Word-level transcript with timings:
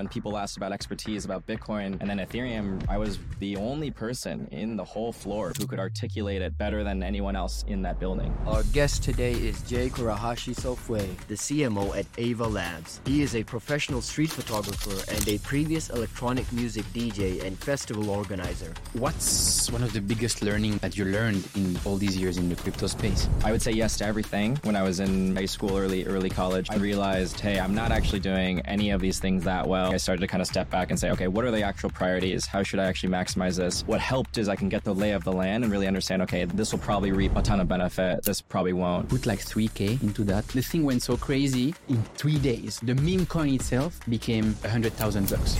when 0.00 0.08
people 0.08 0.38
asked 0.38 0.56
about 0.56 0.72
expertise 0.72 1.26
about 1.26 1.46
Bitcoin 1.46 2.00
and 2.00 2.08
then 2.08 2.20
Ethereum, 2.20 2.82
I 2.88 2.96
was 2.96 3.18
the 3.38 3.54
only 3.56 3.90
person 3.90 4.48
in 4.50 4.74
the 4.74 4.84
whole 4.84 5.12
floor 5.12 5.52
who 5.58 5.66
could 5.66 5.78
articulate 5.78 6.40
it 6.40 6.56
better 6.56 6.82
than 6.82 7.02
anyone 7.02 7.36
else 7.36 7.66
in 7.68 7.82
that 7.82 8.00
building. 8.00 8.34
Our 8.46 8.62
guest 8.72 9.02
today 9.02 9.32
is 9.32 9.60
Jay 9.64 9.90
Kurahashi 9.90 10.54
Sofue, 10.54 11.06
the 11.28 11.34
CMO 11.34 11.94
at 11.94 12.06
Ava 12.16 12.46
Labs. 12.46 13.02
He 13.04 13.20
is 13.20 13.36
a 13.36 13.44
professional 13.44 14.00
street 14.00 14.30
photographer 14.30 14.96
and 15.14 15.28
a 15.28 15.36
previous 15.40 15.90
electronic 15.90 16.50
music 16.50 16.86
DJ 16.94 17.44
and 17.44 17.58
festival 17.58 18.08
organizer. 18.08 18.72
What's 18.94 19.70
one 19.70 19.82
of 19.82 19.92
the 19.92 20.00
biggest 20.00 20.40
learning 20.40 20.78
that 20.78 20.96
you 20.96 21.04
learned 21.04 21.46
in 21.56 21.78
all 21.84 21.98
these 21.98 22.16
years 22.16 22.38
in 22.38 22.48
the 22.48 22.56
crypto 22.56 22.86
space? 22.86 23.28
I 23.44 23.52
would 23.52 23.60
say 23.60 23.72
yes 23.72 23.98
to 23.98 24.06
everything. 24.06 24.56
When 24.62 24.76
I 24.76 24.82
was 24.82 24.98
in 24.98 25.36
high 25.36 25.44
school, 25.44 25.76
early 25.76 26.06
early 26.06 26.30
college, 26.30 26.68
I 26.70 26.76
realized, 26.76 27.38
hey, 27.38 27.60
I'm 27.60 27.74
not 27.74 27.92
actually 27.92 28.20
doing 28.20 28.60
any 28.60 28.92
of 28.92 29.02
these 29.02 29.18
things 29.18 29.44
that 29.44 29.66
well. 29.68 29.89
I 29.92 29.96
started 29.96 30.20
to 30.20 30.26
kind 30.26 30.40
of 30.40 30.46
step 30.46 30.70
back 30.70 30.90
and 30.90 30.98
say, 30.98 31.10
okay, 31.10 31.28
what 31.28 31.44
are 31.44 31.50
the 31.50 31.62
actual 31.62 31.90
priorities? 31.90 32.46
How 32.46 32.62
should 32.62 32.78
I 32.78 32.84
actually 32.84 33.12
maximize 33.12 33.56
this? 33.56 33.82
What 33.86 34.00
helped 34.00 34.38
is 34.38 34.48
I 34.48 34.56
can 34.56 34.68
get 34.68 34.84
the 34.84 34.94
lay 34.94 35.12
of 35.12 35.24
the 35.24 35.32
land 35.32 35.64
and 35.64 35.72
really 35.72 35.86
understand, 35.86 36.22
okay, 36.22 36.44
this 36.44 36.72
will 36.72 36.80
probably 36.80 37.12
reap 37.12 37.36
a 37.36 37.42
ton 37.42 37.60
of 37.60 37.68
benefit. 37.68 38.22
This 38.24 38.40
probably 38.40 38.72
won't. 38.72 39.08
Put 39.08 39.26
like 39.26 39.40
3K 39.40 40.02
into 40.02 40.24
that. 40.24 40.46
The 40.48 40.62
thing 40.62 40.84
went 40.84 41.02
so 41.02 41.16
crazy 41.16 41.74
in 41.88 42.02
three 42.14 42.38
days. 42.38 42.80
The 42.82 42.94
meme 42.94 43.26
coin 43.26 43.54
itself 43.54 44.00
became 44.08 44.54
100,000 44.62 45.28
bucks. 45.28 45.58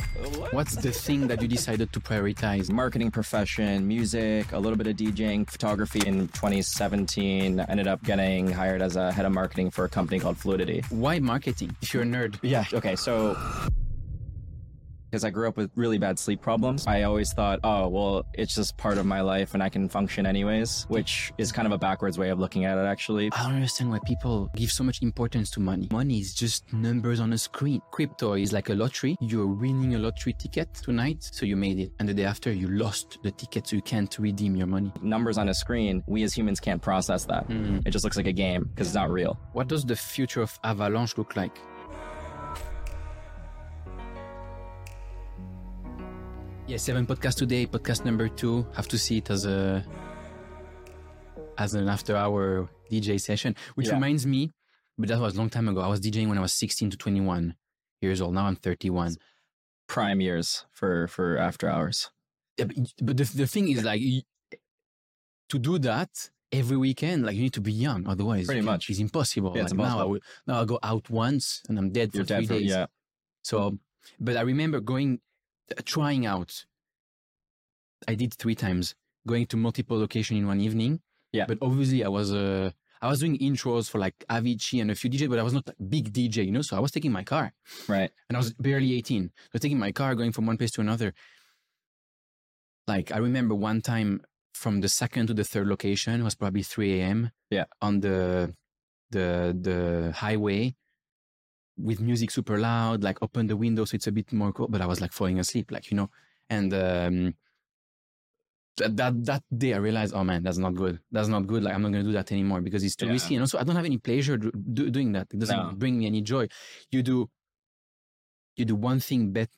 What's 0.52 0.76
the 0.76 0.92
thing 0.92 1.26
that 1.28 1.42
you 1.42 1.48
decided 1.48 1.92
to 1.92 2.00
prioritize? 2.00 2.70
Marketing 2.70 3.10
profession, 3.10 3.86
music, 3.86 4.52
a 4.52 4.58
little 4.58 4.78
bit 4.78 4.86
of 4.86 4.96
DJing, 4.96 5.48
photography. 5.48 6.00
In 6.06 6.28
2017, 6.28 7.60
ended 7.60 7.86
up 7.86 8.02
getting 8.02 8.50
hired 8.50 8.82
as 8.82 8.96
a 8.96 9.12
head 9.12 9.26
of 9.26 9.32
marketing 9.32 9.70
for 9.70 9.84
a 9.84 9.88
company 9.88 10.18
called 10.18 10.38
Fluidity. 10.38 10.82
Why 10.90 11.18
marketing 11.18 11.76
if 11.82 11.92
you're 11.92 12.02
a 12.02 12.06
nerd? 12.06 12.38
Yeah. 12.42 12.64
Okay. 12.72 12.96
So 12.96 13.36
because 15.10 15.24
I 15.24 15.30
grew 15.30 15.48
up 15.48 15.56
with 15.56 15.70
really 15.74 15.98
bad 15.98 16.18
sleep 16.18 16.40
problems. 16.40 16.86
I 16.86 17.02
always 17.02 17.32
thought, 17.32 17.60
oh, 17.64 17.88
well, 17.88 18.26
it's 18.34 18.54
just 18.54 18.76
part 18.76 18.96
of 18.98 19.06
my 19.06 19.20
life 19.20 19.54
and 19.54 19.62
I 19.62 19.68
can 19.68 19.88
function 19.88 20.24
anyways, 20.24 20.84
which 20.88 21.32
is 21.38 21.50
kind 21.50 21.66
of 21.66 21.72
a 21.72 21.78
backwards 21.78 22.18
way 22.18 22.30
of 22.30 22.38
looking 22.38 22.64
at 22.64 22.78
it, 22.78 22.86
actually. 22.86 23.30
I 23.32 23.42
don't 23.44 23.54
understand 23.54 23.90
why 23.90 23.98
people 24.06 24.50
give 24.54 24.70
so 24.70 24.84
much 24.84 25.02
importance 25.02 25.50
to 25.52 25.60
money. 25.60 25.88
Money 25.90 26.20
is 26.20 26.32
just 26.32 26.72
numbers 26.72 27.18
on 27.18 27.32
a 27.32 27.38
screen. 27.38 27.82
Crypto 27.90 28.34
is 28.34 28.52
like 28.52 28.68
a 28.68 28.74
lottery. 28.74 29.16
You're 29.20 29.46
winning 29.46 29.94
a 29.94 29.98
lottery 29.98 30.32
ticket 30.34 30.72
tonight, 30.74 31.28
so 31.32 31.44
you 31.44 31.56
made 31.56 31.80
it. 31.80 31.90
And 31.98 32.08
the 32.08 32.14
day 32.14 32.24
after, 32.24 32.52
you 32.52 32.68
lost 32.68 33.18
the 33.22 33.32
ticket, 33.32 33.66
so 33.66 33.76
you 33.76 33.82
can't 33.82 34.16
redeem 34.18 34.54
your 34.54 34.66
money. 34.66 34.92
Numbers 35.02 35.38
on 35.38 35.48
a 35.48 35.54
screen, 35.54 36.04
we 36.06 36.22
as 36.22 36.32
humans 36.32 36.60
can't 36.60 36.80
process 36.80 37.24
that. 37.24 37.48
Mm. 37.48 37.86
It 37.86 37.90
just 37.90 38.04
looks 38.04 38.16
like 38.16 38.26
a 38.26 38.32
game 38.32 38.64
because 38.64 38.88
it's 38.88 38.94
not 38.94 39.10
real. 39.10 39.38
What 39.52 39.68
does 39.68 39.84
the 39.84 39.96
future 39.96 40.42
of 40.42 40.58
Avalanche 40.62 41.18
look 41.18 41.36
like? 41.36 41.58
Yeah, 46.70 46.76
seven 46.76 47.04
podcast 47.04 47.34
today, 47.36 47.66
podcast 47.66 48.04
number 48.04 48.28
two. 48.28 48.64
Have 48.74 48.86
to 48.88 48.98
see 48.98 49.16
it 49.18 49.28
as 49.30 49.44
a 49.44 49.84
as 51.58 51.74
an 51.74 51.88
after 51.88 52.14
hour 52.16 52.68
DJ 52.90 53.18
session, 53.20 53.56
which 53.74 53.88
Yeah. 53.88 53.94
reminds 53.94 54.24
me, 54.24 54.52
but 54.96 55.08
that 55.08 55.18
was 55.18 55.34
a 55.34 55.38
long 55.38 55.50
time 55.50 55.68
ago. 55.68 55.80
I 55.80 55.88
was 55.88 56.00
DJing 56.00 56.28
when 56.28 56.38
I 56.38 56.40
was 56.40 56.52
16 56.52 56.90
to 56.90 56.96
21 56.96 57.56
years 58.00 58.20
old. 58.20 58.34
Now 58.34 58.46
I'm 58.46 58.54
31. 58.56 59.16
Prime 59.88 60.20
years 60.20 60.64
for 60.70 61.08
for 61.08 61.36
after 61.38 61.68
hours. 61.68 62.10
Yeah, 62.56 62.66
but, 62.66 62.76
but 63.02 63.16
the, 63.16 63.24
the 63.24 63.46
thing 63.48 63.68
is 63.68 63.82
like 63.82 64.00
to 65.48 65.58
do 65.58 65.78
that 65.80 66.30
every 66.52 66.76
weekend, 66.76 67.26
like 67.26 67.34
you 67.34 67.42
need 67.42 67.54
to 67.54 67.60
be 67.60 67.72
young. 67.72 68.06
Otherwise, 68.06 68.46
Pretty 68.46 68.60
much. 68.60 68.88
it's 68.90 69.00
impossible. 69.00 69.52
Yeah, 69.56 69.62
it's 69.64 69.72
like 69.72 69.78
now 69.78 69.84
I 69.84 69.86
impossible. 69.88 70.10
will, 70.12 70.20
now 70.46 70.62
I 70.62 70.64
go 70.66 70.78
out 70.84 71.10
once 71.10 71.62
and 71.68 71.76
I'm 71.80 71.90
dead 71.90 72.12
for 72.12 72.18
You're 72.18 72.26
three 72.26 72.36
dead 72.42 72.46
for 72.46 72.54
days. 72.60 72.70
yeah. 72.70 72.86
So, 73.42 73.78
but 74.20 74.36
I 74.36 74.42
remember 74.42 74.78
going, 74.80 75.20
trying 75.84 76.26
out. 76.26 76.64
I 78.08 78.14
did 78.14 78.34
three 78.34 78.54
times, 78.54 78.94
going 79.26 79.46
to 79.46 79.56
multiple 79.56 79.98
locations 79.98 80.38
in 80.40 80.46
one 80.46 80.60
evening. 80.60 81.00
Yeah. 81.32 81.44
But 81.46 81.58
obviously, 81.62 82.02
I 82.04 82.08
was 82.08 82.32
uh, 82.32 82.70
I 83.02 83.08
was 83.08 83.20
doing 83.20 83.38
intros 83.38 83.88
for 83.90 83.98
like 83.98 84.14
Avicii 84.30 84.80
and 84.80 84.90
a 84.90 84.94
few 84.94 85.08
DJs, 85.10 85.28
but 85.30 85.38
I 85.38 85.42
was 85.42 85.52
not 85.54 85.68
a 85.68 85.74
big 85.82 86.12
DJ, 86.12 86.46
you 86.46 86.50
know. 86.52 86.62
So 86.62 86.76
I 86.76 86.80
was 86.80 86.90
taking 86.90 87.12
my 87.12 87.24
car, 87.24 87.52
Right. 87.88 88.10
and 88.28 88.36
I 88.36 88.38
was 88.38 88.52
barely 88.54 88.94
eighteen. 88.94 89.30
So 89.52 89.58
taking 89.58 89.78
my 89.78 89.92
car, 89.92 90.14
going 90.14 90.32
from 90.32 90.46
one 90.46 90.56
place 90.56 90.70
to 90.72 90.80
another. 90.80 91.12
Like 92.88 93.12
I 93.12 93.18
remember 93.18 93.54
one 93.54 93.80
time 93.80 94.22
from 94.54 94.80
the 94.80 94.88
second 94.88 95.28
to 95.28 95.34
the 95.34 95.44
third 95.44 95.68
location 95.68 96.24
was 96.24 96.34
probably 96.34 96.62
three 96.62 97.00
a.m. 97.00 97.30
Yeah. 97.50 97.64
On 97.80 98.00
the 98.00 98.54
the 99.10 99.56
the 99.60 100.12
highway 100.16 100.74
with 101.82 102.00
music 102.00 102.30
super 102.30 102.58
loud, 102.58 103.02
like 103.02 103.18
open 103.22 103.46
the 103.46 103.56
window 103.56 103.84
so 103.84 103.94
it's 103.94 104.06
a 104.06 104.12
bit 104.12 104.32
more 104.32 104.52
cool. 104.52 104.68
But 104.68 104.80
I 104.80 104.86
was 104.86 105.00
like 105.00 105.12
falling 105.12 105.38
asleep, 105.38 105.70
like 105.70 105.90
you 105.90 105.96
know. 105.96 106.10
And 106.48 106.72
um, 106.74 107.34
that 108.76 108.96
that 108.96 109.24
that 109.26 109.42
day 109.56 109.74
I 109.74 109.78
realized, 109.78 110.14
oh 110.14 110.24
man, 110.24 110.42
that's 110.42 110.58
not 110.58 110.74
good. 110.74 111.00
That's 111.12 111.28
not 111.28 111.46
good. 111.46 111.62
Like 111.62 111.74
I'm 111.74 111.82
not 111.82 111.92
gonna 111.92 112.04
do 112.04 112.12
that 112.12 112.32
anymore 112.32 112.60
because 112.60 112.82
it's 112.84 112.96
too 112.96 113.06
Yeah. 113.06 113.12
risky. 113.12 113.34
And 113.36 113.42
also, 113.42 113.58
I 113.58 113.64
don't 113.64 113.76
have 113.76 113.84
any 113.84 113.98
pleasure 113.98 114.36
do, 114.36 114.50
do, 114.52 114.90
doing 114.90 115.12
that. 115.12 115.28
It 115.32 115.38
doesn't 115.38 115.56
No. 115.56 115.72
bring 115.76 115.98
me 115.98 116.06
any 116.06 116.22
joy. 116.22 116.48
You 116.90 117.02
do 117.02 117.28
you 118.56 118.64
do 118.64 118.74
one 118.74 119.00
thing 119.00 119.32
bet 119.32 119.48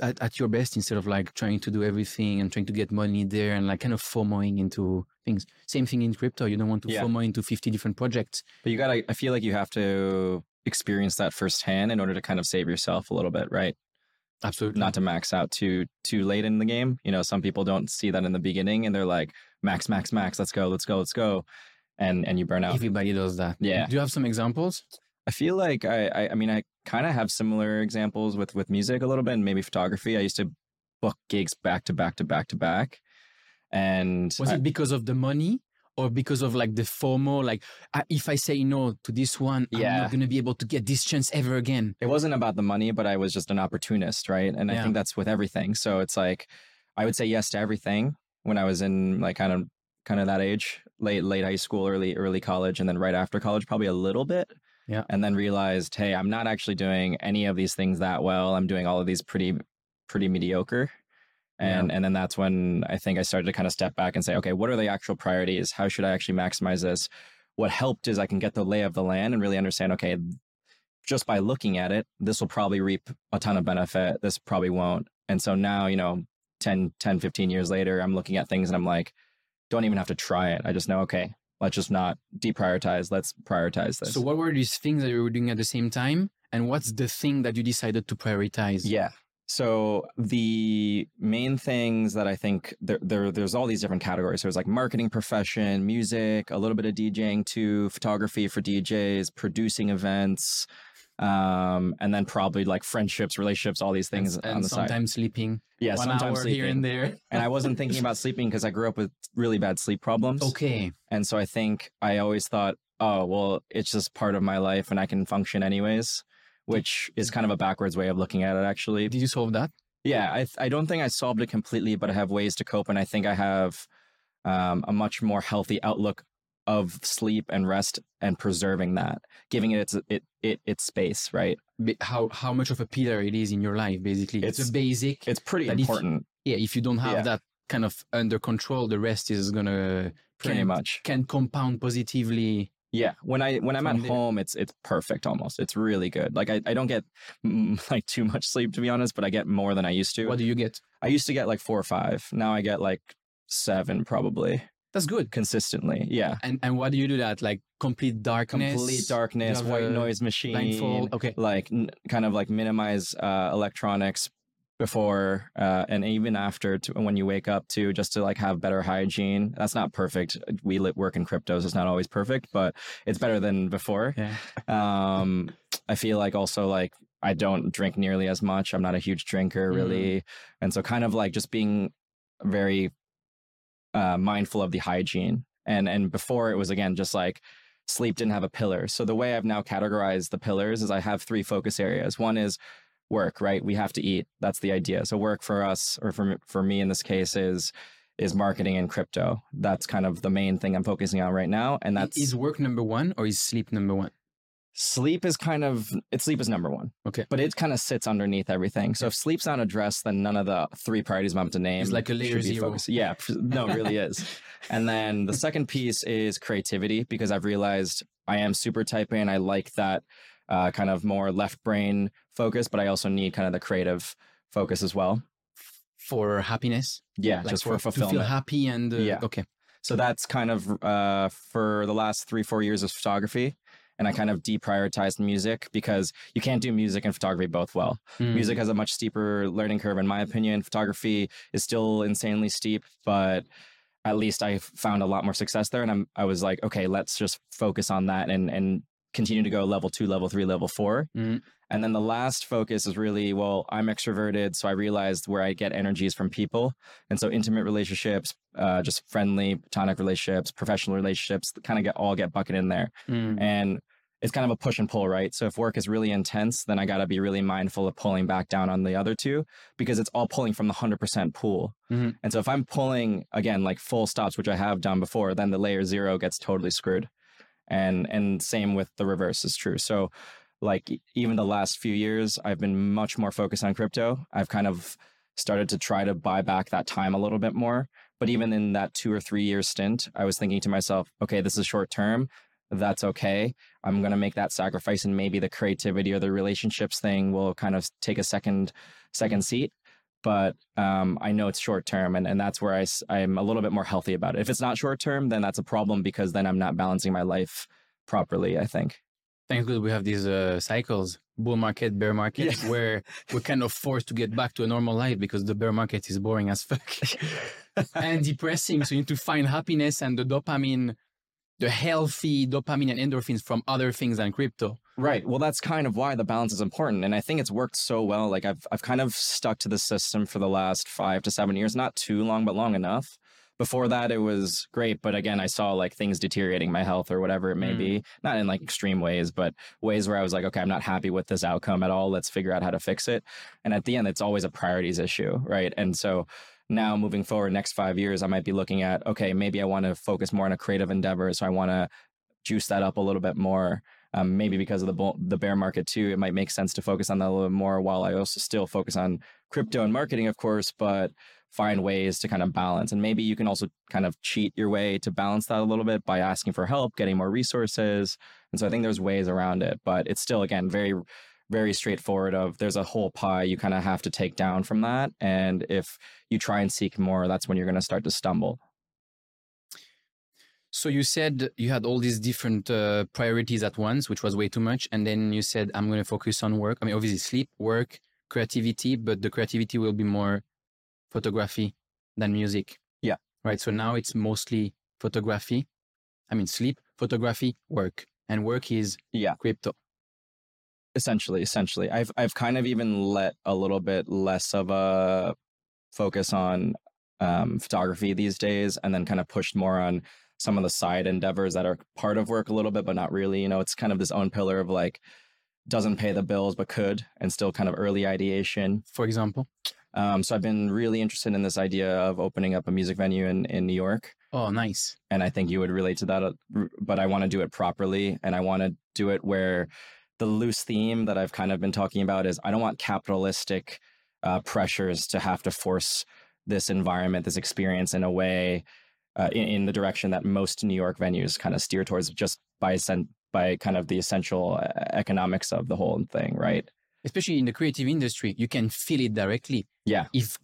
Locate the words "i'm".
39.78-40.02, 56.14-56.30, 58.54-58.66, 78.00-78.14, 78.76-78.84, 143.76-143.86, 178.72-178.82, 200.74-200.84, 211.34-211.50, 245.90-246.06, 253.68-253.86, 272.48-272.64, 293.82-294.00, 303.08-303.38, 306.46-306.58, 340.60-340.68, 385.74-385.86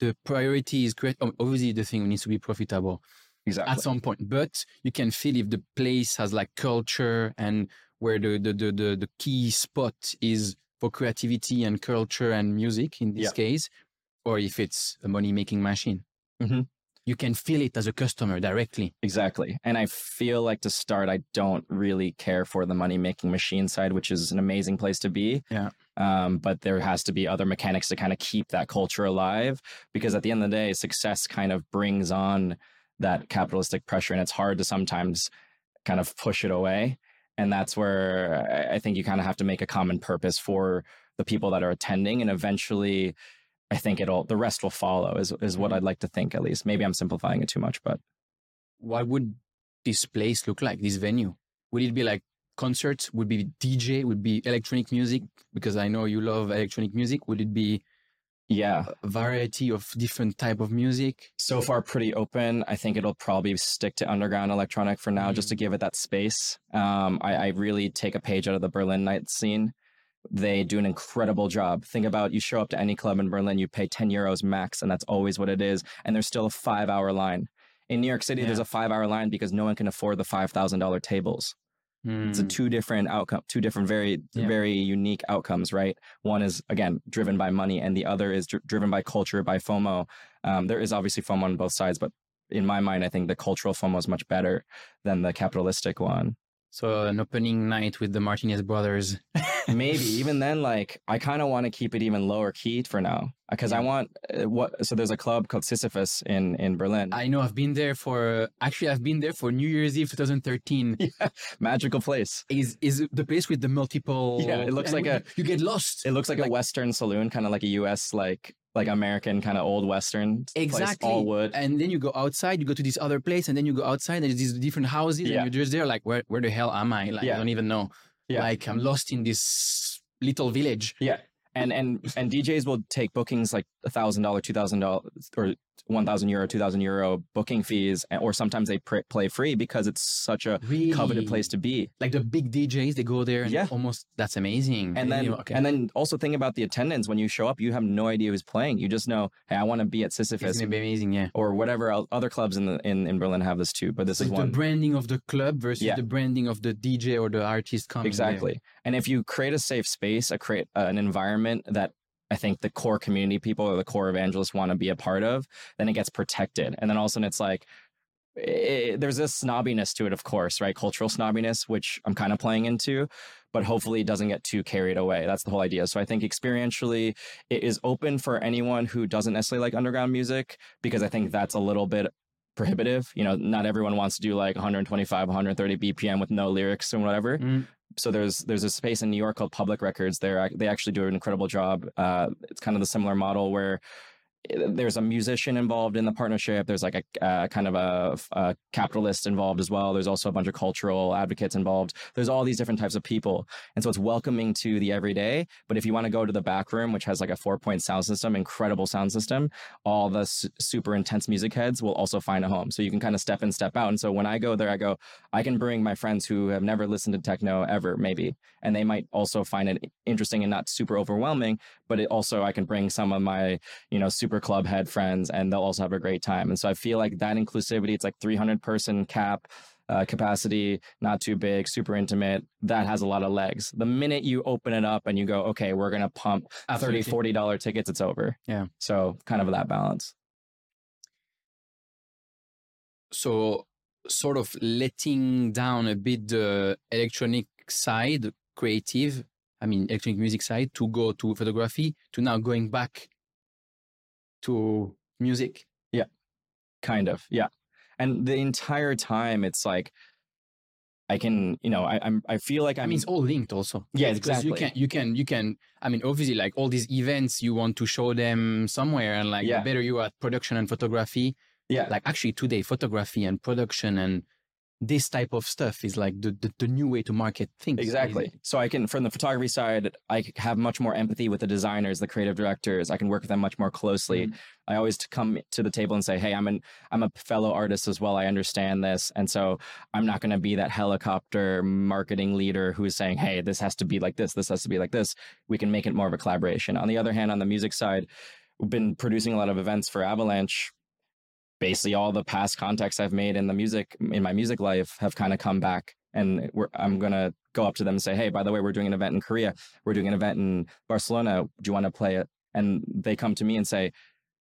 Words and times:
the 0.00 0.16
priority 0.24 0.84
is 0.84 0.94
great, 0.94 1.16
obviously 1.20 1.72
the 1.72 1.84
thing 1.84 2.08
needs 2.08 2.22
to 2.22 2.28
be 2.28 2.38
profitable 2.38 3.02
Exactly. 3.46 3.72
at 3.72 3.80
some 3.80 4.00
point, 4.00 4.28
but 4.28 4.64
you 4.82 4.92
can 4.92 5.10
feel 5.10 5.36
if 5.36 5.50
the 5.50 5.62
place 5.76 6.16
has 6.16 6.32
like 6.32 6.50
culture 6.56 7.34
and 7.38 7.70
where 7.98 8.18
the 8.18 8.38
the 8.38 8.52
the 8.52 8.72
the, 8.72 8.96
the 8.96 9.08
key 9.18 9.50
spot 9.50 9.94
is 10.20 10.56
for 10.80 10.90
creativity 10.90 11.62
and 11.64 11.80
culture 11.82 12.32
and 12.32 12.54
music 12.54 13.00
in 13.02 13.14
this 13.14 13.26
Yeah. 13.26 13.32
case, 13.32 13.68
or 14.24 14.38
if 14.38 14.58
it's 14.58 14.98
a 15.02 15.08
money 15.08 15.32
making 15.32 15.62
machine. 15.62 16.04
Mhm. 16.42 16.68
You 17.06 17.16
can 17.16 17.34
feel 17.34 17.60
it 17.60 17.76
as 17.76 17.86
a 17.86 17.92
customer 17.92 18.40
directly. 18.40 18.94
Exactly. 19.02 19.58
And 19.62 19.76
I 19.76 19.84
feel 19.86 20.42
like 20.42 20.62
to 20.62 20.70
start, 20.70 21.10
I 21.10 21.20
don't 21.34 21.64
really 21.68 22.12
care 22.12 22.46
for 22.46 22.64
the 22.64 22.74
money 22.74 22.96
making 22.96 23.30
machine 23.30 23.68
side, 23.68 23.92
which 23.92 24.10
is 24.10 24.32
an 24.32 24.38
amazing 24.38 24.78
place 24.78 24.98
to 25.00 25.10
be. 25.10 25.42
Yeah. 25.50 25.68
Um, 25.98 26.38
but 26.38 26.62
there 26.62 26.80
has 26.80 27.04
to 27.04 27.12
be 27.12 27.28
other 27.28 27.44
mechanics 27.44 27.88
to 27.88 27.96
kind 27.96 28.12
of 28.12 28.18
keep 28.18 28.48
that 28.48 28.68
culture 28.68 29.04
alive 29.04 29.60
because 29.92 30.14
at 30.14 30.22
the 30.22 30.30
end 30.30 30.42
of 30.42 30.50
the 30.50 30.56
day, 30.56 30.72
success 30.72 31.26
kind 31.26 31.52
of 31.52 31.70
brings 31.70 32.10
on 32.10 32.56
that 33.00 33.28
capitalistic 33.28 33.84
pressure 33.84 34.14
and 34.14 34.22
it's 34.22 34.32
hard 34.32 34.56
to 34.58 34.64
sometimes 34.64 35.28
kind 35.84 36.00
of 36.00 36.16
push 36.16 36.42
it 36.42 36.50
away. 36.50 36.96
And 37.36 37.52
that's 37.52 37.76
where 37.76 38.46
I- 38.70 38.76
I 38.76 38.78
think 38.78 38.96
you 38.96 39.04
kind 39.04 39.20
of 39.20 39.26
have 39.26 39.36
to 39.36 39.44
make 39.44 39.60
a 39.60 39.66
common 39.66 39.98
purpose 39.98 40.38
for 40.38 40.84
the 41.18 41.24
people 41.24 41.50
that 41.50 41.62
are 41.62 41.70
attending. 41.70 42.22
And 42.22 42.30
eventually, 42.30 43.14
I 43.70 43.76
think 43.76 44.00
it'll, 44.00 44.24
the 44.24 44.36
rest 44.36 44.62
will 44.62 44.70
follow, 44.70 45.14
is, 45.16 45.32
is 45.40 45.56
what 45.58 45.70
Mhm. 45.70 45.76
I'd 45.76 45.82
like 45.82 45.98
to 46.00 46.08
think 46.08 46.34
at 46.34 46.42
least. 46.42 46.66
Maybe 46.66 46.84
I'm 46.84 46.94
simplifying 46.94 47.42
it 47.42 47.48
too 47.48 47.60
much, 47.60 47.82
but. 47.82 47.98
What 48.78 49.08
would 49.08 49.34
this 49.84 50.04
place 50.06 50.46
look 50.46 50.60
like? 50.62 50.80
This 50.80 50.96
venue? 50.96 51.34
Would 51.72 51.82
it 51.82 51.94
be 51.94 52.02
like 52.04 52.22
concerts? 52.56 53.12
Would 53.12 53.28
be 53.28 53.44
DJ? 53.60 54.04
Would 54.04 54.22
be 54.22 54.42
electronic 54.44 54.92
music? 54.92 55.22
Because 55.52 55.76
I 55.76 55.88
know 55.88 56.04
you 56.04 56.20
love 56.20 56.50
electronic 56.50 56.94
music. 56.94 57.26
Would 57.28 57.40
it 57.40 57.52
be 57.54 57.82
Yeah, 58.46 58.84
a 59.02 59.08
variety 59.08 59.70
of 59.70 59.90
different 59.96 60.36
type 60.36 60.60
of 60.60 60.70
music? 60.70 61.32
so 61.38 61.62
far 61.62 61.80
pretty 61.80 62.12
open. 62.12 62.62
I 62.68 62.76
think 62.76 62.96
it'll 62.98 63.14
probably 63.14 63.56
stick 63.56 63.94
to 63.96 64.10
underground 64.10 64.52
electronic 64.52 64.98
for 64.98 65.10
now, 65.10 65.32
just 65.32 65.48
to 65.48 65.56
give 65.56 65.72
it 65.72 65.80
that 65.80 65.96
space. 65.96 66.58
Um, 66.72 67.18
I, 67.22 67.34
I 67.34 67.46
really 67.48 67.88
take 67.88 68.14
a 68.14 68.20
page 68.20 68.46
out 68.46 68.54
of 68.54 68.60
the 68.60 68.68
Berlin 68.68 69.02
night 69.04 69.30
scene. 69.30 69.72
They 70.30 70.64
do 70.64 70.78
an 70.78 70.86
incredible 70.86 71.48
job. 71.48 71.84
Think 71.84 72.06
about 72.06 72.32
you 72.32 72.40
show 72.40 72.60
up 72.60 72.68
to 72.70 72.78
any 72.80 72.96
club 72.96 73.18
in 73.18 73.28
Berlin, 73.28 73.58
you 73.58 73.68
pay 73.68 73.86
10 73.86 74.10
euros 74.10 74.42
max, 74.42 74.82
and 74.82 74.90
that's 74.90 75.04
always 75.04 75.38
what 75.38 75.48
it 75.48 75.60
is. 75.60 75.82
And 76.04 76.14
there's 76.14 76.26
still 76.26 76.46
a 76.46 76.50
five 76.50 76.88
hour 76.88 77.12
line. 77.12 77.48
In 77.90 78.00
New 78.00 78.06
York 78.08 78.22
City, 78.22 78.44
there's 78.44 78.58
a 78.58 78.64
five 78.64 78.90
hour 78.90 79.06
line 79.06 79.28
because 79.28 79.52
no 79.52 79.64
one 79.64 79.76
can 79.76 79.86
afford 79.86 80.16
the 80.18 80.24
$5,000 80.24 81.00
tables. 81.02 81.54
It's 82.06 82.38
a 82.38 82.42
Hmm. 82.42 82.48
two 82.48 82.68
different 82.68 83.08
outcome, 83.08 83.40
two 83.48 83.62
different 83.62 83.88
very 83.88 84.22
Yeah. 84.34 84.46
very 84.46 84.72
unique 84.72 85.22
outcomes, 85.28 85.72
right? 85.72 85.96
One 86.22 86.42
is 86.42 86.62
again 86.68 87.00
driven 87.08 87.38
by 87.38 87.48
money, 87.50 87.80
and 87.80 87.96
the 87.96 88.04
other 88.04 88.30
is 88.32 88.46
dr- 88.46 88.66
driven 88.66 88.90
by 88.90 89.00
culture, 89.02 89.42
by 89.42 89.56
FOMO. 89.58 90.06
Um, 90.42 90.66
there 90.66 90.80
is 90.80 90.92
obviously 90.92 91.22
FOMO 91.22 91.44
on 91.44 91.56
both 91.56 91.72
sides, 91.72 91.98
but 91.98 92.12
in 92.50 92.66
my 92.66 92.80
mind, 92.80 93.04
I 93.04 93.08
think 93.08 93.28
the 93.28 93.36
cultural 93.36 93.72
FOMO 93.72 93.98
is 93.98 94.06
much 94.06 94.26
better 94.28 94.64
than 95.04 95.22
the 95.22 95.32
capitalistic 95.32 95.98
one. 95.98 96.36
So 96.74 97.06
an 97.06 97.20
opening 97.20 97.68
night 97.68 98.00
with 98.00 98.12
the 98.12 98.18
Martinez 98.18 98.60
brothers. 98.60 99.16
Maybe 99.68 100.02
even 100.02 100.40
then, 100.40 100.60
like 100.60 101.00
I 101.06 101.20
kind 101.20 101.40
of 101.40 101.46
want 101.46 101.66
to 101.66 101.70
keep 101.70 101.94
it 101.94 102.02
even 102.02 102.26
lower 102.26 102.50
key 102.50 102.82
for 102.82 103.00
now 103.00 103.32
because 103.56 103.72
I 103.72 103.80
want 103.80 104.10
uh, 104.32 104.48
what. 104.48 104.84
So 104.86 104.94
there's 104.94 105.10
a 105.10 105.16
club 105.16 105.48
called 105.48 105.64
Sisyphos 105.64 106.22
in 106.26 106.54
in 106.56 106.76
Berlin. 106.76 107.12
I 107.12 107.28
know 107.28 107.40
I've 107.40 107.54
been 107.54 107.74
there 107.74 107.94
for 107.94 108.48
actually 108.60 108.88
I've 108.90 109.02
been 109.02 109.20
there 109.20 109.32
for 109.32 109.50
New 109.52 109.68
Year's 109.68 109.96
Eve 109.98 110.10
2013. 110.10 110.96
Magical 111.60 112.00
place. 112.00 112.44
Is 112.48 112.76
is 112.80 113.06
the 113.12 113.24
place 113.24 113.48
with 113.48 113.60
the 113.60 113.68
multiple? 113.68 114.42
Yeah, 114.46 114.58
it 114.68 114.72
looks 114.72 114.92
like 114.92 115.06
a- 115.06 115.22
you 115.36 115.44
get 115.44 115.60
lost. 115.60 116.06
It 116.06 116.12
looks 116.12 116.28
like, 116.28 116.38
Like- 116.38 116.48
a 116.48 116.52
Western 116.52 116.92
saloon, 116.92 117.30
kind 117.30 117.46
of 117.46 117.52
like 117.52 117.62
a 117.62 117.68
U.S. 117.80 118.12
like 118.14 118.54
like 118.74 118.88
American 118.88 119.40
kind 119.40 119.56
of 119.56 119.64
old 119.64 119.86
Western 119.86 120.44
place, 120.46 120.64
Exactly. 120.64 121.08
all 121.08 121.24
wood. 121.24 121.52
And 121.54 121.80
then 121.80 121.90
you 121.90 121.98
go 122.00 122.10
outside, 122.14 122.58
you 122.58 122.66
go 122.66 122.74
to 122.74 122.82
this 122.82 122.98
other 123.00 123.20
place, 123.20 123.46
and 123.48 123.56
then 123.56 123.66
you 123.66 123.72
go 123.72 123.84
outside, 123.84 124.16
and 124.16 124.24
there's 124.24 124.36
these 124.36 124.52
different 124.58 124.88
houses, 124.88 125.20
Yeah. 125.30 125.44
and 125.44 125.54
you're 125.54 125.62
just 125.62 125.70
there, 125.70 125.86
like, 125.86 126.02
where, 126.02 126.24
where 126.26 126.40
the 126.40 126.50
hell 126.50 126.72
am 126.72 126.92
I? 126.92 127.10
Like, 127.10 127.22
Yeah. 127.22 127.34
I 127.34 127.36
don't 127.38 127.50
even 127.50 127.68
know. 127.68 127.90
Yeah. 128.28 128.40
Like, 128.40 128.66
I'm 128.66 128.78
lost 128.78 129.12
in 129.12 129.22
this 129.22 130.00
little 130.20 130.50
village. 130.50 130.96
Yeah. 130.98 131.18
And 131.54 131.72
and 131.72 132.12
and 132.16 132.30
DJs 132.30 132.66
will 132.66 132.82
take 132.90 133.12
bookings 133.12 133.52
like 133.52 133.66
a 133.84 133.90
thousand 133.90 134.22
dollar, 134.22 134.40
two 134.40 134.52
thousand 134.52 134.80
dollars, 134.80 135.30
or 135.36 135.54
one 135.86 136.06
thousand 136.06 136.28
euro, 136.30 136.46
two 136.46 136.58
thousand 136.58 136.80
euro 136.80 137.22
booking 137.34 137.62
fees, 137.62 138.06
or 138.20 138.32
sometimes 138.32 138.68
they 138.68 138.78
pr- 138.78 139.00
play 139.10 139.28
free 139.28 139.54
because 139.54 139.86
it's 139.86 140.00
such 140.02 140.46
a 140.46 140.58
Really 140.66 140.92
coveted 140.92 141.26
place 141.26 141.48
to 141.48 141.58
be. 141.58 141.90
Like 142.00 142.12
the 142.12 142.20
big 142.20 142.50
DJs, 142.50 142.94
they 142.94 143.02
go 143.04 143.24
there, 143.24 143.42
and 143.42 143.50
Yeah. 143.52 143.66
almost 143.70 144.06
that's 144.16 144.36
amazing. 144.36 144.96
And 144.96 145.10
then 145.12 145.34
okay. 145.34 145.54
and 145.54 145.64
then 145.66 145.90
also 145.94 146.16
think 146.16 146.34
about 146.34 146.54
the 146.54 146.62
attendance 146.62 147.08
when 147.08 147.18
you 147.18 147.28
show 147.28 147.46
up. 147.48 147.60
You 147.60 147.72
have 147.72 147.82
no 147.82 148.06
idea 148.08 148.30
who's 148.30 148.42
playing. 148.42 148.78
You 148.78 148.88
just 148.88 149.08
know, 149.08 149.30
hey, 149.48 149.56
I 149.56 149.64
want 149.64 149.80
to 149.80 149.84
be 149.84 150.04
at 150.04 150.10
Sisyphos. 150.12 150.42
it's 150.48 150.58
gonna 150.58 150.70
be 150.70 150.78
amazing, 150.78 151.12
yeah. 151.12 151.28
or 151.34 151.54
whatever 151.54 151.90
el- 151.90 152.08
other 152.12 152.30
clubs 152.30 152.56
in 152.56 152.66
the 152.66 152.78
in, 152.84 153.06
in 153.06 153.18
Berlin 153.18 153.40
have 153.42 153.58
this 153.58 153.72
too. 153.72 153.92
But 153.92 154.06
this 154.06 154.18
So 154.18 154.24
is 154.24 154.30
the 154.30 154.36
one 154.36 154.50
branding 154.52 154.94
of 154.94 155.08
the 155.08 155.20
club 155.28 155.60
versus 155.60 155.82
Yeah. 155.82 155.96
the 155.96 156.02
branding 156.02 156.46
of 156.48 156.62
the 156.62 156.72
DJ 156.72 157.20
or 157.20 157.28
the 157.28 157.44
artist 157.44 157.88
coming 157.88 158.04
there. 158.04 158.08
exactly. 158.08 158.60
And 158.84 158.94
if 158.96 159.06
you 159.08 159.22
create 159.24 159.52
a 159.54 159.58
safe 159.58 159.86
space, 159.86 160.30
a 160.30 160.38
create 160.38 160.68
uh, 160.76 160.86
an 160.88 160.98
environment 160.98 161.62
that 161.66 161.92
I 162.30 162.36
think 162.36 162.60
the 162.60 162.70
core 162.70 162.98
community 162.98 163.38
people 163.38 163.66
or 163.66 163.76
the 163.76 163.84
core 163.84 164.08
evangelists 164.08 164.54
want 164.54 164.70
to 164.70 164.76
be 164.76 164.88
a 164.88 164.96
part 164.96 165.22
of, 165.22 165.46
then 165.78 165.88
it 165.88 165.92
gets 165.92 166.08
protected. 166.08 166.74
And 166.78 166.88
then 166.88 166.96
all 166.96 167.04
of 167.04 167.10
a 167.10 167.12
sudden 167.12 167.26
it's 167.26 167.40
like, 167.40 167.66
eh, 168.38 168.96
there's 168.98 169.16
this 169.16 169.40
snobbiness 169.40 169.94
to 169.94 170.06
it, 170.06 170.12
of 170.12 170.24
course, 170.24 170.60
right? 170.60 170.74
Cultural 170.74 171.10
snobbiness, 171.10 171.68
which 171.68 172.00
I'm 172.04 172.14
kind 172.14 172.32
of 172.32 172.38
playing 172.38 172.64
into, 172.64 173.08
but 173.52 173.64
hopefully 173.64 174.00
it 174.00 174.06
doesn't 174.06 174.28
get 174.28 174.42
too 174.42 174.62
carried 174.64 174.96
away. 174.96 175.26
That's 175.26 175.42
the 175.42 175.50
whole 175.50 175.60
idea. 175.60 175.86
So 175.86 176.00
I 176.00 176.04
think 176.04 176.22
experientially, 176.22 177.16
it 177.50 177.62
is 177.62 177.78
open 177.84 178.18
for 178.18 178.38
anyone 178.38 178.86
who 178.86 179.06
doesn't 179.06 179.32
necessarily 179.32 179.64
like 179.66 179.74
underground 179.74 180.12
music 180.12 180.58
because 180.82 181.02
I 181.02 181.08
think 181.08 181.30
that's 181.30 181.54
a 181.54 181.60
little 181.60 181.86
bit 181.86 182.06
prohibitive. 182.56 183.12
You 183.14 183.24
know, 183.24 183.36
not 183.36 183.66
everyone 183.66 183.96
wants 183.96 184.16
to 184.16 184.22
do 184.22 184.34
like 184.34 184.56
125, 184.56 185.28
130 185.28 185.76
BPM 185.76 186.20
with 186.20 186.30
no 186.30 186.50
lyrics 186.50 186.92
and 186.92 187.04
whatever 187.04 187.38
Mm. 187.38 187.66
So 187.96 188.10
there's 188.10 188.38
there's 188.38 188.64
a 188.64 188.70
space 188.70 189.02
in 189.02 189.10
New 189.10 189.16
York 189.16 189.36
called 189.36 189.52
Public 189.52 189.82
Records. 189.82 190.18
They're 190.18 190.50
they 190.54 190.68
actually 190.68 190.92
do 190.92 191.06
an 191.06 191.14
incredible 191.14 191.46
job. 191.46 191.86
Uh, 191.96 192.28
it's 192.50 192.60
kind 192.60 192.76
of 192.76 192.80
the 192.80 192.86
similar 192.86 193.14
model 193.14 193.52
where 193.52 193.80
there's 194.50 194.96
a 194.96 195.00
musician 195.00 195.56
involved 195.56 195.96
in 195.96 196.04
the 196.04 196.12
partnership. 196.12 196.66
There's 196.66 196.82
like 196.82 197.04
a 197.20 197.48
kind 197.48 197.66
of 197.66 197.74
a, 197.74 198.16
a 198.32 198.56
capitalist 198.72 199.26
involved 199.26 199.60
as 199.60 199.70
well. 199.70 199.92
There's 199.92 200.06
also 200.06 200.28
a 200.28 200.32
bunch 200.32 200.48
of 200.48 200.54
cultural 200.54 201.14
advocates 201.14 201.54
involved. 201.54 201.94
There's 202.14 202.28
all 202.28 202.44
these 202.44 202.58
different 202.58 202.80
types 202.80 202.94
of 202.94 203.02
people, 203.02 203.48
and 203.74 203.82
so 203.82 203.88
it's 203.88 203.98
welcoming 203.98 204.54
to 204.54 204.78
the 204.80 204.92
everyday. 204.92 205.46
But 205.68 205.76
if 205.76 205.86
you 205.86 205.94
want 205.94 206.04
to 206.04 206.10
go 206.10 206.26
to 206.26 206.32
the 206.32 206.42
back 206.42 206.72
room, 206.72 206.92
which 206.92 207.04
has 207.04 207.20
like 207.20 207.30
a 207.30 207.36
four 207.36 207.58
point 207.58 207.82
sound 207.82 208.04
system, 208.04 208.36
incredible 208.36 208.86
sound 208.86 209.12
system, 209.12 209.50
all 209.84 210.10
the 210.10 210.24
su- 210.24 210.48
super 210.60 210.94
intense 210.94 211.28
music 211.28 211.54
heads 211.54 211.82
will 211.82 211.94
also 211.94 212.20
find 212.20 212.44
a 212.44 212.48
home. 212.48 212.70
So 212.70 212.82
you 212.82 212.90
can 212.90 213.00
kind 213.00 213.14
of 213.14 213.20
step 213.20 213.42
in, 213.42 213.50
step 213.50 213.76
out. 213.76 213.88
And 213.88 213.98
so 213.98 214.12
when 214.12 214.26
I 214.26 214.38
go 214.38 214.56
there, 214.56 214.70
I 214.70 214.76
go, 214.76 214.98
I 215.32 215.42
can 215.42 215.58
bring 215.58 215.82
my 215.82 215.94
friends 215.94 216.26
who 216.26 216.48
have 216.48 216.62
never 216.62 216.86
listened 216.86 217.14
to 217.14 217.20
techno 217.20 217.62
ever, 217.62 217.96
maybe, 217.96 218.36
and 218.62 218.76
they 218.76 218.84
might 218.84 219.06
also 219.12 219.44
find 219.44 219.68
it 219.68 219.90
interesting 220.06 220.44
and 220.44 220.50
not 220.50 220.68
super 220.68 220.98
overwhelming. 220.98 221.58
But 221.88 222.00
it 222.00 222.06
also, 222.06 222.42
I 222.42 222.52
can 222.52 222.64
bring 222.64 222.90
some 222.90 223.12
of 223.12 223.22
my, 223.22 223.58
you 223.90 223.98
know, 223.98 224.08
super 224.08 224.33
club 224.40 224.66
head 224.66 224.88
friends, 224.88 225.30
and 225.30 225.52
they'll 225.52 225.60
also 225.60 225.82
have 225.82 225.92
a 225.92 225.98
great 225.98 226.22
time. 226.22 226.48
And 226.48 226.58
so 226.58 226.68
I 226.68 226.74
feel 226.74 226.98
like 226.98 227.18
that 227.18 227.36
inclusivity, 227.36 227.94
it's 227.94 228.04
like 228.04 228.18
300 228.20 228.62
person 228.62 229.04
cap. 229.06 229.46
Uh, 229.86 230.02
capacity, 230.02 230.80
not 231.02 231.20
too 231.20 231.36
big, 231.36 231.68
super 231.68 231.94
intimate. 231.94 232.42
That 232.62 232.86
has 232.86 233.02
a 233.02 233.06
lot 233.06 233.22
of 233.22 233.32
legs. 233.32 233.70
The 233.76 233.84
minute 233.84 234.24
you 234.24 234.42
open 234.44 234.72
it 234.72 234.82
up 234.82 235.02
and 235.04 235.18
you 235.18 235.26
go, 235.26 235.42
okay, 235.42 235.74
we're 235.74 235.90
gonna 235.90 236.08
pump 236.08 236.46
30 236.74 237.02
$40 237.02 237.60
tickets, 237.60 237.90
it's 237.90 238.00
over. 238.00 238.38
Yeah. 238.46 238.64
So 238.78 239.18
kind 239.26 239.42
of 239.42 239.50
that 239.50 239.68
balance. 239.68 240.14
so 243.14 243.66
sort 244.08 244.36
of 244.36 244.54
letting 244.60 245.52
down 245.52 245.86
a 245.88 245.94
bit 245.94 246.28
the 246.28 246.76
electronic 246.90 247.46
side, 247.68 248.30
creative, 248.54 249.24
I 249.60 249.66
mean 249.66 249.86
electronic 249.88 250.18
music 250.18 250.42
side, 250.42 250.74
to 250.74 250.88
go 250.88 251.12
to 251.12 251.34
photography, 251.34 251.94
to 252.12 252.20
now 252.20 252.36
going 252.38 252.70
back 252.70 253.08
to 254.44 254.94
music. 255.20 255.66
Yeah 255.92 256.04
kind 256.82 257.08
of 257.08 257.24
yeah 257.30 257.48
and 257.98 258.26
the 258.26 258.34
entire 258.36 258.94
time 258.94 259.42
it's 259.42 259.64
like 259.64 259.90
i 261.08 261.16
can 261.16 261.56
you 261.62 261.70
know 261.70 261.82
I, 261.84 261.98
i'm 262.02 262.22
i 262.28 262.36
feel 262.36 262.62
like 262.62 262.78
I 262.78 262.86
mean, 262.86 262.96
it's 262.96 263.04
all 263.06 263.22
linked 263.22 263.52
also. 263.52 263.86
Yeah, 263.94 264.12
Because 264.12 264.44
You 264.44 264.52
can, 264.54 264.72
you 264.74 264.88
can, 264.88 265.14
you 265.16 265.24
can. 265.24 265.56
I 265.80 265.88
mean, 265.88 266.02
obviously, 266.04 266.34
like 266.34 266.52
all 266.56 266.68
these 266.68 266.86
events, 266.90 267.42
you 267.42 267.54
want 267.54 267.76
to 267.76 267.86
show 267.86 268.14
them 268.14 268.68
somewhere, 268.68 269.14
and 269.14 269.30
like 269.30 269.46
Yeah. 269.46 269.58
the 269.60 269.64
better 269.68 269.82
you 269.82 269.98
are 269.98 270.06
at 270.06 270.14
production 270.20 270.56
and 270.56 270.68
photography, 270.68 271.36
Yeah. 271.68 271.86
Like 271.94 272.02
actually 272.10 272.32
today, 272.32 272.62
photography 272.62 273.24
and 273.28 273.40
production 273.40 273.98
and 273.98 274.22
this 274.80 275.08
type 275.08 275.32
of 275.32 275.46
stuff 275.46 275.84
is 275.84 275.96
like 275.96 276.20
the, 276.20 276.32
the, 276.40 276.52
the 276.58 276.68
new 276.68 276.86
way 276.86 277.02
to 277.02 277.12
market 277.12 277.48
things. 277.60 277.78
Exactly. 277.78 278.30
So 278.42 278.58
I 278.58 278.68
can, 278.68 278.86
from 278.86 279.04
the 279.04 279.10
photography 279.10 279.48
side, 279.48 279.96
I 280.10 280.24
have 280.36 280.58
much 280.58 280.80
more 280.80 280.94
empathy 280.94 281.28
with 281.28 281.40
the 281.40 281.46
designers, 281.46 282.00
the 282.00 282.06
creative 282.06 282.36
directors. 282.36 282.90
I 282.90 282.96
can 282.96 283.08
work 283.08 283.22
with 283.22 283.28
them 283.28 283.40
much 283.40 283.58
more 283.58 283.70
closely. 283.70 284.26
Mhm. 284.26 284.34
I 284.68 284.76
always 284.76 284.96
come 284.98 285.38
to 285.52 285.62
the 285.62 285.70
table 285.70 285.94
and 285.94 286.04
say, 286.04 286.18
"Hey, 286.18 286.34
I'm 286.34 286.48
an 286.48 286.60
I'm 286.90 287.02
a 287.02 287.10
fellow 287.14 287.52
artist 287.52 287.88
as 287.88 288.00
well. 288.00 288.16
I 288.16 288.26
understand 288.26 288.82
this, 288.82 289.12
and 289.14 289.30
so 289.30 289.58
I'm 289.92 290.06
not 290.06 290.20
going 290.20 290.32
to 290.32 290.38
be 290.38 290.54
that 290.56 290.70
helicopter 290.70 291.62
marketing 291.62 292.34
leader 292.34 292.72
who's 292.72 292.96
saying, 292.96 293.18
"Hey, 293.18 293.40
this 293.40 293.60
has 293.60 293.74
to 293.76 293.84
be 293.84 294.00
like 294.00 294.16
this. 294.16 294.32
This 294.32 294.48
has 294.48 294.62
to 294.62 294.68
be 294.68 294.78
like 294.78 294.90
this." 294.90 295.14
We 295.48 295.58
can 295.58 295.70
make 295.70 295.86
it 295.86 295.94
more 295.94 296.06
of 296.06 296.12
a 296.12 296.18
collaboration. 296.18 296.76
On 296.76 296.88
the 296.88 296.98
other 296.98 297.12
hand, 297.12 297.30
on 297.30 297.38
the 297.38 297.46
music 297.46 297.72
side, 297.72 298.06
we've 298.58 298.70
been 298.70 298.96
producing 298.96 299.34
a 299.34 299.36
lot 299.36 299.48
of 299.48 299.58
events 299.58 299.88
for 299.88 300.02
Avalanche. 300.02 300.72
Basically, 301.64 301.94
all 301.94 302.12
the 302.12 302.24
past 302.24 302.58
contacts 302.58 303.00
I've 303.00 303.16
made 303.24 303.36
in 303.36 303.46
the 303.46 303.54
music 303.54 303.96
in 303.98 304.22
my 304.22 304.34
music 304.34 304.60
life 304.60 304.96
have 305.00 305.14
kind 305.14 305.32
of 305.32 305.38
come 305.38 305.60
back, 305.60 305.94
and 306.12 306.50
we're, 306.52 306.68
I'm 306.74 306.98
gonna 306.98 307.32
go 307.54 307.64
up 307.64 307.74
to 307.76 307.84
them 307.84 307.94
and 307.94 308.02
say, 308.02 308.14
"Hey, 308.14 308.28
by 308.28 308.42
the 308.42 308.52
way, 308.52 308.60
we're 308.60 308.76
doing 308.78 308.86
an 308.86 308.92
event 308.92 309.14
in 309.14 309.20
Korea. 309.22 309.54
We're 309.84 309.94
doing 309.94 310.08
an 310.08 310.12
event 310.12 310.38
in 310.38 310.66
Barcelona. 310.90 311.44
Do 311.62 311.68
you 311.68 311.72
want 311.72 311.86
to 311.86 311.90
play 311.90 312.16
it?" 312.16 312.28
And 312.52 312.84
they 313.06 313.16
come 313.16 313.34
to 313.36 313.44
me 313.44 313.56
and 313.56 313.66
say, 313.66 313.92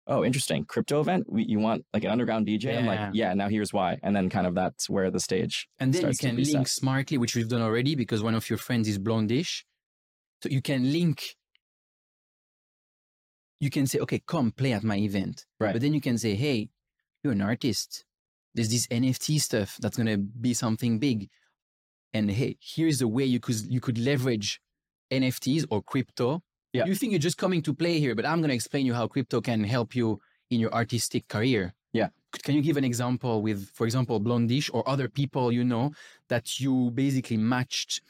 "Oh, 0.06 0.24
interesting, 0.24 0.64
crypto 0.64 1.00
event. 1.00 1.26
We, 1.28 1.44
you 1.44 1.58
want 1.58 1.84
like 1.92 2.04
an 2.04 2.10
underground 2.10 2.46
DJ?" 2.46 2.78
I'm 2.78 2.86
like, 2.86 3.10
"Yeah." 3.12 3.34
Now 3.34 3.48
here's 3.48 3.72
why, 3.78 3.98
and 4.02 4.16
then 4.16 4.30
kind 4.30 4.46
of 4.46 4.54
that's 4.54 4.88
where 4.88 5.10
the 5.10 5.20
stage. 5.20 5.68
And 5.78 5.92
then 5.92 6.10
you 6.10 6.16
can 6.16 6.36
be 6.36 6.44
set. 6.46 6.54
link 6.54 6.68
smartly, 6.68 7.18
which 7.18 7.36
we've 7.36 7.50
done 7.54 7.60
already 7.60 7.94
because 7.96 8.22
one 8.22 8.34
of 8.34 8.48
your 8.48 8.58
friends 8.66 8.88
is 8.88 8.98
Blondish. 8.98 9.64
So 10.42 10.48
you 10.48 10.62
can 10.62 10.90
link. 10.90 11.36
You 13.60 13.70
can 13.70 13.86
say, 13.86 13.98
okay, 14.00 14.20
come 14.26 14.52
play 14.52 14.72
at 14.72 14.84
my 14.84 14.98
event. 14.98 15.46
Right. 15.60 15.72
But 15.72 15.80
then 15.82 15.94
you 15.94 16.00
can 16.00 16.18
say, 16.18 16.34
hey, 16.34 16.68
you're 17.24 17.32
an 17.32 17.40
artist. 17.40 18.04
There's 18.54 18.68
this 18.68 18.86
NFT 18.86 19.40
stuff 19.40 19.78
that's 19.80 19.96
gonna 19.96 20.18
be 20.18 20.54
something 20.54 20.98
big. 20.98 21.28
And 22.12 22.30
hey, 22.30 22.56
here's 22.60 23.00
a 23.00 23.08
way 23.08 23.24
you 23.24 23.40
could 23.40 23.60
you 23.62 23.80
could 23.80 23.98
leverage 23.98 24.60
NFTs 25.10 25.66
or 25.70 25.82
crypto. 25.82 26.42
Yeah. 26.72 26.84
You 26.86 26.94
think 26.94 27.12
you're 27.12 27.18
just 27.18 27.38
coming 27.38 27.62
to 27.62 27.74
play 27.74 27.98
here, 27.98 28.14
but 28.14 28.26
I'm 28.26 28.40
gonna 28.40 28.54
explain 28.54 28.86
you 28.86 28.94
how 28.94 29.08
crypto 29.08 29.40
can 29.40 29.64
help 29.64 29.96
you 29.96 30.20
in 30.50 30.60
your 30.60 30.72
artistic 30.72 31.26
career. 31.28 31.74
Yeah. 31.92 32.08
Can 32.42 32.54
you 32.54 32.62
give 32.62 32.76
an 32.76 32.84
example 32.84 33.42
with, 33.42 33.70
for 33.70 33.86
example, 33.86 34.20
Blondish 34.20 34.68
or 34.72 34.88
other 34.88 35.08
people 35.08 35.52
you 35.52 35.64
know 35.64 35.92
that 36.28 36.60
you 36.60 36.90
basically 36.90 37.36
matched 37.36 38.02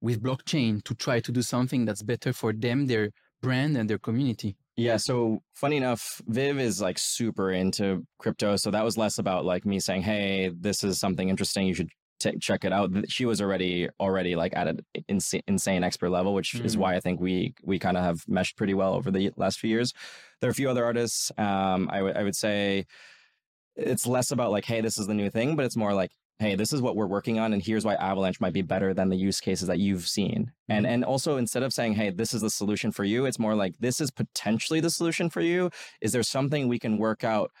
with 0.00 0.22
blockchain 0.22 0.82
to 0.84 0.94
try 0.94 1.20
to 1.20 1.32
do 1.32 1.42
something 1.42 1.84
that's 1.84 2.02
better 2.02 2.32
for 2.32 2.52
them, 2.52 2.86
their 2.86 3.10
brand, 3.40 3.76
and 3.76 3.88
their 3.88 3.98
community? 3.98 4.56
Yeah. 4.76 4.96
So 4.96 5.40
funny 5.54 5.76
enough, 5.76 6.22
Viv 6.26 6.58
is 6.58 6.80
like 6.80 6.98
super 6.98 7.50
into 7.50 8.06
crypto. 8.18 8.56
So 8.56 8.70
that 8.70 8.84
was 8.84 8.96
less 8.96 9.18
about 9.18 9.44
like 9.44 9.66
me 9.66 9.78
saying, 9.80 10.02
"Hey, 10.02 10.50
this 10.58 10.82
is 10.84 10.98
something 10.98 11.28
interesting. 11.28 11.66
You 11.66 11.74
should 11.74 11.90
t- 12.18 12.38
check 12.40 12.64
it 12.64 12.72
out." 12.72 12.90
She 13.10 13.26
was 13.26 13.40
already 13.42 13.88
already 14.00 14.36
like 14.36 14.56
at 14.56 14.68
an 14.68 14.80
insane, 15.08 15.42
insane 15.46 15.84
expert 15.84 16.10
level, 16.10 16.32
which 16.34 16.54
is 16.64 16.76
Mhm. 16.76 16.80
why 16.80 16.94
I 16.96 17.00
think 17.00 17.20
we 17.20 17.54
we 17.62 17.78
kind 17.78 17.96
of 17.98 18.04
have 18.04 18.20
meshed 18.28 18.56
pretty 18.56 18.74
well 18.74 18.94
over 18.94 19.10
the 19.10 19.30
last 19.36 19.58
few 19.58 19.68
years. 19.70 19.92
There 20.40 20.48
are 20.48 20.52
a 20.52 20.54
few 20.54 20.70
other 20.70 20.84
artists. 20.84 21.30
Um, 21.36 21.88
I 21.92 22.00
would 22.02 22.16
I 22.16 22.22
would 22.22 22.36
say 22.36 22.86
it's 23.76 24.06
less 24.06 24.30
about 24.30 24.50
like, 24.52 24.64
"Hey, 24.66 24.80
this 24.80 24.98
is 24.98 25.06
the 25.06 25.14
new 25.14 25.30
thing," 25.30 25.56
but 25.56 25.64
it's 25.66 25.76
more 25.76 25.94
like. 25.94 26.12
Hey, 26.40 26.54
this 26.54 26.72
is 26.72 26.80
what 26.80 26.96
we're 26.96 27.06
working 27.06 27.38
on, 27.38 27.52
and 27.52 27.62
here's 27.62 27.84
why 27.84 27.96
Avalanche 27.96 28.40
might 28.40 28.54
be 28.54 28.62
better 28.62 28.94
than 28.94 29.10
the 29.10 29.16
use 29.16 29.40
cases 29.40 29.68
that 29.68 29.78
you've 29.78 30.08
seen. 30.08 30.52
And 30.70 30.86
and 30.86 31.04
also 31.04 31.36
instead 31.36 31.62
of 31.62 31.72
saying, 31.74 31.92
"Hey, 31.94 32.08
this 32.08 32.32
is 32.32 32.40
the 32.40 32.48
solution 32.48 32.92
for 32.92 33.04
you," 33.04 33.26
it's 33.26 33.38
more 33.38 33.54
like, 33.54 33.76
"This 33.78 34.00
is 34.00 34.10
potentially 34.10 34.80
the 34.80 34.88
solution 34.90 35.28
for 35.28 35.42
you." 35.42 35.70
is 36.00 36.12
there 36.12 36.22
something 36.22 36.66
we 36.66 36.78
can 36.78 36.96
work 36.96 37.24
out? 37.24 37.52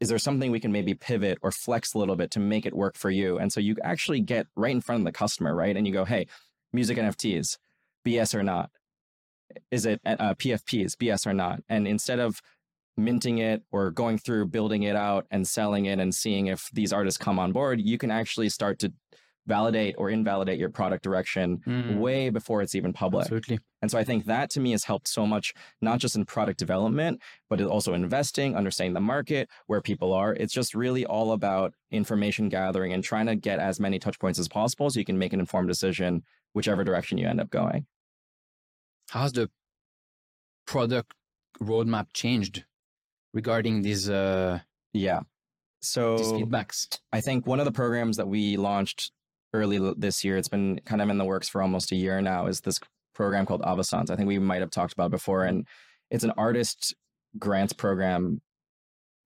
Is 0.00 0.10
there 0.10 0.18
something 0.18 0.50
we 0.50 0.60
can 0.60 0.72
maybe 0.72 0.92
pivot 0.94 1.38
or 1.42 1.50
flex 1.50 1.94
a 1.94 1.98
little 1.98 2.16
bit 2.16 2.30
to 2.32 2.40
make 2.40 2.66
it 2.66 2.76
work 2.76 2.96
for 2.98 3.10
you? 3.10 3.38
And 3.38 3.50
so 3.52 3.60
you 3.60 3.76
actually 3.82 4.20
get 4.20 4.46
right 4.56 4.72
in 4.72 4.82
front 4.82 5.00
of 5.00 5.06
the 5.06 5.12
customer 5.12 5.54
right? 5.54 5.74
And 5.76 5.86
you 5.86 5.92
go 5.94 6.04
hey 6.04 6.26
music 6.72 6.98
nfts 6.98 7.56
bs 8.06 8.34
or 8.34 8.42
not? 8.42 8.70
Is 9.70 9.86
it 9.86 10.00
uh, 10.04 10.34
pfps 10.34 10.96
bs 10.96 11.26
or 11.26 11.32
not? 11.34 11.62
And 11.68 11.88
instead 11.88 12.18
of 12.18 12.42
minting 12.98 13.38
it 13.38 13.62
or 13.72 13.90
going 13.90 14.18
through 14.18 14.46
building 14.46 14.82
it 14.82 14.96
out 14.96 15.26
and 15.30 15.46
selling 15.48 15.86
it 15.86 15.98
and 15.98 16.14
seeing 16.14 16.48
if 16.48 16.68
these 16.72 16.92
artists 16.92 17.18
come 17.18 17.38
on 17.38 17.52
board 17.52 17.80
you 17.80 17.96
can 17.98 18.10
actually 18.10 18.48
start 18.48 18.78
to 18.78 18.92
validate 19.46 19.94
or 19.96 20.10
invalidate 20.10 20.58
your 20.58 20.68
product 20.68 21.02
direction 21.02 21.62
Mm, 21.66 21.98
way 22.00 22.28
before 22.28 22.60
it's 22.60 22.74
even 22.74 22.92
public 22.92 23.22
Absolutely. 23.22 23.58
and 23.80 23.90
so 23.90 23.96
I 23.96 24.04
think 24.04 24.26
that 24.26 24.50
to 24.50 24.60
me 24.60 24.72
has 24.72 24.84
helped 24.84 25.08
so 25.08 25.26
much, 25.26 25.54
not 25.80 26.00
just 26.00 26.16
in 26.16 26.26
product 26.26 26.58
development, 26.58 27.22
but 27.48 27.62
also 27.62 27.94
investing, 27.94 28.56
understanding 28.56 28.92
the 28.92 29.00
market, 29.00 29.48
where 29.66 29.80
people 29.80 30.12
are. 30.12 30.34
It's 30.34 30.52
just 30.52 30.74
really 30.74 31.06
all 31.06 31.32
about 31.32 31.72
information 31.90 32.50
gathering 32.50 32.92
and 32.92 33.02
trying 33.02 33.26
to 33.26 33.36
get 33.36 33.58
as 33.58 33.80
many 33.80 33.98
touch 33.98 34.18
points 34.18 34.38
as 34.38 34.48
possible 34.48 34.90
so 34.90 34.98
you 34.98 35.06
can 35.06 35.16
make 35.18 35.32
an 35.32 35.40
informed 35.40 35.68
decision, 35.68 36.24
whichever 36.52 36.84
direction 36.84 37.16
you 37.16 37.26
end 37.26 37.40
up 37.40 37.48
going. 37.48 37.86
How's 39.10 39.32
the 39.32 39.50
product 40.66 41.14
roadmap 41.60 42.08
changed 42.12 42.64
regarding 43.38 43.82
these 43.82 44.10
uh, 44.10 44.58
Yeah. 44.92 45.20
So 45.80 46.18
these 46.18 46.32
feedbacks? 46.32 46.98
I 47.12 47.20
think 47.20 47.46
one 47.46 47.60
of 47.60 47.66
the 47.66 47.76
programs 47.82 48.16
that 48.16 48.26
we 48.26 48.56
launched 48.56 49.12
early 49.54 49.78
this 49.96 50.24
year, 50.24 50.36
it's 50.36 50.48
been 50.48 50.80
kind 50.84 51.00
of 51.00 51.08
in 51.08 51.18
the 51.18 51.24
works 51.24 51.48
for 51.48 51.62
almost 51.62 51.92
a 51.92 51.96
year 51.96 52.20
now, 52.20 52.48
is 52.48 52.60
this 52.60 52.80
program 53.14 53.46
called 53.46 53.62
Avasans. 53.62 54.10
I 54.10 54.16
think 54.16 54.26
we 54.26 54.40
might 54.40 54.60
have 54.60 54.72
talked 54.72 54.92
about 54.92 55.06
it 55.06 55.18
before, 55.20 55.44
and 55.44 55.66
it's 56.10 56.24
an 56.24 56.32
artist 56.36 56.96
grants 57.38 57.72
program, 57.72 58.40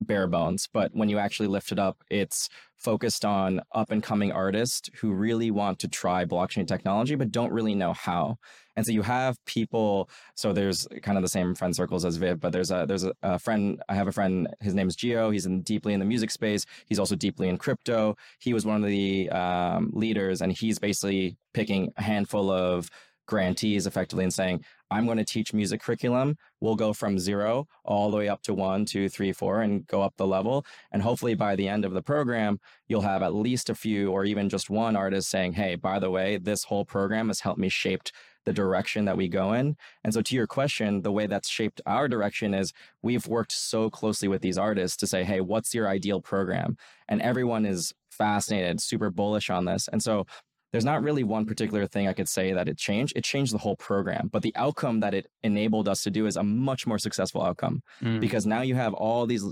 bare 0.03 0.27
bones. 0.27 0.69
But 0.73 0.95
when 0.95 1.09
you 1.09 1.19
actually 1.19 1.49
lift 1.49 1.73
it 1.73 1.79
up, 1.79 2.03
it's 2.11 2.49
focused 2.77 3.25
on 3.25 3.61
up 3.73 3.91
and 3.91 4.03
coming 4.03 4.33
artists 4.33 4.91
who 5.01 5.13
really 5.13 5.51
want 5.51 5.79
to 5.79 5.89
try 5.89 6.25
blockchain 6.25 6.67
technology 6.67 7.15
but 7.15 7.31
don't 7.31 7.53
really 7.53 7.77
know 7.77 7.93
how. 7.93 8.37
And 8.75 8.85
so 8.85 8.93
you 8.93 9.03
have 9.03 9.37
people. 9.45 10.09
So 10.35 10.53
there's 10.53 10.89
kind 11.03 11.19
of 11.19 11.23
the 11.23 11.29
same 11.29 11.55
friend 11.55 11.77
circles 11.77 12.05
as 12.05 12.17
Viv, 12.17 12.41
but 12.41 12.53
there's 12.53 12.71
a 12.71 12.87
there's 12.89 13.05
a, 13.05 13.13
a 13.23 13.39
friend. 13.39 13.83
I 13.89 13.95
have 13.95 14.09
a 14.09 14.13
friend. 14.13 14.49
His 14.61 14.75
name 14.75 14.89
is 14.89 14.97
Gio. 14.97 15.33
He's 15.33 15.47
in 15.47 15.63
deeply 15.63 15.93
in 15.93 16.01
the 16.01 16.07
music 16.07 16.31
space. 16.31 16.65
He's 16.87 16.99
also 16.99 17.15
deeply 17.15 17.49
in 17.49 17.59
crypto. 17.59 18.17
He 18.39 18.55
was 18.55 18.65
one 18.65 18.83
of 18.83 18.89
the 18.89 19.29
um, 19.31 19.91
leaders, 19.93 20.41
and 20.41 20.53
he's 20.53 20.79
basically 20.79 21.37
picking 21.53 21.93
a 21.99 22.03
handful 22.03 22.51
of 22.51 22.91
grantees 23.27 23.87
effectively 23.87 24.25
and 24.25 24.33
saying, 24.33 24.65
I'm 24.91 25.07
going 25.07 25.19
to 25.19 25.25
teach 25.25 25.55
music 25.55 25.81
curriculum. 25.81 26.37
We'll 26.61 26.77
go 26.77 26.93
from 26.93 27.19
zero 27.19 27.67
all 27.85 28.11
the 28.11 28.19
way 28.19 28.29
up 28.29 28.43
to 28.43 28.55
one, 28.55 28.85
two, 28.85 29.09
three, 29.09 29.33
four, 29.33 29.63
and 29.63 29.87
go 29.87 30.03
up 30.03 30.15
the 30.17 30.27
level. 30.27 30.67
And 30.93 31.03
hopefully 31.03 31.35
by 31.35 31.57
the 31.57 31.69
end 31.69 31.85
of 31.85 31.95
the 31.95 32.03
program, 32.03 32.61
you'll 32.89 33.01
have 33.01 33.23
at 33.23 33.35
least 33.35 33.71
a 33.71 33.75
few 33.75 34.11
or 34.11 34.25
even 34.25 34.49
just 34.49 34.69
one 34.69 34.95
artist 34.97 35.31
saying, 35.31 35.55
Hey, 35.55 35.77
by 35.77 35.99
the 35.99 36.11
way, 36.11 36.37
this 36.37 36.65
whole 36.65 36.85
program 36.85 37.29
has 37.29 37.41
helped 37.41 37.59
me 37.59 37.69
shape 37.71 38.03
the 38.45 38.53
direction 38.53 39.05
that 39.05 39.17
we 39.17 39.29
go 39.29 39.53
in. 39.53 39.77
And 40.03 40.13
so 40.13 40.21
to 40.21 40.35
your 40.35 40.49
question, 40.49 41.03
the 41.03 41.13
way 41.13 41.27
that's 41.27 41.49
shaped 41.49 41.81
our 41.87 42.09
direction 42.09 42.55
is 42.55 42.73
we've 43.01 43.27
worked 43.27 43.53
so 43.53 43.89
closely 43.89 44.27
with 44.29 44.43
these 44.43 44.59
artists 44.59 44.97
to 44.99 45.07
say, 45.07 45.25
Hey, 45.25 45.41
what's 45.41 45.75
your 45.75 45.89
ideal 45.89 46.21
program? 46.21 46.77
And 47.09 47.23
everyone 47.23 47.65
is 47.65 47.95
fascinated, 48.11 48.81
super 48.81 49.11
bullish 49.11 49.49
on 49.49 49.65
this. 49.65 49.89
And 49.89 50.03
so 50.03 50.27
there's 50.73 50.85
not 50.85 51.03
really 51.03 51.23
one 51.23 51.47
particular 51.47 51.87
thing 51.87 52.09
I 52.09 52.13
could 52.13 52.29
say 52.29 52.53
that 52.53 52.69
it 52.69 52.79
changed. 52.79 53.13
It 53.15 53.25
changed 53.25 53.53
the 53.55 53.59
whole 53.59 53.77
program, 53.77 54.29
but 54.33 54.43
the 54.43 54.55
outcome 54.57 55.01
that 55.01 55.15
it 55.15 55.27
enabled 55.43 55.89
us 55.89 56.03
to 56.03 56.11
do 56.11 56.27
is 56.27 56.37
a 56.37 56.43
much 56.43 56.87
more 56.87 56.99
successful 56.99 57.43
outcome 57.43 57.83
Mm. 58.01 58.21
because 58.21 58.47
now 58.47 58.63
you 58.63 58.75
have 58.75 58.95
all 58.95 59.27
these 59.27 59.45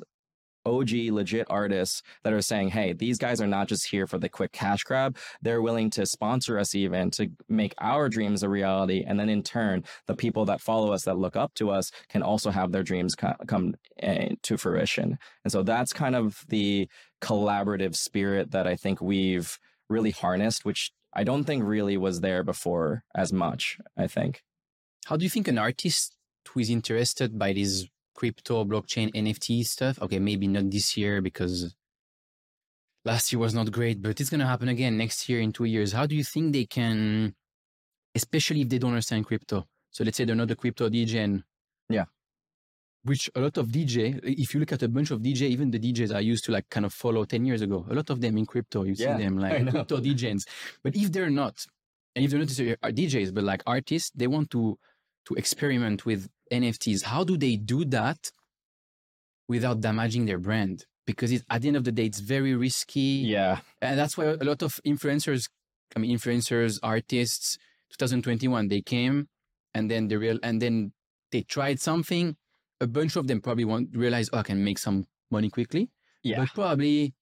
OG 0.67 1.11
legit 1.11 1.47
artists 1.49 2.03
that 2.23 2.35
are 2.35 2.43
saying, 2.43 2.69
hey, 2.69 2.93
these 2.93 3.17
guys 3.17 3.41
are 3.41 3.47
not 3.47 3.67
just 3.67 3.89
here 3.89 4.07
for 4.07 4.19
the 4.19 4.29
quick 4.29 4.53
cash 4.53 4.83
grab. 4.83 5.17
They're 5.41 5.63
willing 5.63 5.89
to 5.91 6.05
sponsor 6.05 6.59
us 6.59 6.75
even 6.75 7.11
to 7.13 7.31
make 7.49 7.75
our 7.79 8.11
dreams 8.11 8.43
a 8.43 8.49
reality. 8.51 9.03
And 9.07 9.19
then 9.19 9.31
in 9.31 9.43
turn, 9.43 9.85
the 10.07 10.15
people 10.15 10.45
that 10.45 10.61
follow 10.61 10.93
us, 10.93 11.05
that 11.05 11.17
look 11.17 11.35
up 11.35 11.55
to 11.55 11.71
us, 11.71 11.91
can 12.11 12.23
also 12.23 12.51
have 12.51 12.73
their 12.73 12.83
dreams 12.83 13.15
come 13.15 13.75
uh, 14.03 14.27
to 14.43 14.59
fruition. 14.59 15.19
And 15.45 15.51
so 15.53 15.63
that's 15.63 15.95
kind 15.95 16.15
of 16.15 16.45
the 16.49 16.89
collaborative 17.23 17.95
spirit 17.97 18.51
that 18.51 18.67
I 18.67 18.77
think 18.77 19.01
we've 19.01 19.59
really 19.89 20.11
harnessed, 20.11 20.67
which 20.67 20.93
I 21.13 21.25
don't 21.25 21.45
think 21.45 21.65
really 21.65 21.97
was 21.97 22.21
there 22.21 22.43
before 22.43 23.05
as 23.15 23.33
much, 23.33 23.79
I 23.97 24.07
think. 24.07 24.43
How 25.07 25.17
do 25.17 25.25
you 25.25 25.31
think 25.31 25.49
an 25.49 25.59
artist 25.59 26.17
who 26.49 26.61
is 26.61 26.71
interested 26.71 27.39
by 27.39 27.53
this 27.53 27.87
crypto, 28.15 28.65
blockchain, 28.65 29.13
NFT 29.15 29.67
stuff? 29.67 30.01
Okay, 30.01 30.19
maybe 30.19 30.47
not 30.47 30.71
this 30.71 30.97
year 30.97 31.21
because 31.21 31.75
last 33.05 33.33
year 33.33 33.41
was 33.41 33.55
not 33.55 33.73
great, 33.73 34.03
but 34.03 34.21
it's 34.21 34.31
going 34.31 34.41
to 34.41 34.47
happen 34.47 34.69
again 34.69 34.97
next 34.97 35.29
year 35.29 35.41
in 35.41 35.53
two 35.53 35.65
years. 35.65 35.93
How 35.93 36.07
do 36.07 36.15
you 36.15 36.25
think 36.25 36.53
they 36.53 36.65
can, 36.67 37.35
especially 38.15 38.61
if 38.63 38.69
they 38.69 38.79
don't 38.79 38.91
understand 38.91 39.27
crypto? 39.27 39.67
So 39.91 40.05
let's 40.05 40.17
say 40.17 40.25
they're 40.25 40.37
not 40.37 40.51
a 40.51 40.57
crypto 40.57 40.89
DJ 40.89 41.25
and 41.25 41.43
Yeah. 41.89 42.05
Which 43.03 43.31
a 43.35 43.41
lot 43.41 43.57
of 43.57 43.69
DJ, 43.69 44.21
if 44.23 44.53
you 44.53 44.61
look 44.61 44.73
at 44.73 44.83
a 44.83 44.89
bunch 44.89 45.11
of 45.11 45.21
DJ, 45.21 45.43
even 45.43 45.71
the 45.71 45.79
DJs 45.79 46.15
I 46.15 46.21
used 46.21 46.45
to 46.45 46.53
like 46.53 46.69
kind 46.69 46.85
of 46.85 46.93
follow 46.93 47.25
10 47.25 47.47
years 47.47 47.63
ago, 47.63 47.87
a 47.91 47.95
lot 47.95 48.11
of 48.11 48.21
them 48.21 48.37
in 48.37 48.45
crypto, 48.45 48.85
you 48.85 48.95
Yeah, 48.95 49.17
see 49.17 49.25
them 49.25 49.39
like 49.45 49.71
crypto 49.71 49.99
DJs. 49.99 50.47
But 50.83 50.95
if 50.95 51.11
they're 51.11 51.31
not, 51.31 51.65
and 52.15 52.25
if 52.25 52.31
they're 52.31 52.41
not 52.41 52.51
are 52.83 52.89
uh, 52.89 52.93
DJs, 52.93 53.33
but 53.33 53.45
like 53.45 53.63
artists, 53.67 54.11
they 54.15 54.27
want 54.27 54.51
to 54.51 54.79
to 55.27 55.35
experiment 55.35 56.05
with 56.05 56.29
NFTs. 56.53 57.05
How 57.05 57.25
do 57.25 57.37
they 57.37 57.57
do 57.57 57.85
that 57.87 58.31
without 59.49 59.81
damaging 59.81 60.27
their 60.27 60.39
brand? 60.39 60.85
because 61.11 61.33
at 61.51 61.63
the 61.63 61.69
end 61.69 61.77
of 61.77 61.85
the 61.85 61.93
day, 61.93 62.07
it's 62.07 62.21
very 62.21 62.55
risky. 62.55 63.25
Yeah. 63.27 63.61
And 63.81 63.99
that's 63.99 64.17
why 64.17 64.27
a 64.27 64.45
lot 64.45 64.63
of 64.63 64.81
influencers, 64.87 65.49
I 65.95 65.99
mean, 65.99 66.17
influencers, 66.17 66.79
artists, 66.83 67.59
2021, 67.99 68.69
they 68.69 68.81
came 68.81 69.29
and 69.75 69.91
then 69.91 70.09
the 70.09 70.19
real, 70.19 70.39
and 70.43 70.61
then 70.63 70.93
they 71.33 71.43
tried 71.43 71.81
something. 71.81 72.37
A 72.81 72.87
bunch 72.87 73.17
of 73.17 73.27
them 73.27 73.41
probably 73.41 73.65
won't 73.65 73.89
realize, 73.95 74.31
oh, 74.33 74.39
I 74.39 74.43
can 74.43 74.63
make 74.65 74.79
some 74.79 75.07
money 75.31 75.51
quickly. 75.51 75.91
Yeah. 76.23 76.39
But 76.41 76.49
probably, 76.55 77.15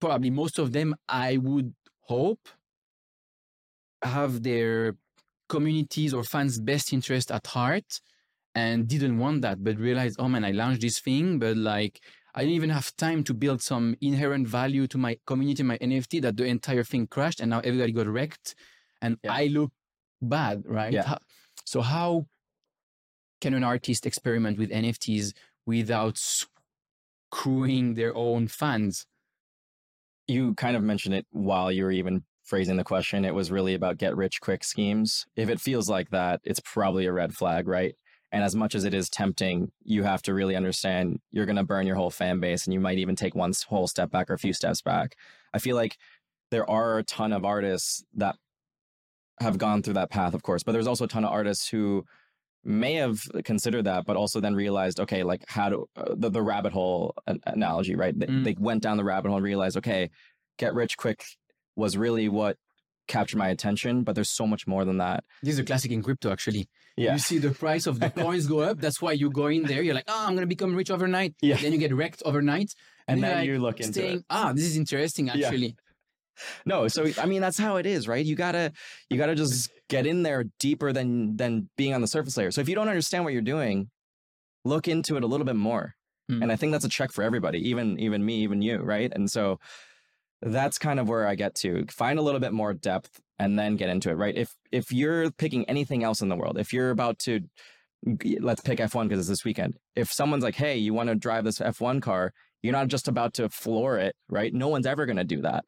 probably 0.00 0.30
most 0.30 0.58
of 0.58 0.72
them, 0.72 0.94
I 1.08 1.36
would 1.36 1.74
hope, 2.02 2.48
have 4.02 4.42
their 4.42 4.96
communities 5.48 6.12
or 6.14 6.24
fans' 6.24 6.58
best 6.60 6.92
interest 6.92 7.30
at 7.30 7.46
heart 7.46 8.00
and 8.54 8.88
didn't 8.88 9.18
want 9.18 9.42
that, 9.42 9.62
but 9.62 9.78
realized, 9.78 10.16
oh 10.18 10.28
man, 10.28 10.44
I 10.44 10.50
launched 10.50 10.80
this 10.80 10.98
thing, 10.98 11.38
but 11.38 11.56
like 11.56 12.00
I 12.34 12.40
didn't 12.40 12.54
even 12.56 12.70
have 12.70 12.94
time 12.96 13.22
to 13.24 13.34
build 13.34 13.62
some 13.62 13.94
inherent 14.00 14.48
value 14.48 14.86
to 14.88 14.98
my 14.98 15.18
community, 15.26 15.62
my 15.62 15.78
NFT, 15.78 16.20
that 16.22 16.36
the 16.36 16.44
entire 16.46 16.82
thing 16.84 17.06
crashed 17.06 17.40
and 17.40 17.50
now 17.50 17.60
everybody 17.60 17.92
got 17.92 18.06
wrecked 18.06 18.54
and 19.00 19.18
Yeah. 19.22 19.32
I 19.32 19.46
look 19.46 19.72
bad, 20.20 20.62
right? 20.66 20.92
Yeah. 20.92 21.04
How- 21.04 21.18
so 21.64 21.80
how 21.80 22.26
can 23.42 23.52
an 23.52 23.64
artist 23.64 24.06
experiment 24.06 24.58
with 24.58 24.70
NFTs 24.70 25.34
without 25.66 26.16
screwing 26.16 27.94
their 27.94 28.16
own 28.16 28.48
fans? 28.48 29.06
you 30.28 30.54
kind 30.54 30.76
of 30.76 30.82
mentioned 30.82 31.14
it 31.14 31.26
while 31.30 31.70
you 31.70 31.84
were 31.84 31.90
even 31.90 32.24
phrasing 32.44 32.76
the 32.76 32.84
question. 32.84 33.24
It 33.24 33.34
was 33.34 33.50
really 33.50 33.74
about 33.74 33.98
get 33.98 34.16
rich 34.16 34.40
quick 34.40 34.64
schemes. 34.64 35.26
If 35.36 35.48
it 35.48 35.60
feels 35.60 35.88
like 35.88 36.10
that, 36.10 36.40
it's 36.44 36.60
probably 36.60 37.06
a 37.06 37.12
red 37.12 37.34
flag, 37.34 37.68
right? 37.68 37.94
And 38.30 38.42
as 38.42 38.56
much 38.56 38.74
as 38.74 38.84
it 38.84 38.94
is 38.94 39.10
tempting, 39.10 39.70
you 39.84 40.04
have 40.04 40.22
to 40.22 40.34
really 40.34 40.56
understand 40.56 41.20
you're 41.30 41.46
going 41.46 41.56
to 41.56 41.64
burn 41.64 41.86
your 41.86 41.96
whole 41.96 42.10
fan 42.10 42.40
base 42.40 42.64
and 42.64 42.72
you 42.72 42.80
might 42.80 42.98
even 42.98 43.14
take 43.14 43.34
one 43.34 43.52
whole 43.68 43.86
step 43.86 44.10
back 44.10 44.30
or 44.30 44.34
a 44.34 44.38
few 44.38 44.52
steps 44.52 44.80
back. 44.80 45.16
I 45.52 45.58
feel 45.58 45.76
like 45.76 45.98
there 46.50 46.68
are 46.68 46.98
a 46.98 47.04
ton 47.04 47.32
of 47.32 47.44
artists 47.44 48.02
that 48.14 48.36
have 49.40 49.58
gone 49.58 49.82
through 49.82 49.94
that 49.94 50.10
path, 50.10 50.34
of 50.34 50.42
course, 50.42 50.62
but 50.62 50.72
there's 50.72 50.86
also 50.86 51.04
a 51.04 51.08
ton 51.08 51.24
of 51.24 51.32
artists 51.32 51.68
who 51.68 52.04
may 52.64 52.94
have 52.94 53.20
considered 53.44 53.84
that, 53.84 54.04
but 54.06 54.16
also 54.16 54.40
then 54.40 54.54
realized, 54.54 55.00
okay, 55.00 55.22
like 55.24 55.44
how 55.48 55.68
to 55.68 55.88
uh, 55.96 56.14
the, 56.16 56.30
the 56.30 56.42
rabbit 56.42 56.72
hole 56.72 57.14
an- 57.26 57.40
analogy, 57.46 57.94
right? 57.96 58.16
They, 58.18 58.26
Mm. 58.26 58.44
they 58.44 58.54
went 58.58 58.82
down 58.82 58.96
the 58.96 59.04
rabbit 59.04 59.28
hole 59.28 59.36
and 59.38 59.44
realized, 59.44 59.76
okay, 59.78 60.10
get 60.58 60.74
rich 60.74 60.96
quick 60.96 61.24
was 61.76 61.96
really 61.96 62.28
what 62.28 62.56
captured 63.08 63.38
my 63.38 63.48
attention, 63.48 64.04
but 64.04 64.14
there's 64.14 64.30
so 64.30 64.46
much 64.46 64.66
more 64.66 64.84
than 64.84 64.98
that. 64.98 65.24
This 65.42 65.54
is 65.54 65.58
a 65.58 65.64
classic 65.64 65.90
in 65.90 66.02
crypto, 66.02 66.30
actually. 66.30 66.68
Yeah. 66.96 67.14
You 67.14 67.18
see 67.18 67.38
the 67.38 67.50
price 67.50 67.86
of 67.86 67.98
the 67.98 68.10
coins 68.22 68.46
go 68.46 68.60
up. 68.60 68.78
That's 68.78 69.02
why 69.02 69.12
you 69.12 69.30
go 69.30 69.46
in 69.46 69.64
there. 69.64 69.82
You're 69.82 69.94
like, 69.94 70.04
oh, 70.08 70.24
I'm 70.26 70.34
going 70.34 70.42
to 70.42 70.46
become 70.46 70.74
rich 70.76 70.90
overnight. 70.90 71.34
Yeah. 71.42 71.56
Then 71.56 71.72
you 71.72 71.78
get 71.78 71.92
wrecked 71.94 72.22
overnight. 72.24 72.72
And 73.08 73.18
you're 73.20 73.28
then 73.28 73.38
like 73.38 73.46
you 73.48 73.58
look 73.58 73.80
into 73.80 73.92
staying, 73.94 74.18
it. 74.18 74.24
ah, 74.30 74.52
this 74.52 74.64
is 74.64 74.76
interesting, 74.76 75.26
Yeah. 75.34 75.50
No, 76.64 76.88
so 76.88 77.06
I 77.20 77.26
mean 77.26 77.40
that's 77.40 77.58
how 77.58 77.76
it 77.76 77.86
is, 77.86 78.08
right? 78.08 78.24
You 78.24 78.34
gotta 78.34 78.72
you 79.10 79.18
gotta 79.18 79.34
just 79.34 79.70
get 79.88 80.06
in 80.06 80.22
there 80.22 80.44
deeper 80.58 80.92
than 80.92 81.36
than 81.36 81.68
being 81.76 81.94
on 81.94 82.00
the 82.00 82.06
surface 82.06 82.36
layer. 82.36 82.50
So 82.50 82.60
if 82.60 82.68
you 82.68 82.74
don't 82.74 82.88
understand 82.88 83.24
what 83.24 83.32
you're 83.32 83.42
doing, 83.42 83.90
look 84.64 84.88
into 84.88 85.16
it 85.16 85.24
a 85.24 85.26
little 85.26 85.46
bit 85.46 85.56
more. 85.56 85.94
Mm. 86.30 86.42
And 86.42 86.52
I 86.52 86.56
think 86.56 86.72
that's 86.72 86.84
a 86.84 86.88
check 86.88 87.12
for 87.12 87.22
everybody, 87.22 87.58
even 87.68 87.98
even 87.98 88.24
me, 88.24 88.36
even 88.42 88.62
you, 88.62 88.78
right? 88.78 89.12
And 89.14 89.30
so 89.30 89.58
that's 90.40 90.78
kind 90.78 90.98
of 90.98 91.08
where 91.08 91.26
I 91.26 91.34
get 91.34 91.54
to. 91.56 91.84
Find 91.90 92.18
a 92.18 92.22
little 92.22 92.40
bit 92.40 92.52
more 92.52 92.74
depth 92.74 93.20
and 93.38 93.58
then 93.58 93.76
get 93.76 93.88
into 93.88 94.10
it, 94.10 94.14
right? 94.14 94.36
If 94.36 94.54
if 94.70 94.92
you're 94.92 95.30
picking 95.32 95.68
anything 95.68 96.04
else 96.04 96.20
in 96.20 96.28
the 96.28 96.36
world, 96.36 96.58
if 96.58 96.72
you're 96.72 96.90
about 96.90 97.18
to 97.20 97.40
let's 98.40 98.60
pick 98.60 98.80
F1 98.80 99.08
because 99.08 99.20
it's 99.20 99.28
this 99.28 99.44
weekend. 99.44 99.76
If 99.94 100.12
someone's 100.12 100.42
like, 100.42 100.56
"Hey, 100.56 100.76
you 100.76 100.92
want 100.92 101.08
to 101.08 101.14
drive 101.14 101.44
this 101.44 101.60
F1 101.60 102.02
car?" 102.02 102.32
You're 102.62 102.72
not 102.72 102.88
just 102.88 103.08
about 103.08 103.34
to 103.34 103.48
floor 103.48 103.98
it, 103.98 104.14
right? 104.28 104.54
No 104.54 104.68
one's 104.68 104.86
ever 104.86 105.04
going 105.04 105.16
to 105.16 105.24
do 105.24 105.42
that 105.42 105.64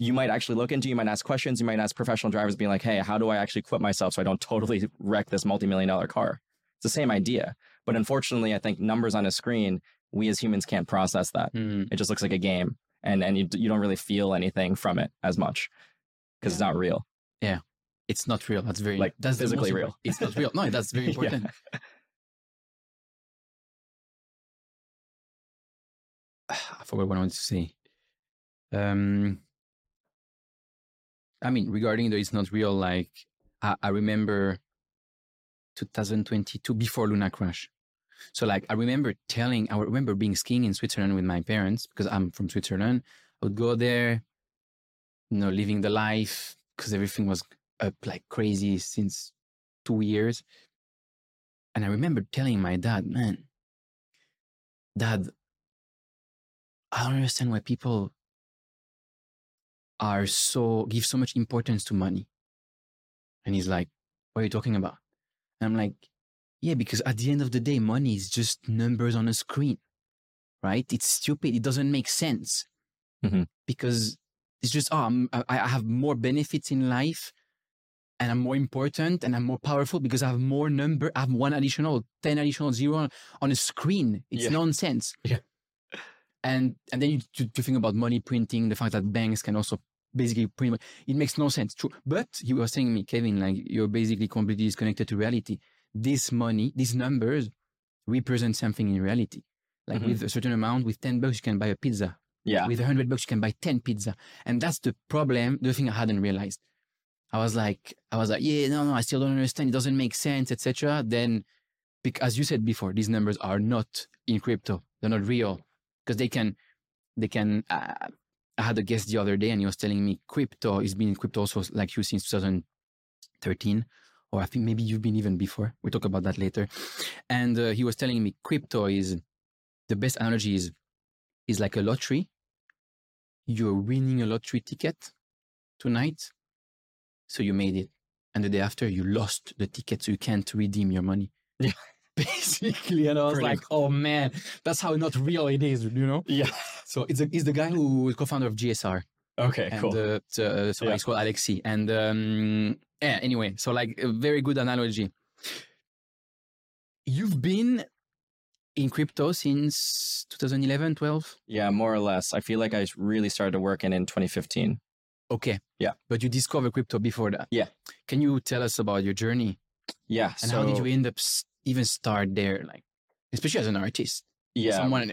you 0.00 0.14
might 0.14 0.30
actually 0.30 0.54
look 0.54 0.72
into, 0.72 0.88
you 0.88 0.96
might 0.96 1.08
ask 1.08 1.26
questions, 1.26 1.60
you 1.60 1.66
might 1.66 1.78
ask 1.78 1.94
professional 1.94 2.30
drivers 2.30 2.56
being 2.56 2.70
like, 2.70 2.80
hey, 2.80 3.00
how 3.00 3.18
do 3.18 3.28
I 3.28 3.36
actually 3.36 3.60
quit 3.60 3.82
myself 3.82 4.14
so 4.14 4.22
I 4.22 4.24
don't 4.24 4.40
totally 4.40 4.88
wreck 4.98 5.28
this 5.28 5.44
multi-million 5.44 5.88
dollar 5.88 6.06
car? 6.06 6.40
It's 6.78 6.84
the 6.84 6.88
same 6.88 7.10
idea. 7.10 7.54
But 7.84 7.96
unfortunately, 7.96 8.54
I 8.54 8.58
think 8.58 8.80
numbers 8.80 9.14
on 9.14 9.26
a 9.26 9.30
screen, 9.30 9.82
we 10.10 10.28
as 10.28 10.40
humans 10.40 10.64
can't 10.64 10.88
process 10.88 11.32
that. 11.32 11.52
Mm. 11.52 11.88
It 11.92 11.96
just 11.96 12.08
looks 12.08 12.22
like 12.22 12.32
a 12.32 12.38
game 12.38 12.78
and, 13.02 13.22
and 13.22 13.36
you, 13.36 13.46
you 13.52 13.68
don't 13.68 13.78
really 13.78 13.94
feel 13.94 14.32
anything 14.32 14.74
from 14.74 14.98
it 14.98 15.12
as 15.22 15.36
much 15.36 15.68
because 16.40 16.54
it's 16.54 16.60
not 16.60 16.76
real. 16.76 17.04
Yeah. 17.42 17.58
It's 18.08 18.26
not 18.26 18.48
real. 18.48 18.62
That's 18.62 18.80
very 18.80 18.96
Like, 18.96 19.12
that's 19.18 19.36
physically 19.36 19.70
real. 19.70 19.94
It's 20.02 20.18
not 20.18 20.34
real. 20.34 20.50
No, 20.54 20.70
that's 20.70 20.92
very 20.92 21.04
Yeah. 21.08 21.12
important. 21.12 21.44
I 26.48 26.84
forgot 26.86 27.06
what 27.06 27.16
I 27.16 27.18
wanted 27.18 27.34
to 27.34 27.38
say. 27.38 27.74
Um, 28.72 29.40
I 31.42 31.50
mean, 31.50 31.70
regarding 31.70 32.10
the 32.10 32.16
it's 32.16 32.32
not 32.32 32.52
real, 32.52 32.74
like 32.74 33.10
I, 33.62 33.76
I 33.82 33.88
remember 33.88 34.58
2022 35.76 36.74
before 36.74 37.08
Luna 37.08 37.30
crash. 37.30 37.70
So 38.32 38.46
like 38.46 38.66
I 38.68 38.74
remember 38.74 39.14
telling, 39.28 39.70
I 39.70 39.78
remember 39.78 40.14
being 40.14 40.36
skiing 40.36 40.64
in 40.64 40.74
Switzerland 40.74 41.14
with 41.14 41.24
my 41.24 41.40
parents 41.40 41.86
because 41.86 42.06
I'm 42.06 42.30
from 42.30 42.48
Switzerland. 42.48 43.02
I 43.42 43.46
would 43.46 43.54
go 43.54 43.74
there, 43.74 44.22
you 45.30 45.38
know, 45.38 45.48
living 45.48 45.80
the 45.80 45.90
life 45.90 46.56
because 46.76 46.92
everything 46.92 47.26
was 47.26 47.42
up 47.80 47.94
like 48.04 48.24
crazy 48.28 48.76
since 48.78 49.32
two 49.84 50.02
years. 50.02 50.42
And 51.74 51.84
I 51.84 51.88
remember 51.88 52.26
telling 52.32 52.60
my 52.60 52.76
dad, 52.76 53.06
man, 53.06 53.44
dad, 54.98 55.28
I 56.92 57.04
don't 57.04 57.14
understand 57.14 57.50
why 57.50 57.60
people 57.60 58.12
are 60.00 60.26
so 60.26 60.86
give 60.86 61.06
so 61.06 61.18
much 61.18 61.36
importance 61.36 61.84
to 61.84 61.94
money. 61.94 62.26
And 63.44 63.54
he's 63.54 63.68
like, 63.68 63.88
What 64.32 64.40
are 64.40 64.44
you 64.44 64.50
talking 64.50 64.76
about? 64.76 64.96
And 65.60 65.68
I'm 65.72 65.76
like, 65.76 65.94
Yeah, 66.60 66.74
because 66.74 67.00
at 67.02 67.18
the 67.18 67.30
end 67.30 67.42
of 67.42 67.50
the 67.52 67.60
day, 67.60 67.78
money 67.78 68.14
is 68.16 68.30
just 68.30 68.68
numbers 68.68 69.14
on 69.16 69.28
a 69.28 69.34
screen, 69.34 69.78
right? 70.62 70.86
It's 70.92 71.06
stupid. 71.06 71.54
It 71.54 71.62
doesn't 71.62 71.90
make 71.90 72.08
sense 72.08 72.66
Mhm. 73.24 73.46
because 73.66 74.16
it's 74.62 74.72
just, 74.72 74.88
oh, 74.92 74.98
I'm, 74.98 75.28
I, 75.32 75.44
I 75.48 75.68
have 75.68 75.84
more 75.84 76.14
benefits 76.14 76.70
in 76.70 76.88
life 76.90 77.32
and 78.18 78.30
I'm 78.30 78.38
more 78.38 78.56
important 78.56 79.24
and 79.24 79.34
I'm 79.34 79.44
more 79.44 79.58
powerful 79.58 80.00
because 80.00 80.22
I 80.22 80.28
have 80.28 80.40
more 80.40 80.68
number, 80.68 81.10
I 81.16 81.20
have 81.20 81.32
one 81.32 81.54
additional, 81.54 82.04
10 82.22 82.36
additional 82.38 82.72
zero 82.72 83.08
on 83.40 83.50
a 83.50 83.56
screen. 83.56 84.24
It's 84.30 84.44
Yeah. 84.44 84.50
nonsense. 84.50 85.14
Yeah. 85.24 85.38
And 86.42 86.76
and 86.92 87.02
then 87.02 87.10
you 87.10 87.20
to, 87.34 87.48
to 87.48 87.62
think 87.62 87.76
about 87.76 87.94
money 87.94 88.18
printing, 88.20 88.70
the 88.70 88.76
fact 88.76 88.92
that 88.92 89.12
banks 89.12 89.42
can 89.42 89.56
also 89.56 89.78
basically 90.14 90.46
print, 90.48 90.72
mon- 90.72 90.78
it 91.06 91.16
makes 91.16 91.38
no 91.38 91.48
sense. 91.48 91.74
True. 91.74 91.90
But 92.06 92.28
you 92.42 92.56
were 92.56 92.66
saying 92.68 92.88
to 92.88 92.92
me, 92.92 93.04
Kevin, 93.04 93.38
like 93.40 93.56
you're 93.66 93.88
basically 93.88 94.28
completely 94.28 94.64
disconnected 94.66 95.08
to 95.08 95.16
reality. 95.16 95.58
This 95.94 96.32
money, 96.32 96.72
these 96.76 96.94
numbers 96.94 97.50
represent 98.06 98.56
something 98.56 98.88
in 98.94 99.00
reality. 99.02 99.42
Like 99.86 100.02
Mhm. 100.02 100.06
with 100.08 100.22
a 100.22 100.28
certain 100.28 100.52
amount, 100.52 100.84
with 100.84 101.00
10 101.00 101.20
bucks, 101.20 101.36
you 101.36 101.42
can 101.42 101.58
buy 101.58 101.66
a 101.68 101.76
pizza. 101.76 102.18
Yeah. 102.44 102.66
With 102.66 102.80
a 102.80 102.86
hundred 102.86 103.08
bucks, 103.08 103.24
you 103.24 103.28
can 103.28 103.40
buy 103.40 103.52
10 103.60 103.80
pizza. 103.80 104.16
And 104.46 104.60
that's 104.60 104.78
the 104.78 104.94
problem, 105.08 105.58
the 105.60 105.72
thing 105.74 105.88
I 105.88 105.92
hadn't 105.92 106.20
realized. 106.20 106.60
I 107.32 107.38
was 107.38 107.54
like, 107.54 107.94
I 108.10 108.16
was 108.16 108.30
like, 108.30 108.42
yeah, 108.42 108.68
no, 108.68 108.84
no, 108.84 108.94
I 108.94 109.02
still 109.02 109.20
don't 109.20 109.30
understand. 109.32 109.68
It 109.68 109.72
doesn't 109.72 109.96
make 109.96 110.14
sense, 110.14 110.50
etc. 110.50 111.04
Then, 111.06 111.44
bec- 112.02 112.20
as 112.22 112.36
you 112.38 112.44
said 112.44 112.64
before, 112.64 112.92
these 112.92 113.08
numbers 113.08 113.36
are 113.38 113.58
not 113.60 114.06
in 114.26 114.40
crypto. 114.40 114.82
They're 115.00 115.10
not 115.10 115.26
real 115.26 115.60
because 116.04 116.16
they 116.16 116.28
can, 116.28 116.56
they 117.16 117.28
can. 117.28 117.62
Uh, 117.70 118.08
I 118.60 118.62
had 118.62 118.78
a 118.78 118.82
guest 118.82 119.08
the 119.08 119.16
other 119.16 119.38
day, 119.38 119.50
and 119.50 119.60
he 119.60 119.64
was 119.64 119.76
telling 119.76 120.04
me 120.04 120.20
crypto. 120.28 120.80
He's 120.80 120.94
been 120.94 121.08
in 121.08 121.16
crypto 121.16 121.40
also 121.40 121.62
like 121.72 121.96
you 121.96 122.02
since 122.02 122.28
2013, 122.28 123.86
or 124.32 124.42
I 124.42 124.44
think 124.44 124.66
maybe 124.66 124.82
you've 124.82 125.00
been 125.00 125.16
even 125.16 125.38
before. 125.38 125.74
We 125.82 125.90
talk 125.90 126.04
about 126.04 126.24
that 126.24 126.36
later. 126.36 126.68
And 127.30 127.58
uh, 127.58 127.70
he 127.70 127.84
was 127.84 127.96
telling 127.96 128.22
me 128.22 128.34
crypto 128.42 128.84
is 128.84 129.16
the 129.88 129.96
best 129.96 130.18
analogy 130.18 130.54
is 130.54 130.72
is 131.48 131.58
like 131.58 131.76
a 131.76 131.80
lottery. 131.80 132.28
You're 133.46 133.74
winning 133.74 134.20
a 134.20 134.26
lottery 134.26 134.60
ticket 134.60 135.10
tonight, 135.78 136.30
so 137.28 137.42
you 137.42 137.54
made 137.54 137.76
it, 137.76 137.88
and 138.34 138.44
the 138.44 138.50
day 138.50 138.60
after 138.60 138.86
you 138.86 139.04
lost 139.04 139.54
the 139.56 139.68
ticket, 139.68 140.02
so 140.02 140.12
you 140.12 140.18
can't 140.18 140.52
redeem 140.52 140.92
your 140.92 141.02
money. 141.02 141.32
Yeah. 141.58 141.72
Basically, 142.24 143.06
and 143.08 143.18
I 143.18 143.24
was 143.24 143.40
like, 143.40 143.60
"Oh 143.70 143.88
man, 143.88 144.32
that's 144.64 144.80
how 144.80 144.94
not 144.96 145.14
real 145.16 145.46
it 145.48 145.62
is," 145.62 145.84
you 145.84 146.06
know. 146.06 146.22
Yeah. 146.26 146.50
So 146.84 147.06
it's 147.08 147.20
a, 147.20 147.26
he's 147.30 147.44
the 147.44 147.52
guy 147.52 147.68
who 147.70 148.08
is 148.08 148.16
co-founder 148.16 148.46
of 148.48 148.54
GSR, 148.56 149.02
Okay, 149.38 149.68
and 149.70 149.80
cool. 149.80 149.92
uh, 149.96 150.16
it's, 150.18 150.38
uh, 150.38 150.72
so 150.72 150.84
Yeah. 150.86 150.94
it's 150.94 151.04
called 151.04 151.18
Alexi. 151.18 151.60
And 151.64 151.88
um, 151.90 152.76
yeah, 153.00 153.18
anyway, 153.22 153.54
so 153.56 153.70
like 153.72 153.94
a 153.98 154.08
very 154.12 154.42
good 154.42 154.58
analogy. 154.58 155.10
You've 157.06 157.40
been 157.40 157.84
in 158.76 158.90
crypto 158.90 159.32
since 159.32 160.26
2011, 160.30 160.94
12. 160.94 161.36
yeah, 161.46 161.70
more 161.70 161.92
or 161.94 161.98
less. 161.98 162.32
I 162.32 162.40
feel 162.40 162.58
like 162.60 162.74
I 162.74 162.86
really 162.96 163.28
started 163.28 163.58
working 163.60 163.92
in 163.92 164.06
2015. 164.06 164.78
Okay. 165.30 165.58
Yeah. 165.78 165.92
But 166.08 166.22
you 166.22 166.28
discovered 166.28 166.72
crypto 166.72 166.98
before 166.98 167.30
that. 167.32 167.48
Yeah. 167.50 167.66
Can 168.08 168.20
you 168.20 168.40
tell 168.40 168.62
us 168.62 168.78
about 168.78 169.04
your 169.04 169.14
journey 169.14 169.58
Yeah. 170.08 170.34
and 170.42 170.50
so 170.50 170.56
how 170.58 170.66
did 170.66 170.78
you 170.78 170.86
end 170.86 171.06
up 171.06 171.18
even 171.64 171.84
start 171.84 172.34
there? 172.34 172.64
Like, 172.66 172.84
especially 173.32 173.60
as 173.60 173.66
an 173.66 173.76
artist. 173.76 174.24
yeah. 174.54 174.72
someone 174.76 175.12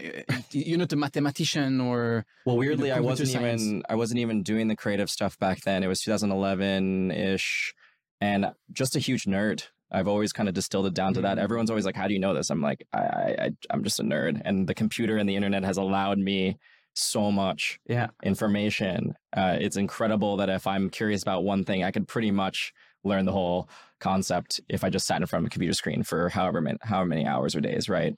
you're 0.50 0.78
not 0.78 0.92
a 0.92 0.96
mathematician 0.96 1.80
or 1.80 2.24
Well, 2.44 2.56
weirdly, 2.56 2.90
I 2.90 3.00
wasn't 3.00 3.28
science. 3.28 3.62
even 3.62 3.82
I 3.88 3.94
wasn't 3.94 4.20
even 4.20 4.42
doing 4.42 4.66
the 4.68 4.76
creative 4.76 5.10
stuff 5.10 5.38
back 5.38 5.60
then. 5.62 5.82
It 5.84 5.86
was 5.88 6.00
2011 6.02 7.10
ish, 7.12 7.74
and 8.20 8.46
just 8.72 8.96
a 8.96 8.98
huge 8.98 9.24
nerd. 9.24 9.64
I've 9.90 10.08
always 10.08 10.32
kind 10.32 10.48
of 10.50 10.54
distilled 10.54 10.86
it 10.86 10.94
down 10.94 11.14
to 11.14 11.20
that. 11.22 11.38
Mhm. 11.38 11.42
Everyone's 11.42 11.70
always 11.70 11.86
like, 11.86 11.94
"How 11.96 12.08
do 12.08 12.14
you 12.14 12.20
know 12.20 12.34
this?" 12.34 12.50
I'm 12.50 12.60
like, 12.60 12.86
I, 12.92 12.98
I, 12.98 13.36
I 13.44 13.50
I'm 13.70 13.84
just 13.84 14.00
a 14.00 14.02
nerd, 14.02 14.42
and 14.44 14.66
the 14.68 14.74
computer 14.74 15.16
and 15.16 15.28
the 15.28 15.36
internet 15.36 15.62
has 15.64 15.76
allowed 15.78 16.18
me 16.18 16.58
so 16.94 17.30
much 17.30 17.78
yeah 17.88 18.08
information. 18.24 19.14
Uh, 19.36 19.56
it's 19.60 19.76
incredible 19.76 20.36
that 20.38 20.48
if 20.50 20.66
I'm 20.66 20.90
curious 20.90 21.22
about 21.22 21.44
one 21.44 21.64
thing, 21.64 21.84
I 21.84 21.90
could 21.92 22.08
pretty 22.08 22.30
much 22.32 22.72
learn 23.04 23.24
the 23.24 23.32
whole 23.32 23.68
concept 24.00 24.60
if 24.68 24.84
I 24.84 24.90
just 24.90 25.06
sat 25.06 25.20
in 25.20 25.26
front 25.26 25.44
of 25.44 25.48
a 25.48 25.50
computer 25.50 25.74
screen 25.74 26.02
for 26.02 26.28
however 26.28 26.60
many, 26.60 26.78
however 26.82 27.06
many 27.06 27.26
hours 27.26 27.54
or 27.54 27.60
days, 27.60 27.88
right? 27.88 28.14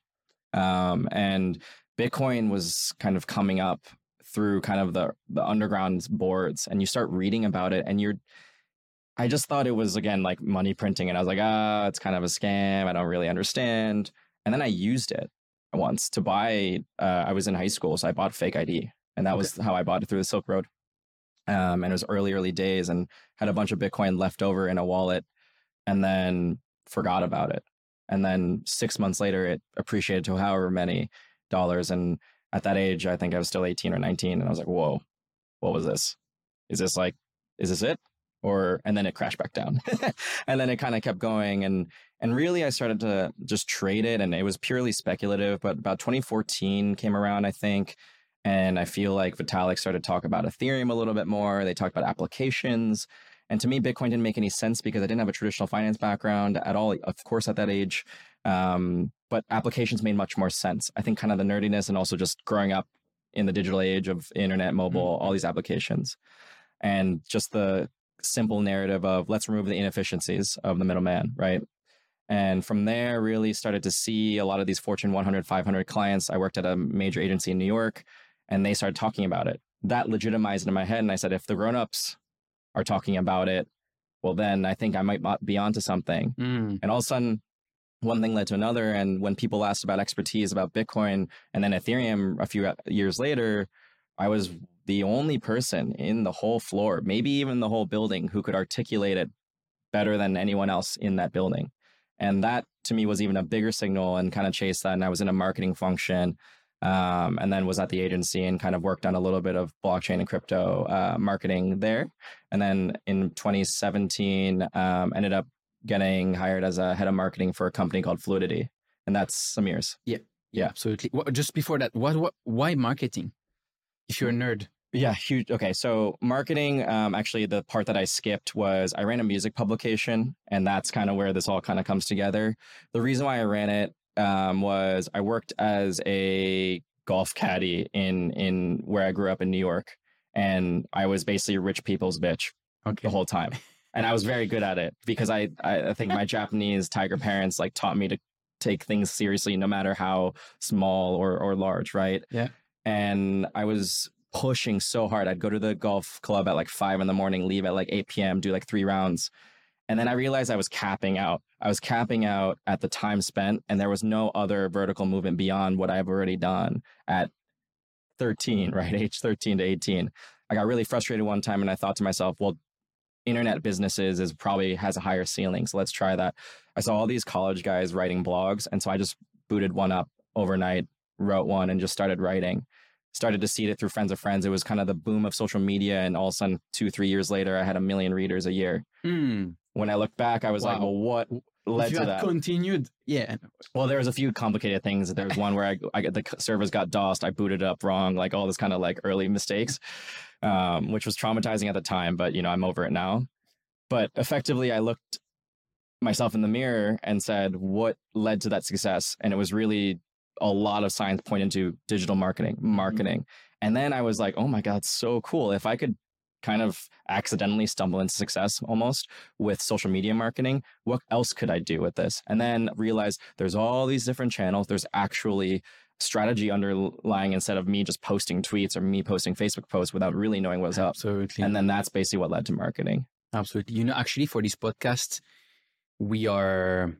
Um, 0.52 1.08
and 1.12 1.62
Bitcoin 1.98 2.50
was 2.50 2.92
kind 2.98 3.16
of 3.16 3.26
coming 3.26 3.60
up 3.60 3.86
through 4.24 4.60
kind 4.60 4.80
of 4.80 4.92
the 4.92 5.12
the 5.28 5.44
underground 5.44 6.06
boards, 6.10 6.68
and 6.70 6.80
you 6.80 6.86
start 6.86 7.10
reading 7.10 7.44
about 7.44 7.72
it, 7.72 7.84
and 7.86 8.00
you're. 8.00 8.14
I 9.16 9.28
just 9.28 9.46
thought 9.46 9.66
it 9.66 9.72
was 9.72 9.96
again 9.96 10.22
like 10.22 10.40
money 10.40 10.72
printing, 10.74 11.08
and 11.08 11.18
I 11.18 11.20
was 11.20 11.28
like, 11.28 11.38
ah, 11.40 11.86
it's 11.86 11.98
kind 11.98 12.16
of 12.16 12.22
a 12.22 12.26
scam. 12.26 12.86
I 12.86 12.92
don't 12.92 13.06
really 13.06 13.28
understand. 13.28 14.10
And 14.44 14.54
then 14.54 14.62
I 14.62 14.66
used 14.66 15.12
it 15.12 15.30
once 15.74 16.08
to 16.10 16.20
buy. 16.20 16.78
Uh, 16.98 17.24
I 17.26 17.32
was 17.32 17.46
in 17.48 17.54
high 17.54 17.68
school, 17.68 17.96
so 17.96 18.08
I 18.08 18.12
bought 18.12 18.34
fake 18.34 18.56
ID, 18.56 18.90
and 19.16 19.26
that 19.26 19.36
was 19.36 19.56
how 19.56 19.74
I 19.74 19.82
bought 19.82 20.02
it 20.02 20.08
through 20.08 20.20
the 20.20 20.24
Silk 20.24 20.48
Road. 20.48 20.66
Um, 21.46 21.84
and 21.84 21.86
it 21.86 21.92
was 21.92 22.04
early, 22.08 22.32
early 22.32 22.52
days, 22.52 22.88
and 22.88 23.08
had 23.36 23.48
a 23.48 23.52
bunch 23.52 23.72
of 23.72 23.78
Bitcoin 23.78 24.18
left 24.18 24.42
over 24.42 24.68
in 24.68 24.78
a 24.78 24.84
wallet, 24.84 25.24
and 25.86 26.02
then 26.02 26.58
forgot 26.86 27.22
about 27.22 27.50
it. 27.50 27.62
And 28.08 28.24
then 28.24 28.62
six 28.66 28.98
months 28.98 29.20
later, 29.20 29.46
it 29.46 29.62
appreciated 29.76 30.24
to 30.24 30.36
however 30.36 30.70
many 30.70 31.10
dollars. 31.50 31.90
And 31.90 32.18
at 32.52 32.64
that 32.64 32.76
age, 32.76 33.06
I 33.06 33.16
think 33.16 33.34
I 33.34 33.38
was 33.38 33.48
still 33.48 33.64
18 33.64 33.94
or 33.94 33.98
19, 33.98 34.40
and 34.40 34.42
I 34.42 34.50
was 34.50 34.58
like, 34.58 34.68
"Whoa, 34.68 35.00
what 35.60 35.72
was 35.72 35.86
this? 35.86 36.16
Is 36.68 36.80
this 36.80 36.96
like, 36.96 37.14
is 37.58 37.70
this 37.70 37.82
it?" 37.82 37.98
Or 38.42 38.80
and 38.84 38.96
then 38.96 39.06
it 39.06 39.14
crashed 39.14 39.38
back 39.38 39.52
down, 39.52 39.80
and 40.46 40.60
then 40.60 40.70
it 40.70 40.76
kind 40.76 40.94
of 40.96 41.02
kept 41.02 41.18
going, 41.18 41.64
and 41.64 41.90
and 42.20 42.34
really 42.34 42.64
I 42.64 42.70
started 42.70 43.00
to 43.00 43.32
just 43.44 43.68
trade 43.68 44.04
it, 44.04 44.20
and 44.20 44.34
it 44.34 44.42
was 44.42 44.56
purely 44.56 44.92
speculative. 44.92 45.60
But 45.60 45.78
about 45.78 45.98
2014 46.00 46.96
came 46.96 47.16
around, 47.16 47.44
I 47.44 47.52
think, 47.52 47.96
and 48.44 48.78
I 48.78 48.86
feel 48.86 49.14
like 49.14 49.36
Vitalik 49.36 49.78
started 49.78 50.02
to 50.02 50.06
talk 50.06 50.24
about 50.24 50.46
Ethereum 50.46 50.90
a 50.90 50.94
little 50.94 51.14
bit 51.14 51.26
more. 51.26 51.64
They 51.64 51.74
talked 51.74 51.96
about 51.96 52.08
applications. 52.08 53.06
And 53.50 53.60
to 53.60 53.68
me, 53.68 53.80
Bitcoin 53.80 54.06
didn't 54.06 54.22
make 54.22 54.38
any 54.38 54.48
sense 54.48 54.80
because 54.80 55.02
I 55.02 55.06
didn't 55.06 55.18
have 55.18 55.28
a 55.28 55.32
traditional 55.32 55.66
finance 55.66 55.96
background 55.96 56.56
at 56.56 56.76
all, 56.76 56.96
of 57.02 57.24
course, 57.24 57.48
at 57.48 57.56
that 57.56 57.68
age. 57.68 58.06
Um, 58.44 59.10
but 59.28 59.44
applications 59.50 60.02
made 60.02 60.16
much 60.16 60.38
more 60.38 60.50
sense. 60.50 60.88
I 60.96 61.02
think 61.02 61.18
kind 61.18 61.32
of 61.32 61.38
the 61.38 61.44
nerdiness 61.44 61.88
and 61.88 61.98
also 61.98 62.16
just 62.16 62.44
growing 62.44 62.72
up 62.72 62.86
in 63.34 63.46
the 63.46 63.52
digital 63.52 63.80
age 63.80 64.06
of 64.06 64.28
internet, 64.36 64.72
mobile, 64.72 65.18
all 65.20 65.32
these 65.32 65.44
applications, 65.44 66.16
and 66.80 67.20
just 67.28 67.52
the 67.52 67.88
simple 68.22 68.60
narrative 68.60 69.04
of 69.04 69.28
let's 69.28 69.48
remove 69.48 69.66
the 69.66 69.78
inefficiencies 69.78 70.56
of 70.62 70.78
the 70.78 70.84
middleman, 70.84 71.32
right? 71.36 71.62
And 72.28 72.64
from 72.64 72.84
there, 72.84 73.20
really 73.20 73.52
started 73.52 73.82
to 73.82 73.90
see 73.90 74.38
a 74.38 74.44
lot 74.44 74.60
of 74.60 74.66
these 74.66 74.78
Fortune 74.78 75.12
100, 75.12 75.46
500 75.46 75.86
clients. 75.86 76.30
I 76.30 76.36
worked 76.38 76.58
at 76.58 76.66
a 76.66 76.76
major 76.76 77.20
agency 77.20 77.50
in 77.50 77.58
New 77.58 77.64
York, 77.64 78.04
and 78.48 78.64
they 78.64 78.74
started 78.74 78.94
talking 78.94 79.24
about 79.24 79.48
it. 79.48 79.60
That 79.82 80.08
legitimized 80.08 80.66
it 80.66 80.68
in 80.68 80.74
my 80.74 80.84
head, 80.84 81.00
and 81.00 81.10
I 81.10 81.16
said, 81.16 81.32
if 81.32 81.46
the 81.46 81.56
grown-ups 81.56 82.16
are 82.74 82.84
talking 82.84 83.16
about 83.16 83.48
it, 83.48 83.68
well, 84.22 84.34
then 84.34 84.64
I 84.64 84.74
think 84.74 84.96
I 84.96 85.02
might 85.02 85.22
be 85.44 85.56
onto 85.58 85.80
something. 85.80 86.34
Mm. 86.38 86.78
And 86.82 86.90
all 86.90 86.98
of 86.98 87.04
a 87.04 87.06
sudden, 87.06 87.42
one 88.00 88.20
thing 88.20 88.34
led 88.34 88.46
to 88.48 88.54
another. 88.54 88.92
And 88.92 89.20
when 89.20 89.36
people 89.36 89.64
asked 89.64 89.84
about 89.84 90.00
expertise 90.00 90.52
about 90.52 90.72
Bitcoin 90.72 91.28
and 91.52 91.62
then 91.62 91.72
Ethereum 91.72 92.40
a 92.40 92.46
few 92.46 92.72
years 92.86 93.18
later, 93.18 93.68
I 94.18 94.28
was 94.28 94.50
the 94.86 95.02
only 95.02 95.38
person 95.38 95.92
in 95.92 96.24
the 96.24 96.32
whole 96.32 96.60
floor, 96.60 97.00
maybe 97.02 97.30
even 97.30 97.60
the 97.60 97.68
whole 97.68 97.86
building, 97.86 98.28
who 98.28 98.42
could 98.42 98.54
articulate 98.54 99.16
it 99.16 99.30
better 99.92 100.16
than 100.16 100.36
anyone 100.36 100.70
else 100.70 100.96
in 100.96 101.16
that 101.16 101.32
building. 101.32 101.70
And 102.18 102.44
that 102.44 102.64
to 102.84 102.94
me 102.94 103.06
was 103.06 103.22
even 103.22 103.36
a 103.36 103.42
bigger 103.42 103.72
signal 103.72 104.16
and 104.16 104.32
kind 104.32 104.46
of 104.46 104.52
chased 104.52 104.82
that. 104.82 104.92
And 104.92 105.04
I 105.04 105.08
was 105.08 105.20
in 105.20 105.28
a 105.28 105.32
marketing 105.32 105.74
function 105.74 106.36
um, 106.82 107.38
and 107.40 107.52
then 107.52 107.66
was 107.66 107.78
at 107.78 107.88
the 107.88 108.00
agency 108.00 108.44
and 108.44 108.58
kind 108.60 108.74
of 108.74 108.82
worked 108.82 109.04
on 109.06 109.14
a 109.14 109.20
little 109.20 109.40
bit 109.40 109.56
of 109.56 109.72
blockchain 109.84 110.18
and 110.18 110.28
crypto 110.28 110.84
uh, 110.84 111.16
marketing 111.18 111.78
there. 111.80 112.08
And 112.50 112.60
then 112.60 112.96
in 113.06 113.30
2017, 113.30 114.66
um, 114.74 115.12
ended 115.14 115.32
up 115.32 115.46
getting 115.86 116.34
hired 116.34 116.64
as 116.64 116.78
a 116.78 116.94
head 116.94 117.08
of 117.08 117.14
marketing 117.14 117.52
for 117.52 117.66
a 117.66 117.72
company 117.72 118.02
called 118.02 118.20
Fluidity. 118.22 118.68
And 119.06 119.14
that's 119.16 119.54
Samir's. 119.56 119.96
Yeah, 120.04 120.18
Yeah. 120.52 120.66
absolutely. 120.66 121.10
What, 121.12 121.32
just 121.32 121.54
before 121.54 121.78
that, 121.78 121.94
what, 121.94 122.16
what, 122.16 122.34
why 122.44 122.74
marketing? 122.74 123.32
If 124.08 124.20
you're 124.20 124.30
a 124.30 124.32
nerd, 124.32 124.66
Yeah, 124.92 125.14
huge. 125.14 125.50
Okay, 125.50 125.72
so 125.72 126.16
marketing. 126.20 126.86
Um, 126.88 127.14
actually, 127.14 127.46
the 127.46 127.62
part 127.64 127.86
that 127.86 127.96
I 127.96 128.04
skipped 128.04 128.54
was 128.56 128.92
I 128.96 129.04
ran 129.04 129.20
a 129.20 129.24
music 129.24 129.54
publication, 129.54 130.34
and 130.48 130.66
that's 130.66 130.90
kind 130.90 131.08
of 131.08 131.14
where 131.16 131.32
this 131.32 131.48
all 131.48 131.60
kind 131.60 131.78
of 131.78 131.84
comes 131.84 132.06
together. 132.06 132.56
The 132.92 133.00
reason 133.00 133.24
why 133.24 133.38
I 133.38 133.44
ran 133.44 133.70
it 133.70 133.94
um, 134.20 134.60
was 134.60 135.08
I 135.14 135.20
worked 135.20 135.52
as 135.58 136.00
a 136.06 136.82
golf 137.06 137.34
caddy 137.34 137.88
in 137.92 138.30
in 138.32 138.82
where 138.84 139.06
I 139.06 139.12
grew 139.12 139.30
up 139.30 139.42
in 139.42 139.50
New 139.50 139.58
York, 139.58 139.96
and 140.34 140.86
I 140.92 141.06
was 141.06 141.24
basically 141.24 141.58
rich 141.58 141.82
people's 141.84 142.18
bitch 142.18 142.52
okay, 142.86 143.00
the 143.02 143.10
whole 143.10 143.26
time, 143.26 143.52
and 143.94 144.06
I 144.06 144.12
was 144.12 144.24
very 144.24 144.46
good 144.46 144.62
at 144.62 144.78
it 144.78 144.94
because 145.06 145.30
I 145.30 145.48
I, 145.62 145.88
I 145.88 145.94
think 145.94 146.12
my 146.12 146.24
Japanese 146.36 146.88
tiger 146.88 147.16
parents 147.16 147.58
like 147.58 147.74
taught 147.74 147.96
me 147.96 148.08
to 148.08 148.18
take 148.60 148.84
things 148.84 149.10
seriously, 149.10 149.56
no 149.56 149.66
matter 149.66 149.94
how 149.94 150.34
small 150.60 151.16
or 151.16 151.38
or 151.38 151.56
large, 151.56 151.94
right? 151.94 152.22
Yeah. 152.30 152.48
And 152.84 153.46
I 153.54 153.64
was 153.64 154.10
pushing 154.32 154.80
so 154.80 155.08
hard. 155.08 155.26
I'd 155.26 155.40
go 155.40 155.50
to 155.50 155.58
the 155.58 155.74
golf 155.74 156.20
club 156.22 156.48
at 156.48 156.54
like 156.54 156.68
five 156.68 157.00
in 157.00 157.06
the 157.06 157.12
morning, 157.12 157.46
leave 157.46 157.64
at 157.64 157.74
like 157.74 157.88
eight 157.90 158.08
p.m., 158.08 158.40
do 158.40 158.52
like 158.52 158.66
three 158.66 158.84
rounds, 158.84 159.30
and 159.90 159.98
then 159.98 160.06
I 160.06 160.12
realized 160.12 160.52
I 160.52 160.56
was 160.56 160.68
capping 160.68 161.18
out. 161.18 161.42
I 161.60 161.66
was 161.66 161.80
capping 161.80 162.24
out 162.24 162.60
at 162.64 162.80
the 162.80 162.88
time 162.88 163.20
spent, 163.20 163.64
and 163.68 163.80
there 163.80 163.90
was 163.90 164.04
no 164.04 164.30
other 164.36 164.68
vertical 164.68 165.04
movement 165.04 165.36
beyond 165.36 165.78
what 165.78 165.90
I've 165.90 166.06
already 166.06 166.36
done 166.36 166.84
at 167.08 167.32
13, 168.20 168.70
right? 168.74 168.94
Age 168.94 169.18
13 169.18 169.58
to 169.58 169.64
18. 169.64 170.08
I 170.48 170.54
got 170.54 170.66
really 170.66 170.84
frustrated 170.84 171.26
one 171.26 171.40
time 171.40 171.60
and 171.60 171.68
I 171.68 171.74
thought 171.74 171.96
to 171.96 172.04
myself, 172.04 172.36
well, 172.38 172.56
internet 173.26 173.64
businesses 173.64 174.20
is 174.20 174.32
probably 174.32 174.76
has 174.76 174.96
a 174.96 175.00
higher 175.00 175.24
ceiling. 175.24 175.66
So 175.66 175.76
let's 175.76 175.90
try 175.90 176.14
that. 176.14 176.36
I 176.76 176.80
saw 176.82 176.96
all 176.96 177.08
these 177.08 177.24
college 177.24 177.64
guys 177.64 177.92
writing 177.92 178.22
blogs. 178.22 178.68
And 178.70 178.80
so 178.80 178.92
I 178.92 178.96
just 178.96 179.16
booted 179.48 179.72
one 179.72 179.90
up 179.90 180.08
overnight, 180.36 180.86
wrote 181.18 181.48
one 181.48 181.68
and 181.68 181.80
just 181.80 181.92
started 181.92 182.20
writing. 182.20 182.64
Started 183.12 183.40
to 183.40 183.48
see 183.48 183.66
it 183.66 183.80
through 183.80 183.88
friends 183.88 184.12
of 184.12 184.20
friends. 184.20 184.46
It 184.46 184.50
was 184.50 184.62
kind 184.62 184.78
of 184.78 184.86
the 184.86 184.94
boom 184.94 185.26
of 185.26 185.34
social 185.34 185.58
media. 185.58 186.02
And 186.02 186.16
all 186.16 186.28
of 186.28 186.32
a 186.32 186.36
sudden, 186.36 186.60
two, 186.72 186.90
three 186.90 187.08
years 187.08 187.28
later, 187.28 187.56
I 187.56 187.64
had 187.64 187.74
a 187.74 187.80
million 187.80 188.14
readers 188.14 188.46
a 188.46 188.52
year. 188.52 188.84
Hmm. 189.02 189.50
When 189.74 189.88
I 189.88 189.94
look 189.94 190.16
back, 190.16 190.44
I 190.44 190.50
was 190.50 190.64
like, 190.64 190.80
well, 190.80 190.94
what 190.94 191.28
led 191.66 191.90
to 191.90 191.98
had 192.00 192.08
that? 192.08 192.22
continued, 192.22 192.88
yeah, 193.06 193.36
Well, 193.74 193.86
there 193.86 193.98
was 193.98 194.08
a 194.08 194.12
few 194.12 194.32
complicated 194.32 194.82
things. 194.82 195.12
There 195.14 195.28
was 195.28 195.36
one 195.36 195.54
where 195.54 195.64
I, 195.64 195.78
I 195.94 196.02
the 196.02 196.22
servers 196.38 196.70
got 196.70 196.90
DOSed, 196.90 197.24
I 197.24 197.30
booted 197.30 197.62
up 197.62 197.84
wrong, 197.84 198.16
like 198.16 198.34
all 198.34 198.46
this 198.46 198.56
kind 198.56 198.72
of 198.72 198.80
like 198.80 198.98
early 199.04 199.28
mistakes, 199.28 199.78
um, 200.42 200.90
which 200.90 201.06
was 201.06 201.16
traumatizing 201.16 201.68
at 201.68 201.74
the 201.74 201.80
time. 201.80 202.16
But 202.16 202.34
you 202.34 202.42
know, 202.42 202.50
I'm 202.50 202.64
over 202.64 202.84
it 202.84 202.92
now. 202.92 203.26
But 203.88 204.10
effectively, 204.16 204.72
I 204.72 204.80
looked 204.80 205.18
myself 206.00 206.34
in 206.34 206.42
the 206.42 206.48
mirror 206.48 206.98
and 207.02 207.22
said, 207.22 207.56
"What 207.56 207.96
led 208.14 208.40
to 208.42 208.48
that 208.50 208.64
success?" 208.64 209.16
And 209.20 209.32
it 209.32 209.36
was 209.36 209.52
really 209.52 210.00
a 210.40 210.48
lot 210.48 210.84
of 210.84 210.92
science 210.92 211.20
pointed 211.24 211.50
to 211.52 211.76
digital 211.86 212.16
marketing, 212.16 212.56
marketing. 212.60 213.26
And 213.62 213.76
then 213.76 213.92
I 213.92 214.02
was 214.02 214.18
like, 214.18 214.34
"Oh 214.36 214.48
my 214.48 214.62
god, 214.62 214.84
so 214.84 215.20
cool! 215.20 215.52
If 215.52 215.66
I 215.66 215.76
could." 215.76 215.96
Kind 216.42 216.62
of 216.62 216.88
accidentally 217.08 217.66
stumble 217.66 218.00
into 218.00 218.14
success 218.14 218.60
almost 218.64 219.08
with 219.38 219.60
social 219.60 219.90
media 219.90 220.14
marketing 220.14 220.62
what 220.84 221.00
else 221.10 221.32
could 221.32 221.50
i 221.50 221.58
do 221.58 221.80
with 221.80 221.94
this 221.96 222.22
and 222.28 222.40
then 222.40 222.68
realize 222.76 223.18
there's 223.38 223.54
all 223.54 223.86
these 223.86 224.04
different 224.04 224.32
channels 224.32 224.66
there's 224.66 224.86
actually 224.94 225.62
strategy 225.98 226.50
underlying 226.50 227.32
instead 227.34 227.56
of 227.58 227.68
me 227.68 227.84
just 227.84 228.00
posting 228.00 228.40
tweets 228.42 228.76
or 228.76 228.80
me 228.80 229.02
posting 229.02 229.34
facebook 229.34 229.68
posts 229.68 229.92
without 229.92 230.14
really 230.14 230.40
knowing 230.40 230.60
what's 230.60 230.78
up 230.78 230.90
absolutely. 230.90 231.44
and 231.44 231.54
then 231.54 231.66
that's 231.66 231.88
basically 231.88 232.18
what 232.18 232.30
led 232.30 232.46
to 232.46 232.52
marketing 232.52 233.06
Absolutely. 233.32 233.76
You 233.76 233.84
know, 233.84 233.92
actually, 233.94 234.26
for 234.26 234.42
this 234.42 234.56
podcast, 234.56 235.20
we 236.00 236.26
are. 236.26 236.96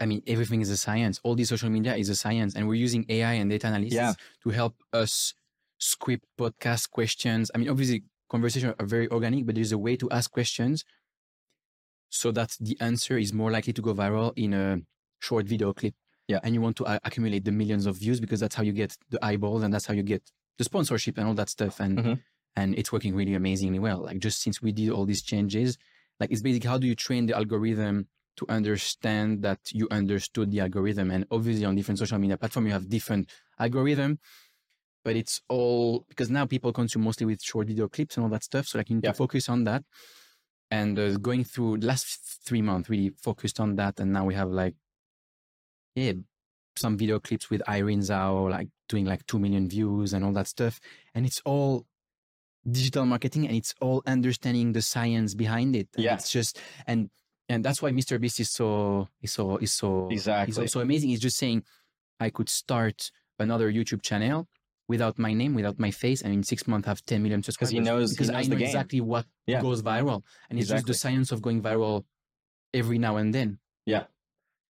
I 0.00 0.06
mean, 0.06 0.22
everything 0.26 0.60
is 0.60 0.70
a 0.70 0.76
science. 0.76 1.20
All 1.22 1.34
these 1.34 1.50
social 1.50 1.70
media 1.70 1.94
is 1.94 2.08
a 2.08 2.14
science, 2.16 2.56
and 2.56 2.66
we're 2.66 2.74
using 2.74 3.06
AI 3.08 3.34
and 3.34 3.48
data 3.50 3.68
analysis 3.68 3.94
Yeah. 3.94 4.14
to 4.42 4.50
help 4.50 4.74
us 4.92 5.34
script 5.90 6.24
podcast 6.38 6.90
questions. 6.90 7.50
I 7.54 7.58
mean, 7.58 7.68
obviously, 7.68 8.04
conversations 8.30 8.74
are 8.78 8.86
very 8.86 9.08
organic, 9.10 9.46
but 9.46 9.54
there's 9.56 9.72
a 9.72 9.78
way 9.86 9.94
to 9.96 10.08
ask 10.10 10.30
questions 10.30 10.84
so 12.08 12.30
that 12.32 12.56
the 12.60 12.76
answer 12.80 13.16
is 13.18 13.32
more 13.32 13.50
likely 13.50 13.72
to 13.72 13.82
go 13.82 13.94
viral 13.94 14.32
in 14.36 14.52
a 14.54 14.78
short 15.20 15.46
video 15.46 15.72
clip. 15.72 15.94
Yeah. 16.28 16.40
And 16.42 16.54
you 16.54 16.60
want 16.60 16.76
to 16.76 16.84
uh, 16.86 16.98
accumulate 17.04 17.44
the 17.44 17.52
millions 17.52 17.86
of 17.86 17.96
views 17.96 18.20
because 18.20 18.40
that's 18.40 18.54
how 18.54 18.62
you 18.62 18.72
get 18.72 18.96
the 19.10 19.18
eyeballs 19.24 19.62
and 19.62 19.72
that's 19.72 19.86
how 19.86 19.94
you 19.94 20.02
get 20.02 20.22
the 20.58 20.64
sponsorship 20.64 21.18
and 21.18 21.26
all 21.26 21.34
that 21.34 21.48
stuff. 21.48 21.80
And 21.80 21.98
Mhm. 21.98 22.20
and 22.54 22.68
it's 22.78 22.92
working 22.92 23.14
really 23.14 23.34
amazingly 23.34 23.78
well. 23.78 24.00
Like 24.08 24.18
just 24.18 24.42
since 24.42 24.60
we 24.60 24.72
did 24.72 24.90
all 24.90 25.06
these 25.06 25.22
changes, 25.22 25.78
like 26.20 26.30
it's 26.30 26.42
basically 26.42 26.68
how 26.68 26.78
do 26.78 26.86
you 26.86 26.94
train 26.94 27.26
the 27.26 27.34
algorithm 27.34 27.96
to 28.36 28.46
understand 28.48 29.42
that 29.42 29.60
you 29.72 29.88
understood 29.90 30.50
the 30.50 30.60
algorithm. 30.60 31.10
And 31.10 31.26
obviously, 31.30 31.64
on 31.64 31.74
different 31.76 31.98
social 31.98 32.18
media 32.18 32.36
platforms, 32.38 32.66
you 32.68 32.72
have 32.72 32.88
different 32.88 33.30
algorithm, 33.58 34.18
but 35.04 35.16
it's 35.16 35.40
all 35.48 36.04
because 36.08 36.30
now 36.30 36.46
people 36.46 36.72
consume 36.72 37.02
mostly 37.04 37.26
with 37.26 37.42
short 37.42 37.66
video 37.66 37.88
clips 37.88 38.16
and 38.16 38.24
all 38.24 38.30
that 38.30 38.44
stuff. 38.44 38.66
So 38.66 38.78
like 38.78 38.88
you 38.90 38.96
need 38.96 39.04
Yeah. 39.04 39.10
to 39.12 39.16
focus 39.16 39.48
on 39.48 39.64
that. 39.64 39.82
And 40.70 40.98
uh, 40.98 41.16
going 41.18 41.44
through 41.44 41.78
the 41.78 41.86
last 41.86 42.40
three 42.46 42.62
months, 42.62 42.88
really 42.88 43.10
focused 43.20 43.60
on 43.60 43.76
that. 43.76 44.00
And 44.00 44.12
now 44.12 44.24
we 44.24 44.34
have 44.34 44.48
like, 44.50 44.74
yeah, 45.94 46.12
some 46.76 46.96
video 46.96 47.20
clips 47.20 47.50
with 47.50 47.62
Irene 47.68 48.00
Zhao, 48.00 48.50
like 48.50 48.68
doing 48.88 49.04
like 49.04 49.26
2 49.26 49.38
million 49.38 49.68
views 49.68 50.12
and 50.14 50.24
all 50.24 50.32
that 50.32 50.46
stuff. 50.46 50.80
And 51.14 51.26
it's 51.26 51.42
all 51.44 51.84
digital 52.70 53.04
marketing 53.04 53.46
and 53.48 53.56
it's 53.56 53.74
all 53.80 54.02
understanding 54.06 54.72
the 54.72 54.80
science 54.82 55.34
behind 55.34 55.76
it. 55.76 55.88
And 55.94 56.04
Yeah. 56.04 56.14
It's 56.14 56.30
just, 56.30 56.58
and, 56.86 57.10
and 57.48 57.62
that's 57.64 57.82
why 57.82 57.90
Mr. 57.90 58.18
Beast 58.20 58.40
is 58.40 58.50
so, 58.50 59.08
is 59.20 59.32
so, 59.32 59.58
is 59.58 59.72
so, 59.72 60.08
he's 60.08 60.20
Exactly. 60.20 60.54
so, 60.54 60.66
so 60.66 60.80
amazing. 60.80 61.10
He's 61.10 61.20
just 61.20 61.36
saying, 61.36 61.64
I 62.20 62.30
could 62.30 62.48
start 62.48 63.10
another 63.38 63.70
YouTube 63.70 64.00
channel 64.02 64.46
without 64.88 65.18
my 65.18 65.32
name, 65.32 65.54
without 65.54 65.78
my 65.78 65.90
face, 65.90 66.22
and 66.22 66.32
in 66.34 66.42
six 66.42 66.66
months 66.66 66.86
have 66.86 67.04
10 67.06 67.22
million 67.22 67.42
subscribers. 67.42 67.70
Because 67.72 67.84
he 67.86 67.90
knows- 67.90 68.10
he 68.10 68.14
because 68.16 68.28
knows 68.30 68.46
I 68.46 68.48
the 68.48 68.56
know 68.56 68.64
exactly 68.66 69.00
what 69.00 69.26
Yeah. 69.46 69.60
goes 69.62 69.82
viral. 69.82 70.22
And 70.50 70.58
it's 70.58 70.68
just 70.68 70.86
the 70.86 70.94
science 70.94 71.32
of 71.32 71.40
going 71.42 71.62
viral 71.62 72.04
every 72.74 72.98
now 72.98 73.16
and 73.16 73.34
then. 73.34 73.58
Yeah, 73.86 74.04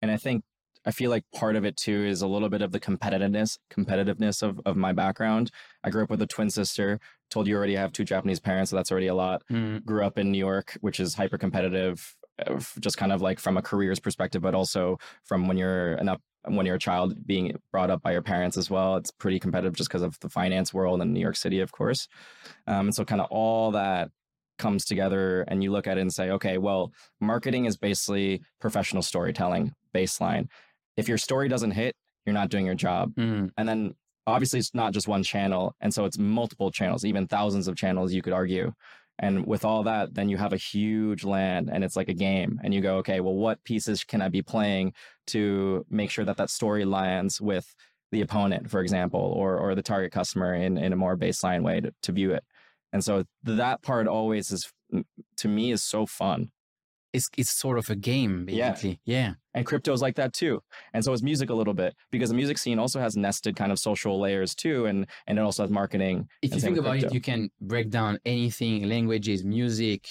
and 0.01 0.09
I 0.11 0.17
think 0.17 0.43
I 0.87 0.91
feel 0.91 1.09
like 1.09 1.23
part 1.33 1.55
of 1.55 1.65
it 1.65 1.77
too 1.77 2.05
is 2.05 2.21
a 2.21 2.27
little 2.27 2.47
bit 2.49 2.61
of 2.61 2.71
the 2.71 2.79
competitiveness 2.79 3.57
competitiveness 3.71 4.43
of, 4.43 4.59
of 4.65 4.75
my 4.77 4.93
background. 4.93 5.49
I 5.83 5.89
grew 5.89 6.03
up 6.03 6.11
with 6.11 6.21
a 6.21 6.27
twin 6.27 6.49
sister. 6.51 6.99
Told 7.31 7.47
you 7.47 7.55
already 7.55 7.75
I 7.75 7.81
have 7.81 7.91
two 7.91 8.03
Japanese 8.03 8.39
parents, 8.39 8.69
so 8.69 8.75
that's 8.75 8.91
already 8.91 9.07
a 9.07 9.15
lot. 9.15 9.41
Grew 9.85 10.03
up 10.05 10.19
in 10.19 10.31
New 10.31 10.37
York, 10.37 10.77
which 10.81 10.99
is 10.99 11.15
hyper 11.15 11.39
competitive, 11.39 12.15
uh, 12.45 12.59
just 12.79 12.97
kind 12.97 13.11
of 13.11 13.19
like 13.21 13.39
from 13.39 13.57
a 13.57 13.63
careers 13.63 13.99
perspective, 13.99 14.43
but 14.43 14.53
also 14.53 14.99
from 15.23 15.47
when 15.47 15.57
you're 15.57 15.95
an 15.95 16.07
up 16.07 16.21
when 16.47 16.65
you're 16.65 16.75
a 16.75 16.79
child 16.79 17.25
being 17.25 17.57
brought 17.71 17.89
up 17.89 18.01
by 18.01 18.11
your 18.11 18.21
parents 18.21 18.57
as 18.57 18.69
well. 18.69 18.97
It's 18.97 19.11
pretty 19.11 19.39
competitive 19.39 19.75
just 19.75 19.89
because 19.89 20.01
of 20.01 20.19
the 20.19 20.29
finance 20.29 20.73
world 20.73 21.01
in 21.01 21.13
New 21.13 21.19
York 21.19 21.35
City, 21.35 21.59
of 21.59 21.71
course. 21.71 22.07
Um, 22.67 22.87
and 22.87 22.95
so 22.95 23.05
kind 23.05 23.21
of 23.21 23.27
all 23.29 23.71
that 23.71 24.09
comes 24.57 24.85
together 24.85 25.41
and 25.47 25.63
you 25.63 25.71
look 25.71 25.87
at 25.87 25.97
it 25.97 26.01
and 26.01 26.13
say, 26.13 26.29
okay, 26.31 26.57
well, 26.57 26.91
marketing 27.19 27.65
is 27.65 27.77
basically 27.77 28.41
professional 28.59 29.03
storytelling 29.03 29.73
baseline. 29.93 30.47
If 30.97 31.07
your 31.07 31.17
story 31.17 31.49
doesn't 31.49 31.71
hit, 31.71 31.95
you're 32.25 32.33
not 32.33 32.49
doing 32.49 32.65
your 32.65 32.75
job. 32.75 33.13
Mm. 33.15 33.51
And 33.57 33.67
then 33.67 33.95
obviously 34.27 34.59
it's 34.59 34.73
not 34.73 34.93
just 34.93 35.07
one 35.07 35.23
channel. 35.23 35.75
And 35.81 35.93
so 35.93 36.05
it's 36.05 36.17
multiple 36.17 36.71
channels, 36.71 37.05
even 37.05 37.27
thousands 37.27 37.67
of 37.67 37.75
channels, 37.75 38.13
you 38.13 38.21
could 38.21 38.33
argue. 38.33 38.71
And 39.19 39.45
with 39.45 39.63
all 39.63 39.83
that, 39.83 40.13
then 40.13 40.29
you 40.29 40.37
have 40.37 40.53
a 40.53 40.57
huge 40.57 41.23
land 41.23 41.69
and 41.71 41.83
it's 41.83 41.95
like 41.95 42.09
a 42.09 42.13
game. 42.13 42.59
And 42.63 42.73
you 42.73 42.81
go, 42.81 42.97
okay, 42.97 43.21
well, 43.21 43.35
what 43.35 43.63
pieces 43.63 44.03
can 44.03 44.21
I 44.21 44.29
be 44.29 44.41
playing 44.41 44.93
to 45.27 45.85
make 45.89 46.11
sure 46.11 46.25
that 46.25 46.37
that 46.37 46.49
story 46.49 46.83
lands 46.85 47.39
with 47.39 47.73
the 48.11 48.21
opponent, 48.21 48.69
for 48.69 48.81
example, 48.81 49.19
or, 49.19 49.57
or 49.57 49.73
the 49.73 49.81
target 49.81 50.11
customer 50.11 50.53
in, 50.53 50.77
in 50.77 50.93
a 50.93 50.97
more 50.97 51.17
baseline 51.17 51.63
way 51.63 51.79
to, 51.79 51.93
to 52.03 52.11
view 52.11 52.33
it. 52.33 52.43
And 52.91 53.03
so 53.03 53.23
that 53.43 53.81
part 53.81 54.07
always 54.07 54.51
is, 54.51 54.71
to 55.37 55.47
me, 55.47 55.71
is 55.71 55.83
so 55.83 56.05
fun. 56.05 56.51
It's, 57.15 57.29
it's 57.37 57.51
sort 57.51 57.77
of 57.77 57.89
a 57.89 57.95
game, 57.95 58.45
basically. 58.45 58.99
Yeah. 59.05 59.17
yeah. 59.27 59.33
And 59.53 59.65
crypto's 59.65 60.01
like 60.01 60.15
that 60.15 60.33
too. 60.33 60.61
And 60.93 61.03
so 61.03 61.13
is 61.13 61.23
music 61.23 61.49
a 61.49 61.53
little 61.53 61.73
bit 61.73 61.95
because 62.11 62.29
the 62.29 62.35
music 62.35 62.57
scene 62.57 62.77
also 62.79 62.99
has 62.99 63.15
nested 63.15 63.55
kind 63.55 63.71
of 63.71 63.79
social 63.79 64.19
layers 64.19 64.53
too. 64.53 64.85
And, 64.85 65.07
and 65.27 65.39
it 65.39 65.41
also 65.41 65.63
has 65.63 65.71
marketing. 65.71 66.27
If 66.41 66.53
you 66.53 66.59
think 66.61 66.77
about 66.77 66.97
it, 66.97 67.13
you 67.13 67.21
can 67.21 67.49
break 67.61 67.89
down 67.89 68.19
anything 68.25 68.87
languages, 68.89 69.43
music, 69.43 70.01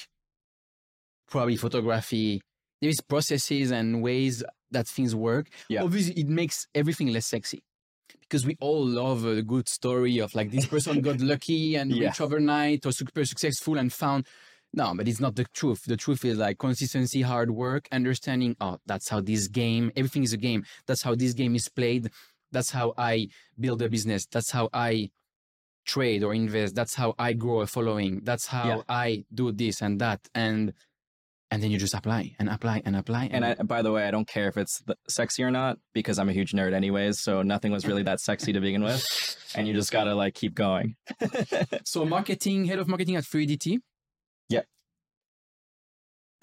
probably 1.28 1.56
photography. 1.56 2.40
There 2.80 2.90
is 2.90 3.00
processes 3.00 3.70
and 3.70 4.02
ways 4.02 4.42
that 4.70 4.86
things 4.88 5.14
work. 5.14 5.48
Yeah. 5.68 5.82
Obviously, 5.82 6.14
it 6.20 6.28
makes 6.28 6.66
everything 6.74 7.08
less 7.08 7.26
sexy 7.26 7.62
because 8.20 8.44
we 8.46 8.56
all 8.60 8.84
love 8.86 9.24
a 9.24 9.42
good 9.42 9.68
story 9.68 10.18
of 10.18 10.34
like 10.34 10.50
this 10.50 10.66
person 10.66 11.00
got 11.08 11.20
lucky 11.20 11.76
and 11.76 11.90
Yeah. 11.92 12.08
rich 12.08 12.20
overnight 12.20 12.84
or 12.86 12.92
super 12.92 13.24
successful 13.24 13.78
and 13.78 13.92
found. 13.92 14.26
No, 14.76 14.92
but 14.96 15.06
it's 15.06 15.20
not 15.20 15.36
the 15.36 15.44
truth. 15.54 15.84
The 15.86 15.96
truth 15.96 16.24
is 16.24 16.38
like 16.38 16.58
consistency, 16.58 17.22
hard 17.22 17.50
work, 17.52 17.86
understanding. 17.92 18.56
Oh, 18.60 18.78
that's 18.86 19.08
how 19.08 19.20
this 19.20 19.46
game. 19.48 19.92
Everything 19.96 20.24
is 20.24 20.32
a 20.32 20.36
game. 20.36 20.64
That's 20.86 21.02
how 21.02 21.14
this 21.14 21.32
game 21.32 21.54
is 21.54 21.68
played. 21.68 22.10
That's 22.50 22.70
how 22.70 22.92
I 22.98 23.28
build 23.58 23.82
a 23.82 23.88
business. 23.88 24.26
That's 24.26 24.50
how 24.50 24.70
I 24.72 25.10
trade 25.86 26.24
or 26.24 26.34
invest. 26.34 26.74
That's 26.74 26.94
how 26.94 27.14
I 27.18 27.34
grow 27.34 27.60
a 27.60 27.66
following. 27.66 28.20
That's 28.24 28.46
how 28.46 28.66
Yeah. 28.68 28.82
I 28.88 29.24
do 29.32 29.52
this 29.52 29.80
and 29.80 30.00
that. 30.00 30.20
And 30.34 30.72
and 31.50 31.62
then 31.62 31.70
you 31.70 31.78
just 31.78 31.94
apply 31.94 32.34
and 32.40 32.48
apply 32.48 32.82
and 32.84 32.96
apply. 32.96 33.28
And 33.30 33.44
I, 33.44 33.54
by 33.54 33.82
the 33.82 33.92
way, 33.92 34.08
I 34.08 34.10
don't 34.10 34.26
care 34.26 34.48
if 34.48 34.56
it's 34.56 34.82
sexy 35.08 35.44
or 35.44 35.52
not 35.52 35.78
because 35.92 36.18
I'm 36.18 36.28
a 36.28 36.32
huge 36.32 36.50
nerd 36.50 36.72
anyways. 36.72 37.20
So 37.20 37.42
nothing 37.42 37.70
was 37.70 37.86
really 37.86 38.02
that 38.04 38.18
sexy 38.18 38.52
to 38.54 38.60
begin 38.60 38.82
with. 38.82 39.04
And 39.54 39.68
you 39.68 39.74
just 39.74 39.92
got 39.92 40.04
to 40.04 40.16
like 40.16 40.34
keep 40.34 40.54
going. 40.56 40.96
so 41.84 42.04
marketing, 42.04 42.64
head 42.64 42.80
of 42.80 42.88
marketing 42.88 43.14
at 43.14 43.22
3DT. 43.22 43.78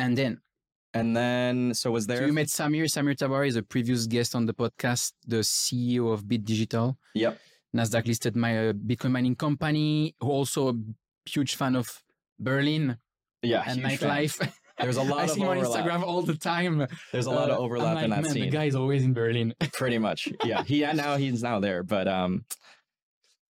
Yeah. 0.01 0.05
And 0.07 0.17
then 0.17 0.41
and 0.93 1.15
then, 1.15 1.73
so 1.73 1.91
was 1.91 2.03
so 2.03 2.13
there? 2.13 2.27
you 2.27 2.33
met 2.33 2.47
Samir. 2.47 2.83
Samir 2.83 3.15
Tabari 3.15 3.47
is 3.47 3.55
a 3.55 3.63
previous 3.63 4.07
guest 4.07 4.35
on 4.35 4.45
the 4.45 4.53
podcast, 4.53 5.13
the 5.25 5.37
CEO 5.37 6.11
of 6.11 6.27
Bit 6.27 6.43
Digital, 6.43 6.97
yep. 7.13 7.39
Nasdaq 7.73 8.05
listed 8.07 8.35
my 8.35 8.69
uh, 8.69 8.73
Bitcoin 8.73 9.11
mining 9.11 9.35
company, 9.37 10.13
who 10.19 10.29
also 10.29 10.69
a 10.69 10.73
huge 11.25 11.55
fan 11.55 11.77
of 11.77 12.03
Berlin 12.37 12.97
Yeah. 13.41 13.63
and 13.65 13.81
nightlife. 13.81 14.35
There's 14.77 14.97
a 14.97 15.03
lot 15.11 15.19
I 15.19 15.23
of 15.23 15.29
see 15.29 15.39
him 15.41 15.47
on. 15.47 15.57
Instagram 15.59 16.03
all 16.03 16.23
the 16.23 16.35
time. 16.35 16.85
There's 17.13 17.27
a 17.27 17.31
lot 17.31 17.49
Uh, 17.49 17.53
of 17.53 17.59
I'm 17.59 17.63
overlap 17.63 17.95
like, 17.95 18.03
in 18.03 18.09
that 18.09 18.23
man, 18.23 18.31
scene. 18.33 18.43
The 18.43 18.57
guy 18.57 18.65
is 18.65 18.75
always 18.75 19.03
in 19.05 19.13
Berlin. 19.13 19.53
pretty 19.71 19.97
much 19.97 20.27
yeah 20.43 20.63
he 20.65 20.83
and 20.83 20.97
now 20.97 21.15
he's 21.15 21.41
now 21.41 21.59
there 21.61 21.83
but 21.83 22.07
um 22.09 22.43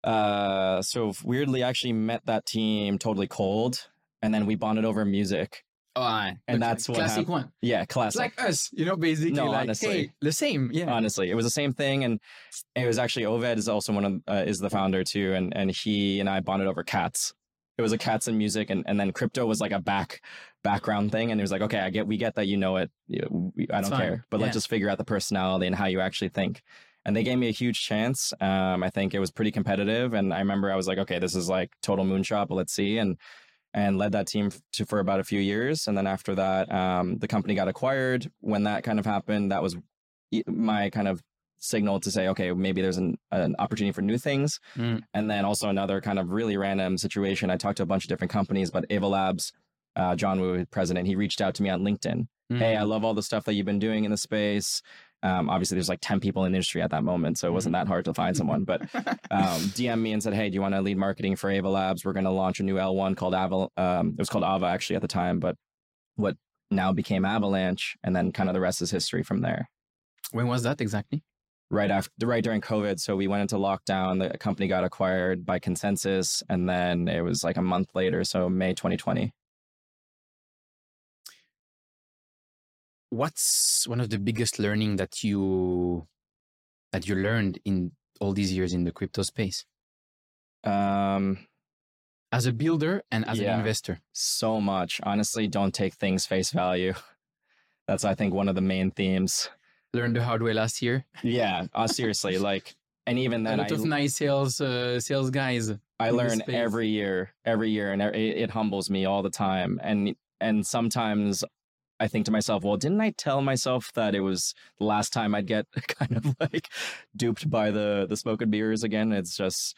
uh 0.04 0.82
so 0.82 1.12
weirdly 1.24 1.64
I 1.64 1.70
actually 1.70 1.94
met 1.94 2.26
that 2.28 2.46
team 2.46 2.98
totally 2.98 3.28
cold 3.28 3.90
and 4.22 4.34
then 4.34 4.46
we 4.46 4.56
bonded 4.56 4.86
over 4.86 5.04
music 5.04 5.64
Oh, 5.98 6.02
aye. 6.02 6.36
And 6.48 6.62
that's 6.62 6.90
what 6.90 6.96
classic 6.98 7.20
happened. 7.28 7.28
one. 7.30 7.52
yeah 7.62 7.86
classic 7.86 8.20
like 8.20 8.42
us, 8.42 8.70
you 8.74 8.84
know, 8.86 8.96
basically. 8.98 9.32
No, 9.32 9.46
like, 9.48 9.62
honestly. 9.62 9.90
hey, 9.98 10.12
the 10.22 10.32
same. 10.32 10.70
Yeah. 10.74 10.92
honestly 10.92 11.30
it 11.32 11.36
was 11.36 11.46
the 11.46 11.52
same 11.52 11.72
thing 11.74 12.04
and 12.04 12.20
it 12.76 12.86
was 12.86 13.00
actually 13.00 13.26
oved 13.26 13.58
is 13.58 13.70
also 13.70 13.94
one 13.94 14.06
of 14.06 14.14
uh, 14.28 14.44
is 14.46 14.60
the 14.60 14.70
founder 14.70 15.04
too 15.04 15.34
and 15.34 15.56
and 15.56 15.72
he 15.72 16.20
and 16.20 16.30
i 16.30 16.40
bonded 16.42 16.68
over 16.68 16.84
cats 16.84 17.34
it 17.78 17.82
was 17.82 17.92
a 17.92 17.98
cats 17.98 18.28
and 18.28 18.38
music 18.38 18.70
and, 18.70 18.84
and 18.88 19.00
then 19.00 19.12
crypto 19.12 19.46
was 19.46 19.60
like 19.62 19.72
a 19.72 19.80
back 19.80 20.22
background 20.64 21.12
thing 21.12 21.32
and 21.32 21.40
it 21.40 21.44
was 21.44 21.52
like 21.52 21.62
okay 21.62 21.80
i 21.80 21.90
get 21.90 22.08
we 22.08 22.18
get 22.18 22.36
that 22.36 22.48
you 22.48 22.58
know 22.58 22.76
it 22.78 22.92
we- 23.30 23.68
i 23.72 23.80
don't 23.82 23.90
fine. 23.92 24.00
care 24.00 24.26
but 24.30 24.40
Yeah. 24.40 24.44
let's 24.48 24.56
just 24.56 24.70
figure 24.70 24.90
out 24.90 24.98
the 24.98 25.06
personality 25.06 25.66
and 25.68 25.76
how 25.76 25.86
you 25.86 26.02
actually 26.02 26.30
think 26.30 26.62
and 27.06 27.16
they 27.16 27.24
gave 27.24 27.38
me 27.38 27.48
a 27.48 27.52
huge 27.52 27.86
chance 27.86 28.34
um, 28.42 28.84
i 28.84 28.90
think 28.90 29.14
it 29.14 29.20
was 29.20 29.32
pretty 29.32 29.52
competitive 29.52 30.14
and 30.14 30.34
i 30.34 30.40
remember 30.40 30.72
i 30.72 30.76
was 30.76 30.88
like 30.88 30.98
okay 30.98 31.20
this 31.20 31.36
is 31.36 31.48
like 31.50 31.72
total 31.82 32.04
moonshot 32.06 32.48
but 32.48 32.56
let's 32.56 32.74
see 32.74 32.98
and 32.98 33.18
and 33.76 34.00
led 34.00 34.14
that 34.14 34.26
team 34.26 34.50
to, 34.74 34.86
for 34.88 35.00
about 35.00 35.20
a 35.20 35.24
few 35.24 35.40
years 35.40 35.86
and 35.86 35.96
then 35.96 36.08
after 36.08 36.34
that 36.34 36.72
um, 36.72 37.18
the 37.18 37.28
company 37.28 37.54
got 37.54 37.68
acquired 37.68 38.32
when 38.40 38.64
that 38.64 38.84
kind 38.84 38.98
of 38.98 39.06
happened 39.06 39.52
that 39.52 39.62
was 39.62 39.76
my 40.48 40.90
kind 40.90 41.08
of 41.08 41.22
signal 41.60 42.00
to 42.00 42.12
say, 42.12 42.28
okay, 42.30 42.52
maybe 42.54 42.82
there's 42.82 42.98
an, 42.98 43.18
an 43.32 43.56
opportunity 43.60 43.92
for 43.92 44.02
new 44.02 44.18
things. 44.18 44.60
Mm. 44.76 45.02
And 45.14 45.30
then 45.30 45.46
also 45.46 45.70
another 45.70 46.02
kind 46.02 46.20
of 46.20 46.32
really 46.32 46.58
random 46.58 46.98
situation. 46.98 47.50
I 47.50 47.58
talked 47.58 47.78
to 47.78 47.84
a 47.84 47.88
bunch 47.88 48.06
of 48.06 48.10
different 48.10 48.32
companies, 48.32 48.72
but 48.72 48.86
Ava 48.90 49.08
Labs, 49.08 49.52
uh, 49.96 50.16
John 50.16 50.40
Wu, 50.40 50.66
president, 50.68 51.08
he 51.08 51.16
reached 51.16 51.42
out 51.42 51.56
to 51.56 51.64
me 51.64 51.70
on 51.70 51.82
LinkedIn. 51.82 52.28
Mm. 52.52 52.58
Hey, 52.60 52.76
I 52.76 52.84
love 52.84 53.04
all 53.04 53.14
the 53.14 53.24
stuff 53.24 53.46
that 53.46 53.54
you've 53.54 53.66
been 53.66 53.80
doing 53.80 54.06
in 54.06 54.12
the 54.12 54.18
space. 54.18 54.82
Um, 55.26 55.50
obviously, 55.50 55.76
there's 55.76 55.90
like 55.90 56.02
10 56.02 56.20
people 56.20 56.46
in 56.46 56.52
the 56.52 56.58
industry 56.58 56.84
at 56.84 56.92
that 56.92 57.04
moment, 57.04 57.40
so 57.40 57.48
it 57.48 57.52
wasn't 57.52 57.74
that 57.74 57.88
hard 57.88 58.06
to 58.06 58.14
find 58.14 58.38
someone. 58.38 58.64
But 58.64 58.82
um, 59.32 59.62
DM 59.74 60.00
me 60.00 60.14
and 60.14 60.22
said, 60.22 60.36
"Hey, 60.36 60.50
do 60.50 60.54
you 60.54 60.62
want 60.62 60.76
to 60.76 60.82
lead 60.82 60.98
marketing 60.98 61.36
for 61.36 61.50
Ava 61.50 61.68
Labs? 61.68 62.06
We're 62.06 62.14
going 62.14 62.26
to 62.26 62.32
launch 62.32 62.60
a 62.60 62.64
new 62.64 62.76
L1 62.76 63.18
called 63.18 63.34
Ava. 63.34 63.68
Um, 63.76 64.10
it 64.10 64.20
was 64.20 64.30
called 64.30 64.44
Ava 64.44 64.68
actually 64.68 64.98
at 64.98 65.02
the 65.02 65.08
time, 65.08 65.40
but 65.40 65.56
what 66.16 66.38
now 66.70 66.94
became 66.94 67.26
Avalanche, 67.26 67.98
and 68.04 68.16
then 68.16 68.32
kind 68.32 68.50
of 68.50 68.54
the 68.54 68.62
rest 68.62 68.84
is 68.84 68.92
history 68.92 69.24
from 69.24 69.42
there. 69.42 69.68
when 70.32 70.48
was 70.48 70.62
that 70.64 70.80
exactly? 70.80 71.24
Right 71.72 71.90
after, 71.90 72.12
right 72.24 72.44
during 72.44 72.62
COVID, 72.62 73.00
so 73.00 73.16
we 73.16 73.28
went 73.28 73.42
into 73.42 73.56
lockdown. 73.56 74.20
The 74.20 74.38
company 74.38 74.68
got 74.68 74.84
acquired 74.84 75.44
by 75.44 75.58
ConsenSys, 75.58 76.44
and 76.50 76.70
then 76.70 77.08
it 77.08 77.22
was 77.22 77.44
like 77.44 77.58
a 77.58 77.64
month 77.64 77.90
later, 77.96 78.24
so 78.24 78.48
May 78.48 78.76
2020. 78.76 79.34
What's 83.16 83.88
one 83.88 84.02
of 84.02 84.10
the 84.10 84.20
biggest 84.20 84.60
learning 84.60 84.98
that 84.98 85.24
you 85.24 86.08
that 86.92 87.08
you 87.08 87.16
learned 87.16 87.60
in 87.64 87.92
all 88.20 88.34
these 88.34 88.52
years 88.52 88.74
in 88.74 88.84
the 88.84 88.92
crypto 88.92 89.22
space 89.24 89.66
Um, 90.64 91.48
as 92.32 92.46
a 92.46 92.52
builder 92.52 93.04
and 93.12 93.26
as 93.26 93.40
Yeah. 93.40 93.54
an 93.54 93.60
investor? 93.60 94.02
so 94.12 94.60
much. 94.60 95.00
Honestly, 95.04 95.48
don't 95.48 95.74
take 95.74 95.94
things 95.94 96.26
face 96.26 96.52
value. 96.52 96.94
That's 97.88 98.04
I 98.04 98.16
think 98.16 98.34
one 98.34 98.50
of 98.50 98.56
the 98.56 98.62
main 98.74 98.92
themes. 98.92 99.50
Learned 99.94 100.16
the 100.18 100.24
hard 100.24 100.42
way 100.42 100.54
last 100.54 100.82
year. 100.82 101.06
Yeah, 101.24 101.68
uh, 101.74 101.88
seriously, 102.00 102.38
like, 102.38 102.76
and 103.08 103.18
even 103.18 103.42
a 103.42 103.50
then, 103.50 103.60
lot 103.60 103.72
I 103.72 103.76
of 103.76 103.86
nice 103.86 104.16
sales 104.16 104.60
uh, 104.60 105.00
sales 105.00 105.30
guys. 105.30 105.72
I 106.00 106.10
learn 106.10 106.42
every 106.50 106.90
year, 106.90 107.32
every 107.46 107.70
year, 107.70 107.94
and 107.94 108.02
it, 108.02 108.16
it 108.44 108.50
humbles 108.50 108.90
me 108.90 109.06
all 109.06 109.24
the 109.24 109.30
time. 109.30 109.80
And 109.82 110.16
and 110.42 110.68
sometimes 110.68 111.46
I 112.00 112.08
think 112.08 112.26
to 112.26 112.32
myself, 112.32 112.64
well, 112.64 112.78
didn't 112.78 113.02
I 113.02 113.12
tell 113.12 113.42
myself 113.42 113.92
that 113.94 114.16
it 114.16 114.20
was 114.20 114.54
the 114.80 114.86
last 114.86 115.14
time 115.14 115.34
I'd 115.34 115.48
get 115.48 115.66
kind 115.88 116.18
of 116.18 116.36
like 116.40 116.70
duped 117.16 117.50
by 117.50 117.72
the 117.72 118.06
the 118.10 118.18
smoke 118.18 118.42
and 118.42 118.52
mirrors 118.52 118.84
again? 118.84 119.12
It's 119.12 119.36
just 119.38 119.76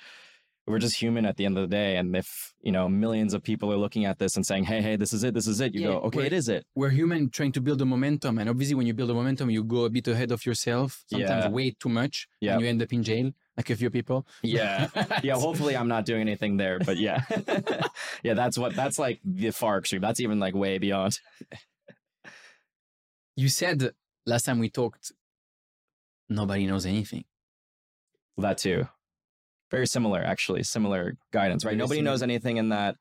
we're 0.66 0.80
just 0.80 0.98
human 1.02 1.26
at 1.26 1.38
the 1.38 1.46
end 1.46 1.58
of 1.58 1.62
the 1.62 1.74
day. 1.74 1.96
And 1.96 2.14
if 2.16 2.54
you 2.62 2.72
know 2.74 2.90
millions 2.90 3.34
of 3.34 3.42
people 3.44 3.72
are 3.72 3.78
looking 3.78 4.04
at 4.06 4.18
this 4.20 4.36
and 4.36 4.46
saying, 4.46 4.66
"Hey, 4.66 4.82
hey, 4.82 4.96
this 4.98 5.14
is 5.14 5.24
it, 5.24 5.34
this 5.34 5.48
is 5.48 5.62
it," 5.62 5.74
you 5.74 5.82
Yeah, 5.82 5.88
go, 5.88 5.98
"Okay, 6.08 6.26
it 6.26 6.34
is 6.34 6.50
it." 6.50 6.66
we're 6.76 6.90
human 6.90 7.30
trying 7.30 7.52
to 7.54 7.62
build 7.62 7.82
a 7.82 7.86
momentum 7.86 8.38
and 8.40 8.50
obviously 8.50 8.76
when 8.76 8.86
you 8.88 8.94
build 8.94 9.10
a 9.10 9.14
momentum 9.14 9.50
you 9.50 9.64
go 9.64 9.86
a 9.86 9.90
bit 9.90 10.08
ahead 10.10 10.32
of 10.32 10.46
yourself 10.46 11.04
sometimes 11.08 11.46
Yeah. 11.46 11.50
way 11.50 11.72
too 11.72 11.90
much 11.90 12.28
Yeah. 12.42 12.54
and 12.54 12.62
you 12.62 12.68
end 12.68 12.82
up 12.82 12.92
in 12.92 13.02
jail 13.04 13.32
like 13.56 13.70
a 13.70 13.76
few 13.78 13.90
people 13.90 14.28
Yeah, 14.44 14.90
yeah. 15.24 15.36
Hopefully, 15.48 15.78
I'm 15.78 15.88
not 15.88 16.06
doing 16.06 16.22
anything 16.22 16.58
there, 16.58 16.80
but 16.80 16.98
yeah, 16.98 17.22
yeah. 18.24 18.34
That's 18.34 18.58
what 18.58 18.76
that's 18.76 19.00
like 19.00 19.20
the 19.24 19.52
far 19.52 19.78
extreme. 19.78 20.02
That's 20.02 20.20
even 20.20 20.40
like 20.40 20.56
way 20.56 20.80
beyond. 20.80 21.20
You 23.38 23.48
said 23.48 23.92
last 24.26 24.44
time 24.44 24.60
we 24.60 24.70
talked 24.70 25.14
nobody 26.30 26.68
knows 26.68 26.86
anything 26.86 27.24
That 28.38 28.58
too. 28.58 28.88
Very 29.72 29.88
similar, 29.88 30.22
actually. 30.22 30.64
Similar 30.64 31.18
guidance, 31.34 31.64
right? 31.66 31.72
Very 31.72 31.78
Nobody 31.78 32.00
similar. 32.00 32.12
knows 32.14 32.24
anything 32.24 32.58
in 32.58 32.70
that. 32.70 32.96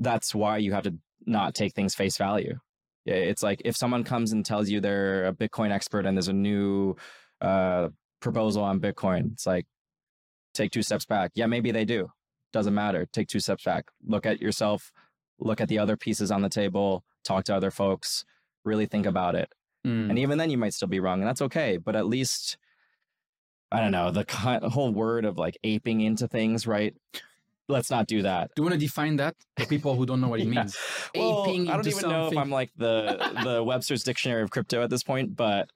That's 0.00 0.34
why 0.34 0.58
you 0.58 0.72
have 0.72 0.84
to 0.84 0.94
not 1.24 1.54
take 1.54 1.72
things 1.74 1.94
face 1.94 2.16
value. 2.16 2.58
Yeah, 3.04 3.14
It's 3.14 3.42
like 3.42 3.62
if 3.64 3.76
someone 3.76 4.02
comes 4.04 4.32
and 4.32 4.44
tells 4.44 4.68
you 4.68 4.80
they're 4.80 5.26
a 5.26 5.32
Bitcoin 5.32 5.70
expert 5.70 6.04
and 6.06 6.16
there's 6.16 6.26
a 6.28 6.32
new 6.32 6.96
uh, 7.40 7.88
proposal 8.20 8.64
on 8.64 8.80
Bitcoin, 8.80 9.32
it's 9.34 9.46
like 9.46 9.66
take 10.52 10.72
two 10.72 10.82
steps 10.82 11.04
back. 11.06 11.30
Yeah, 11.34 11.46
maybe 11.46 11.70
they 11.70 11.84
do. 11.84 12.08
Doesn't 12.52 12.74
matter. 12.74 13.06
Take 13.12 13.28
two 13.28 13.40
steps 13.40 13.62
back. 13.64 13.84
Look 14.04 14.26
at 14.26 14.40
yourself. 14.40 14.90
Look 15.38 15.60
at 15.60 15.68
the 15.68 15.78
other 15.78 15.96
pieces 15.96 16.30
on 16.32 16.42
the 16.42 16.48
table. 16.48 17.04
Talk 17.24 17.44
to 17.44 17.54
other 17.54 17.70
folks. 17.70 18.24
Really 18.66 18.86
think 18.86 19.06
about 19.06 19.34
it. 19.34 19.48
Mm. 19.86 20.10
And 20.10 20.18
even 20.18 20.36
then, 20.38 20.50
you 20.50 20.58
might 20.58 20.74
still 20.74 20.88
be 20.88 21.00
wrong, 21.00 21.20
and 21.20 21.28
that's 21.28 21.40
okay. 21.42 21.78
But 21.78 21.96
at 21.96 22.06
least, 22.06 22.58
I 23.72 23.80
don't 23.80 23.92
know, 23.92 24.10
the 24.10 24.24
whole 24.70 24.92
word 24.92 25.24
of 25.24 25.38
like 25.38 25.56
aping 25.64 26.00
into 26.00 26.28
things, 26.28 26.66
right? 26.66 26.94
Let's 27.68 27.90
not 27.90 28.06
do 28.06 28.22
that. 28.22 28.50
do 28.54 28.62
you 28.62 28.64
want 28.64 28.74
to 28.74 28.78
define 28.80 29.16
that 29.16 29.34
for 29.58 29.66
people 29.66 29.96
who 29.96 30.06
don't 30.06 30.20
know 30.20 30.28
what 30.28 30.40
it 30.40 30.46
Yeah. 30.46 30.60
means 30.62 30.76
Well, 31.16 31.44
Aping 31.44 31.68
I 31.68 31.74
don't 31.76 31.86
even 31.86 32.08
know 32.08 32.28
if. 32.28 32.36
I'm 32.36 32.50
like 32.50 32.70
the 32.76 33.40
the 33.42 33.62
Webster's 33.64 34.04
Dictionary 34.04 34.42
of 34.42 34.50
crypto 34.50 34.82
at 34.82 34.90
this 34.90 35.02
point, 35.02 35.34
but 35.34 35.70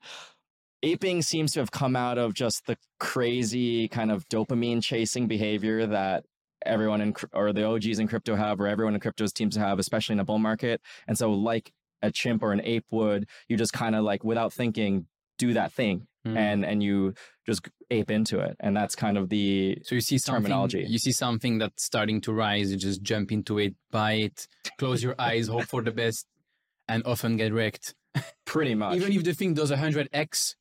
aping 0.82 1.22
seems 1.22 1.52
to 1.52 1.60
have 1.60 1.70
come 1.72 1.96
out 1.96 2.16
of 2.18 2.32
just 2.34 2.66
the 2.66 2.76
crazy 2.98 3.88
kind 3.88 4.10
of 4.10 4.28
dopamine 4.28 4.82
chasing 4.82 5.26
behavior 5.26 5.86
that 5.86 6.24
everyone 6.64 7.00
in 7.00 7.14
or 7.32 7.52
the 7.52 7.64
OGs 7.64 7.98
in 7.98 8.06
crypto 8.06 8.36
have, 8.36 8.60
or 8.60 8.66
everyone 8.66 8.94
in 8.94 9.00
crypto 9.00 9.26
seems 9.26 9.54
to 9.54 9.60
have, 9.60 9.78
especially 9.78 10.12
in 10.14 10.20
a 10.20 10.24
bull 10.24 10.38
market. 10.38 10.80
And 11.08 11.18
so, 11.18 11.32
like 11.32 11.72
a 12.02 12.10
chimp 12.10 12.42
or 12.42 12.52
an 12.52 12.60
ape 12.64 12.86
would, 12.90 13.26
you 13.48 13.56
just 13.56 13.72
kind 13.72 13.94
of 13.94 14.04
like 14.04 14.24
without 14.24 14.52
thinking 14.52 15.06
do 15.38 15.52
that 15.54 15.72
thing, 15.72 16.06
Mm. 16.26 16.36
and 16.36 16.64
and 16.66 16.82
you 16.82 17.14
just 17.46 17.66
ape 17.90 18.10
into 18.10 18.40
it, 18.40 18.54
and 18.60 18.76
that's 18.76 18.94
kind 18.94 19.16
of 19.16 19.30
the 19.30 19.78
so 19.82 19.94
you 19.94 20.02
see 20.02 20.18
something 20.18 20.42
terminology. 20.42 20.84
you 20.86 20.98
see 20.98 21.12
something 21.12 21.56
that's 21.56 21.82
starting 21.82 22.20
to 22.20 22.32
rise 22.34 22.70
you 22.70 22.76
just 22.76 23.00
jump 23.02 23.32
into 23.32 23.58
it 23.58 23.74
buy 23.90 24.12
it 24.26 24.46
close 24.78 25.02
your 25.02 25.14
eyes 25.18 25.48
hope 25.48 25.64
for 25.64 25.80
the 25.80 25.90
best 25.90 26.26
and 26.88 27.02
often 27.06 27.38
get 27.38 27.54
wrecked 27.54 27.94
pretty 28.44 28.74
much. 28.74 28.96
even 28.96 29.10
if 29.12 29.24
the 29.24 29.32
thing 29.32 29.54
does 29.54 29.70
100x 29.70 30.56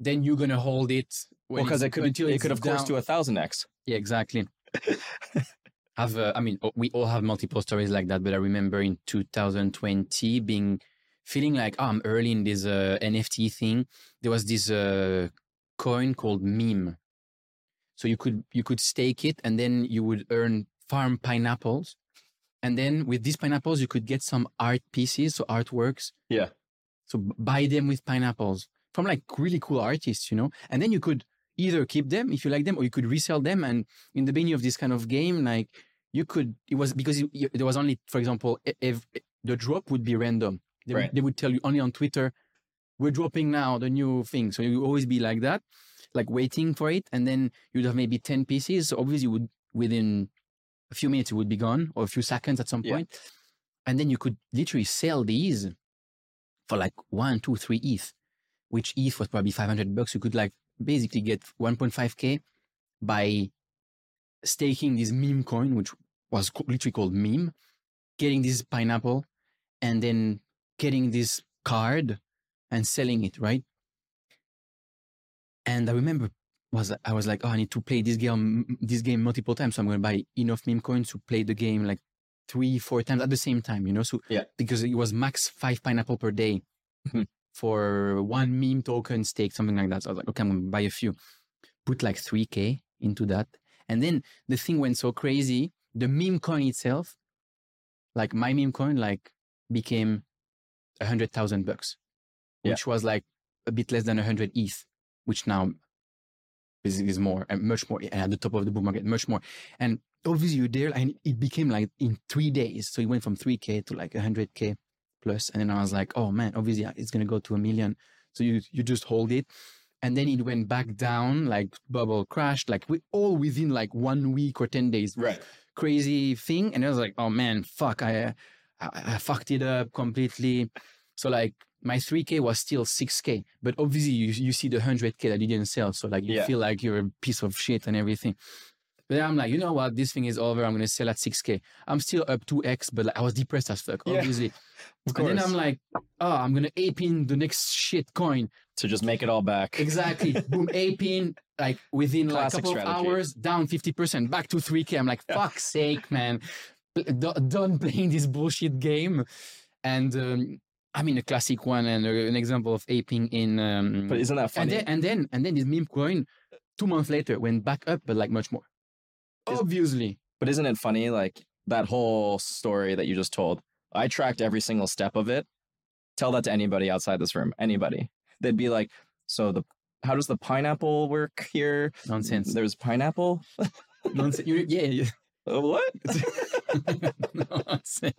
then 0.00 0.22
you're 0.22 0.36
gonna 0.36 0.58
hold 0.58 0.90
it 0.90 1.14
because 1.50 1.82
it's- 1.82 1.88
it 1.88 1.90
could 1.92 2.04
until 2.04 2.28
it 2.28 2.40
could 2.40 2.50
of 2.52 2.62
course 2.62 2.78
down. 2.78 2.86
do 2.86 2.96
a 2.96 3.02
thousand 3.02 3.36
x. 3.36 3.66
Yeah, 3.84 3.96
exactly. 3.98 4.48
have 5.96 6.16
uh, 6.16 6.32
I 6.34 6.40
mean, 6.40 6.58
we 6.74 6.90
all 6.90 7.06
have 7.06 7.22
multiple 7.22 7.62
stories 7.62 7.90
like 7.90 8.08
that, 8.08 8.22
but 8.22 8.32
I 8.32 8.36
remember 8.36 8.80
in 8.80 8.98
2020 9.06 10.40
being 10.40 10.80
feeling 11.24 11.54
like 11.54 11.76
oh, 11.78 11.84
I'm 11.84 12.02
early 12.04 12.32
in 12.32 12.44
this 12.44 12.64
uh, 12.64 12.98
NFT 13.02 13.52
thing. 13.52 13.86
There 14.22 14.30
was 14.30 14.44
this 14.44 14.70
uh, 14.70 15.28
coin 15.78 16.14
called 16.14 16.42
meme, 16.42 16.96
so 17.94 18.08
you 18.08 18.16
could 18.16 18.44
you 18.52 18.62
could 18.62 18.80
stake 18.80 19.24
it, 19.24 19.40
and 19.42 19.58
then 19.58 19.84
you 19.84 20.04
would 20.04 20.26
earn 20.30 20.66
farm 20.88 21.18
pineapples, 21.18 21.96
and 22.62 22.76
then 22.76 23.06
with 23.06 23.22
these 23.22 23.36
pineapples 23.36 23.80
you 23.80 23.88
could 23.88 24.06
get 24.06 24.22
some 24.22 24.48
art 24.60 24.82
pieces, 24.92 25.36
so 25.36 25.44
artworks. 25.44 26.12
Yeah. 26.28 26.50
So 27.06 27.18
buy 27.38 27.66
them 27.66 27.86
with 27.86 28.04
pineapples 28.04 28.68
from 28.92 29.06
like 29.06 29.22
really 29.38 29.60
cool 29.60 29.80
artists, 29.80 30.30
you 30.30 30.36
know, 30.36 30.50
and 30.70 30.82
then 30.82 30.90
you 30.90 31.00
could 31.00 31.24
either 31.56 31.86
keep 31.86 32.08
them 32.08 32.32
if 32.32 32.44
you 32.44 32.50
like 32.50 32.64
them 32.64 32.76
or 32.78 32.84
you 32.84 32.90
could 32.90 33.06
resell 33.06 33.40
them 33.40 33.64
and 33.64 33.86
in 34.14 34.24
the 34.24 34.32
beginning 34.32 34.54
of 34.54 34.62
this 34.62 34.76
kind 34.76 34.92
of 34.92 35.08
game 35.08 35.44
like 35.44 35.68
you 36.12 36.24
could 36.24 36.54
it 36.68 36.76
was 36.76 36.92
because 36.94 37.20
you, 37.20 37.28
you- 37.32 37.50
there 37.52 37.66
was 37.66 37.76
only 37.76 37.98
for 38.08 38.18
example 38.18 38.58
i- 38.66 38.74
if 38.80 39.06
the 39.44 39.56
drop 39.56 39.90
would 39.90 40.04
be 40.04 40.16
random. 40.16 40.60
They, 40.86 40.94
Right. 40.94 41.02
would, 41.04 41.14
they 41.16 41.20
would 41.20 41.36
tell 41.36 41.52
you 41.52 41.60
only 41.64 41.80
on 41.80 41.92
twitter 41.92 42.32
we're 42.98 43.10
dropping 43.10 43.50
now 43.50 43.76
the 43.78 43.90
new 43.90 44.24
thing. 44.24 44.52
So 44.52 44.62
you 44.62 44.84
always 44.84 45.04
be 45.06 45.20
like 45.20 45.40
that 45.42 45.62
like 46.14 46.30
waiting 46.30 46.74
for 46.74 46.90
it. 46.90 47.04
And 47.12 47.26
then 47.28 47.50
you'd 47.74 47.84
have 47.84 47.94
maybe 47.94 48.18
10 48.18 48.46
pieces. 48.46 48.88
So 48.88 48.96
obviously 48.98 49.24
you 49.24 49.30
would 49.32 49.48
within 49.74 50.30
a 50.90 50.94
few 50.94 51.10
minutes 51.10 51.30
it 51.30 51.34
would 51.34 51.48
be 51.48 51.56
gone 51.58 51.92
or 51.94 52.04
a 52.04 52.06
few 52.06 52.22
seconds 52.22 52.58
at 52.60 52.68
some 52.68 52.82
Yeah. 52.84 52.94
point. 52.94 53.20
And 53.86 54.00
then 54.00 54.08
you 54.10 54.16
could 54.16 54.36
literally 54.52 54.84
sell 54.84 55.24
these 55.24 55.68
for 56.68 56.78
like 56.78 56.94
one 57.10 57.40
two 57.40 57.56
three 57.56 57.80
eth 57.84 58.12
which 58.68 58.92
eth 58.96 59.18
was 59.18 59.28
probably 59.28 59.50
500 59.52 59.94
bucks. 59.94 60.14
You 60.14 60.20
could 60.20 60.34
like 60.34 60.52
basically 60.82 61.20
get 61.20 61.42
1.5k 61.60 62.40
by 63.02 63.50
staking 64.46 64.96
this 64.96 65.12
meme 65.12 65.44
coin, 65.44 65.74
which 65.74 65.92
was 66.30 66.50
literally 66.66 66.92
called 66.92 67.12
meme, 67.14 67.52
getting 68.18 68.42
this 68.42 68.62
pineapple, 68.62 69.24
and 69.82 70.02
then 70.02 70.40
getting 70.78 71.10
this 71.12 71.42
card 71.64 72.20
and 72.70 72.86
selling 72.86 73.24
it, 73.24 73.38
right? 73.38 73.64
And 75.64 75.88
I 75.90 75.92
remember 75.92 76.30
was 76.72 76.92
I 77.04 77.12
was 77.12 77.26
like, 77.26 77.44
oh, 77.44 77.48
I 77.48 77.56
need 77.56 77.70
to 77.72 77.80
play 77.80 78.02
this 78.02 78.16
game 78.16 78.78
this 78.80 79.02
game 79.02 79.22
multiple 79.22 79.54
times, 79.54 79.76
so 79.76 79.80
I'm 79.82 79.86
going 79.86 79.98
to 79.98 80.02
buy 80.02 80.24
enough 80.36 80.66
meme 80.66 80.80
coins 80.80 81.10
to 81.10 81.18
play 81.18 81.42
the 81.42 81.54
game 81.54 81.84
like 81.84 82.00
three, 82.48 82.78
four 82.78 83.02
times 83.02 83.22
at 83.22 83.30
the 83.30 83.36
same 83.36 83.60
time, 83.62 83.86
you 83.86 83.92
know? 83.92 84.02
So 84.02 84.20
Yeah. 84.28 84.44
because 84.56 84.82
it 84.82 84.94
was 84.94 85.12
max 85.12 85.48
five 85.48 85.82
pineapple 85.82 86.18
per 86.18 86.30
day 86.30 86.62
Mhm. 87.08 87.26
for 87.52 88.22
one 88.22 88.58
meme 88.60 88.82
token 88.82 89.24
stake, 89.24 89.52
something 89.52 89.76
like 89.76 89.90
that. 89.90 90.02
So 90.04 90.10
I 90.10 90.12
was 90.12 90.18
like, 90.18 90.28
okay, 90.28 90.42
I'm 90.42 90.50
going 90.50 90.64
to 90.64 90.70
buy 90.70 90.80
a 90.80 90.90
few, 90.90 91.14
put 91.86 92.02
like 92.02 92.16
3K 92.18 92.82
into 93.00 93.26
that. 93.26 93.48
And 93.88 94.02
then 94.02 94.22
the 94.48 94.56
thing 94.56 94.78
went 94.80 94.98
so 94.98 95.12
crazy. 95.12 95.72
The 95.94 96.08
meme 96.08 96.40
coin 96.40 96.62
itself, 96.62 97.16
like 98.14 98.34
my 98.34 98.52
meme 98.52 98.72
coin, 98.72 98.96
like 98.96 99.30
became 99.70 100.24
a 101.00 101.06
hundred 101.06 101.32
thousand 101.32 101.64
bucks, 101.66 101.96
Yeah. 102.62 102.72
which 102.72 102.86
was 102.86 103.04
like 103.04 103.24
a 103.66 103.72
bit 103.72 103.92
less 103.92 104.04
than 104.04 104.18
a 104.18 104.22
hundred 104.22 104.50
ETH, 104.54 104.84
which 105.24 105.46
now 105.46 105.70
is, 106.84 107.00
is 107.00 107.18
more 107.18 107.46
and 107.48 107.62
much 107.62 107.88
more 107.90 108.00
and 108.00 108.14
at 108.14 108.30
the 108.30 108.36
top 108.36 108.54
of 108.54 108.64
the 108.64 108.70
bull 108.70 108.82
market, 108.82 109.04
much 109.04 109.28
more. 109.28 109.40
And 109.80 110.00
obviously 110.24 110.66
there 110.68 110.92
and 110.94 111.14
it 111.24 111.38
became 111.38 111.68
like 111.70 111.90
in 111.98 112.18
three 112.28 112.50
days. 112.50 112.88
So 112.88 113.00
it 113.02 113.06
went 113.06 113.22
from 113.22 113.36
3K 113.36 113.86
to 113.86 113.94
like 113.94 114.14
a 114.14 114.18
100K 114.18 114.76
plus. 115.22 115.48
And 115.50 115.60
then 115.60 115.70
I 115.70 115.80
was 115.80 115.92
like, 115.92 116.12
oh 116.16 116.30
man, 116.30 116.52
obviously 116.56 116.86
it's 116.96 117.10
going 117.10 117.26
to 117.26 117.28
go 117.28 117.38
to 117.40 117.54
a 117.54 117.58
million. 117.58 117.96
So 118.32 118.44
you, 118.44 118.60
you 118.70 118.82
just 118.82 119.04
hold 119.04 119.32
it. 119.32 119.46
And 120.06 120.16
then 120.16 120.28
it 120.28 120.42
went 120.42 120.68
back 120.68 120.94
down, 120.94 121.46
like 121.46 121.74
bubble 121.90 122.24
crashed, 122.26 122.70
like 122.70 122.84
we 122.88 123.00
all 123.10 123.36
within 123.36 123.70
like 123.70 123.92
one 123.92 124.30
week 124.32 124.60
or 124.60 124.68
10 124.68 124.90
days. 124.92 125.14
Right. 125.16 125.40
Crazy 125.74 126.36
thing. 126.36 126.72
And 126.74 126.84
I 126.84 126.88
was 126.88 126.98
like, 126.98 127.14
oh 127.18 127.28
man, 127.28 127.64
fuck, 127.64 128.02
I, 128.02 128.34
I, 128.80 128.88
I 129.14 129.18
fucked 129.18 129.50
it 129.50 129.62
up 129.62 129.92
completely. 129.92 130.70
So 131.16 131.28
like 131.28 131.54
my 131.82 131.96
3K 131.96 132.38
was 132.40 132.60
still 132.60 132.84
6K, 132.84 133.42
but 133.62 133.74
obviously 133.78 134.12
you, 134.12 134.28
you 134.28 134.52
see 134.52 134.68
the 134.68 134.78
100K 134.78 135.28
that 135.30 135.40
you 135.40 135.48
didn't 135.48 135.66
sell. 135.66 135.92
So 135.92 136.06
like 136.08 136.24
you 136.24 136.34
Yeah. 136.36 136.46
feel 136.46 136.60
like 136.60 136.82
you're 136.84 136.98
a 136.98 137.10
piece 137.20 137.42
of 137.42 137.56
shit 137.56 137.86
and 137.88 137.96
everything. 137.96 138.36
But 139.08 139.16
then 139.16 139.24
I'm 139.24 139.36
like, 139.36 139.50
you 139.52 139.58
know 139.58 139.72
what? 139.72 139.94
This 139.94 140.12
thing 140.12 140.24
is 140.24 140.36
over. 140.38 140.64
I'm 140.64 140.72
going 140.72 140.82
to 140.82 140.88
sell 140.88 141.08
at 141.08 141.16
6K. 141.16 141.60
I'm 141.86 142.00
still 142.00 142.24
up 142.26 142.44
2X, 142.46 142.90
but 142.92 143.06
like, 143.06 143.16
I 143.18 143.20
was 143.22 143.34
depressed 143.34 143.70
as 143.70 143.80
fuck, 143.80 144.02
Yeah. 144.04 144.18
obviously. 144.18 144.52
Of 145.06 145.16
And 145.16 145.28
then. 145.28 145.38
I'm 145.38 145.52
like, 145.52 145.78
oh, 146.20 146.32
I'm 146.32 146.52
going 146.52 146.64
to 146.64 146.72
ape 146.76 147.00
in 147.02 147.26
the 147.26 147.36
next 147.36 147.70
shit 147.72 148.12
coin. 148.14 148.50
to 148.78 148.88
just 148.88 149.04
make 149.04 149.22
it 149.22 149.28
all 149.28 149.42
back. 149.42 149.78
Exactly. 149.80 150.32
Boom, 150.48 150.68
ape 150.74 151.02
in, 151.02 151.34
like 151.58 151.78
within 151.92 152.28
like 152.28 152.48
a 152.48 152.50
Classic 152.50 152.64
couple 152.64 152.78
of 152.80 152.86
hours, 153.06 153.32
down 153.32 153.66
50%, 153.68 154.28
back 154.28 154.48
to 154.48 154.56
3K. 154.56 154.98
I'm 154.98 155.06
like, 155.06 155.22
fuck's 155.32 155.64
sake, 155.64 156.10
man. 156.10 156.40
D- 156.96 157.04
Done 157.04 157.78
playing 157.84 158.10
this 158.10 158.26
bullshit 158.26 158.78
game. 158.80 159.24
And 159.84 160.14
um, 160.16 160.60
I 160.94 161.02
mean, 161.04 161.16
a 161.18 161.22
classic 161.22 161.64
one 161.64 161.86
and 161.86 162.04
a- 162.04 162.26
an 162.26 162.34
example 162.36 162.74
of 162.74 162.84
aping 162.88 163.28
in. 163.28 163.58
Um, 163.60 164.08
But 164.08 164.18
isn't 164.18 164.34
that 164.36 164.42
and 164.42 164.50
funny? 164.52 164.70
then, 164.72 164.84
and 164.88 165.02
then, 165.02 165.28
and 165.32 165.44
then 165.46 165.54
this 165.54 165.64
meme 165.64 165.86
coin, 165.86 166.26
two 166.76 166.86
months 166.88 167.08
later, 167.08 167.38
went 167.38 167.64
back 167.64 167.84
up, 167.86 168.00
but 168.04 168.16
like 168.16 168.30
much 168.30 168.50
more. 168.50 168.62
Obviously. 169.46 170.18
But 170.40 170.48
isn't 170.48 170.66
it 170.66 170.76
funny? 170.76 171.10
Like 171.10 171.40
that 171.66 171.86
whole 171.86 172.38
story 172.38 172.94
that 172.94 173.06
you 173.06 173.14
just 173.14 173.32
told. 173.32 173.60
I 173.94 174.08
tracked 174.08 174.40
every 174.40 174.60
single 174.60 174.86
step 174.86 175.16
of 175.16 175.28
it. 175.28 175.46
Tell 176.16 176.32
that 176.32 176.44
to 176.44 176.52
anybody 176.52 176.90
outside 176.90 177.18
this 177.20 177.34
room. 177.34 177.52
Anybody. 177.58 178.10
They'd 178.40 178.56
be 178.56 178.68
like, 178.68 178.90
"So 179.26 179.52
the 179.52 179.62
how 180.02 180.14
does 180.14 180.26
the 180.26 180.36
pineapple 180.36 181.08
work 181.08 181.48
here? 181.52 181.92
Nonsense. 182.06 182.52
There's 182.54 182.74
pineapple. 182.74 183.42
Nonsense. 184.14 184.46
You, 184.46 184.64
yeah, 184.68 184.82
yeah. 184.82 185.04
Uh, 185.48 185.60
what? 185.60 185.94
no, 187.32 187.44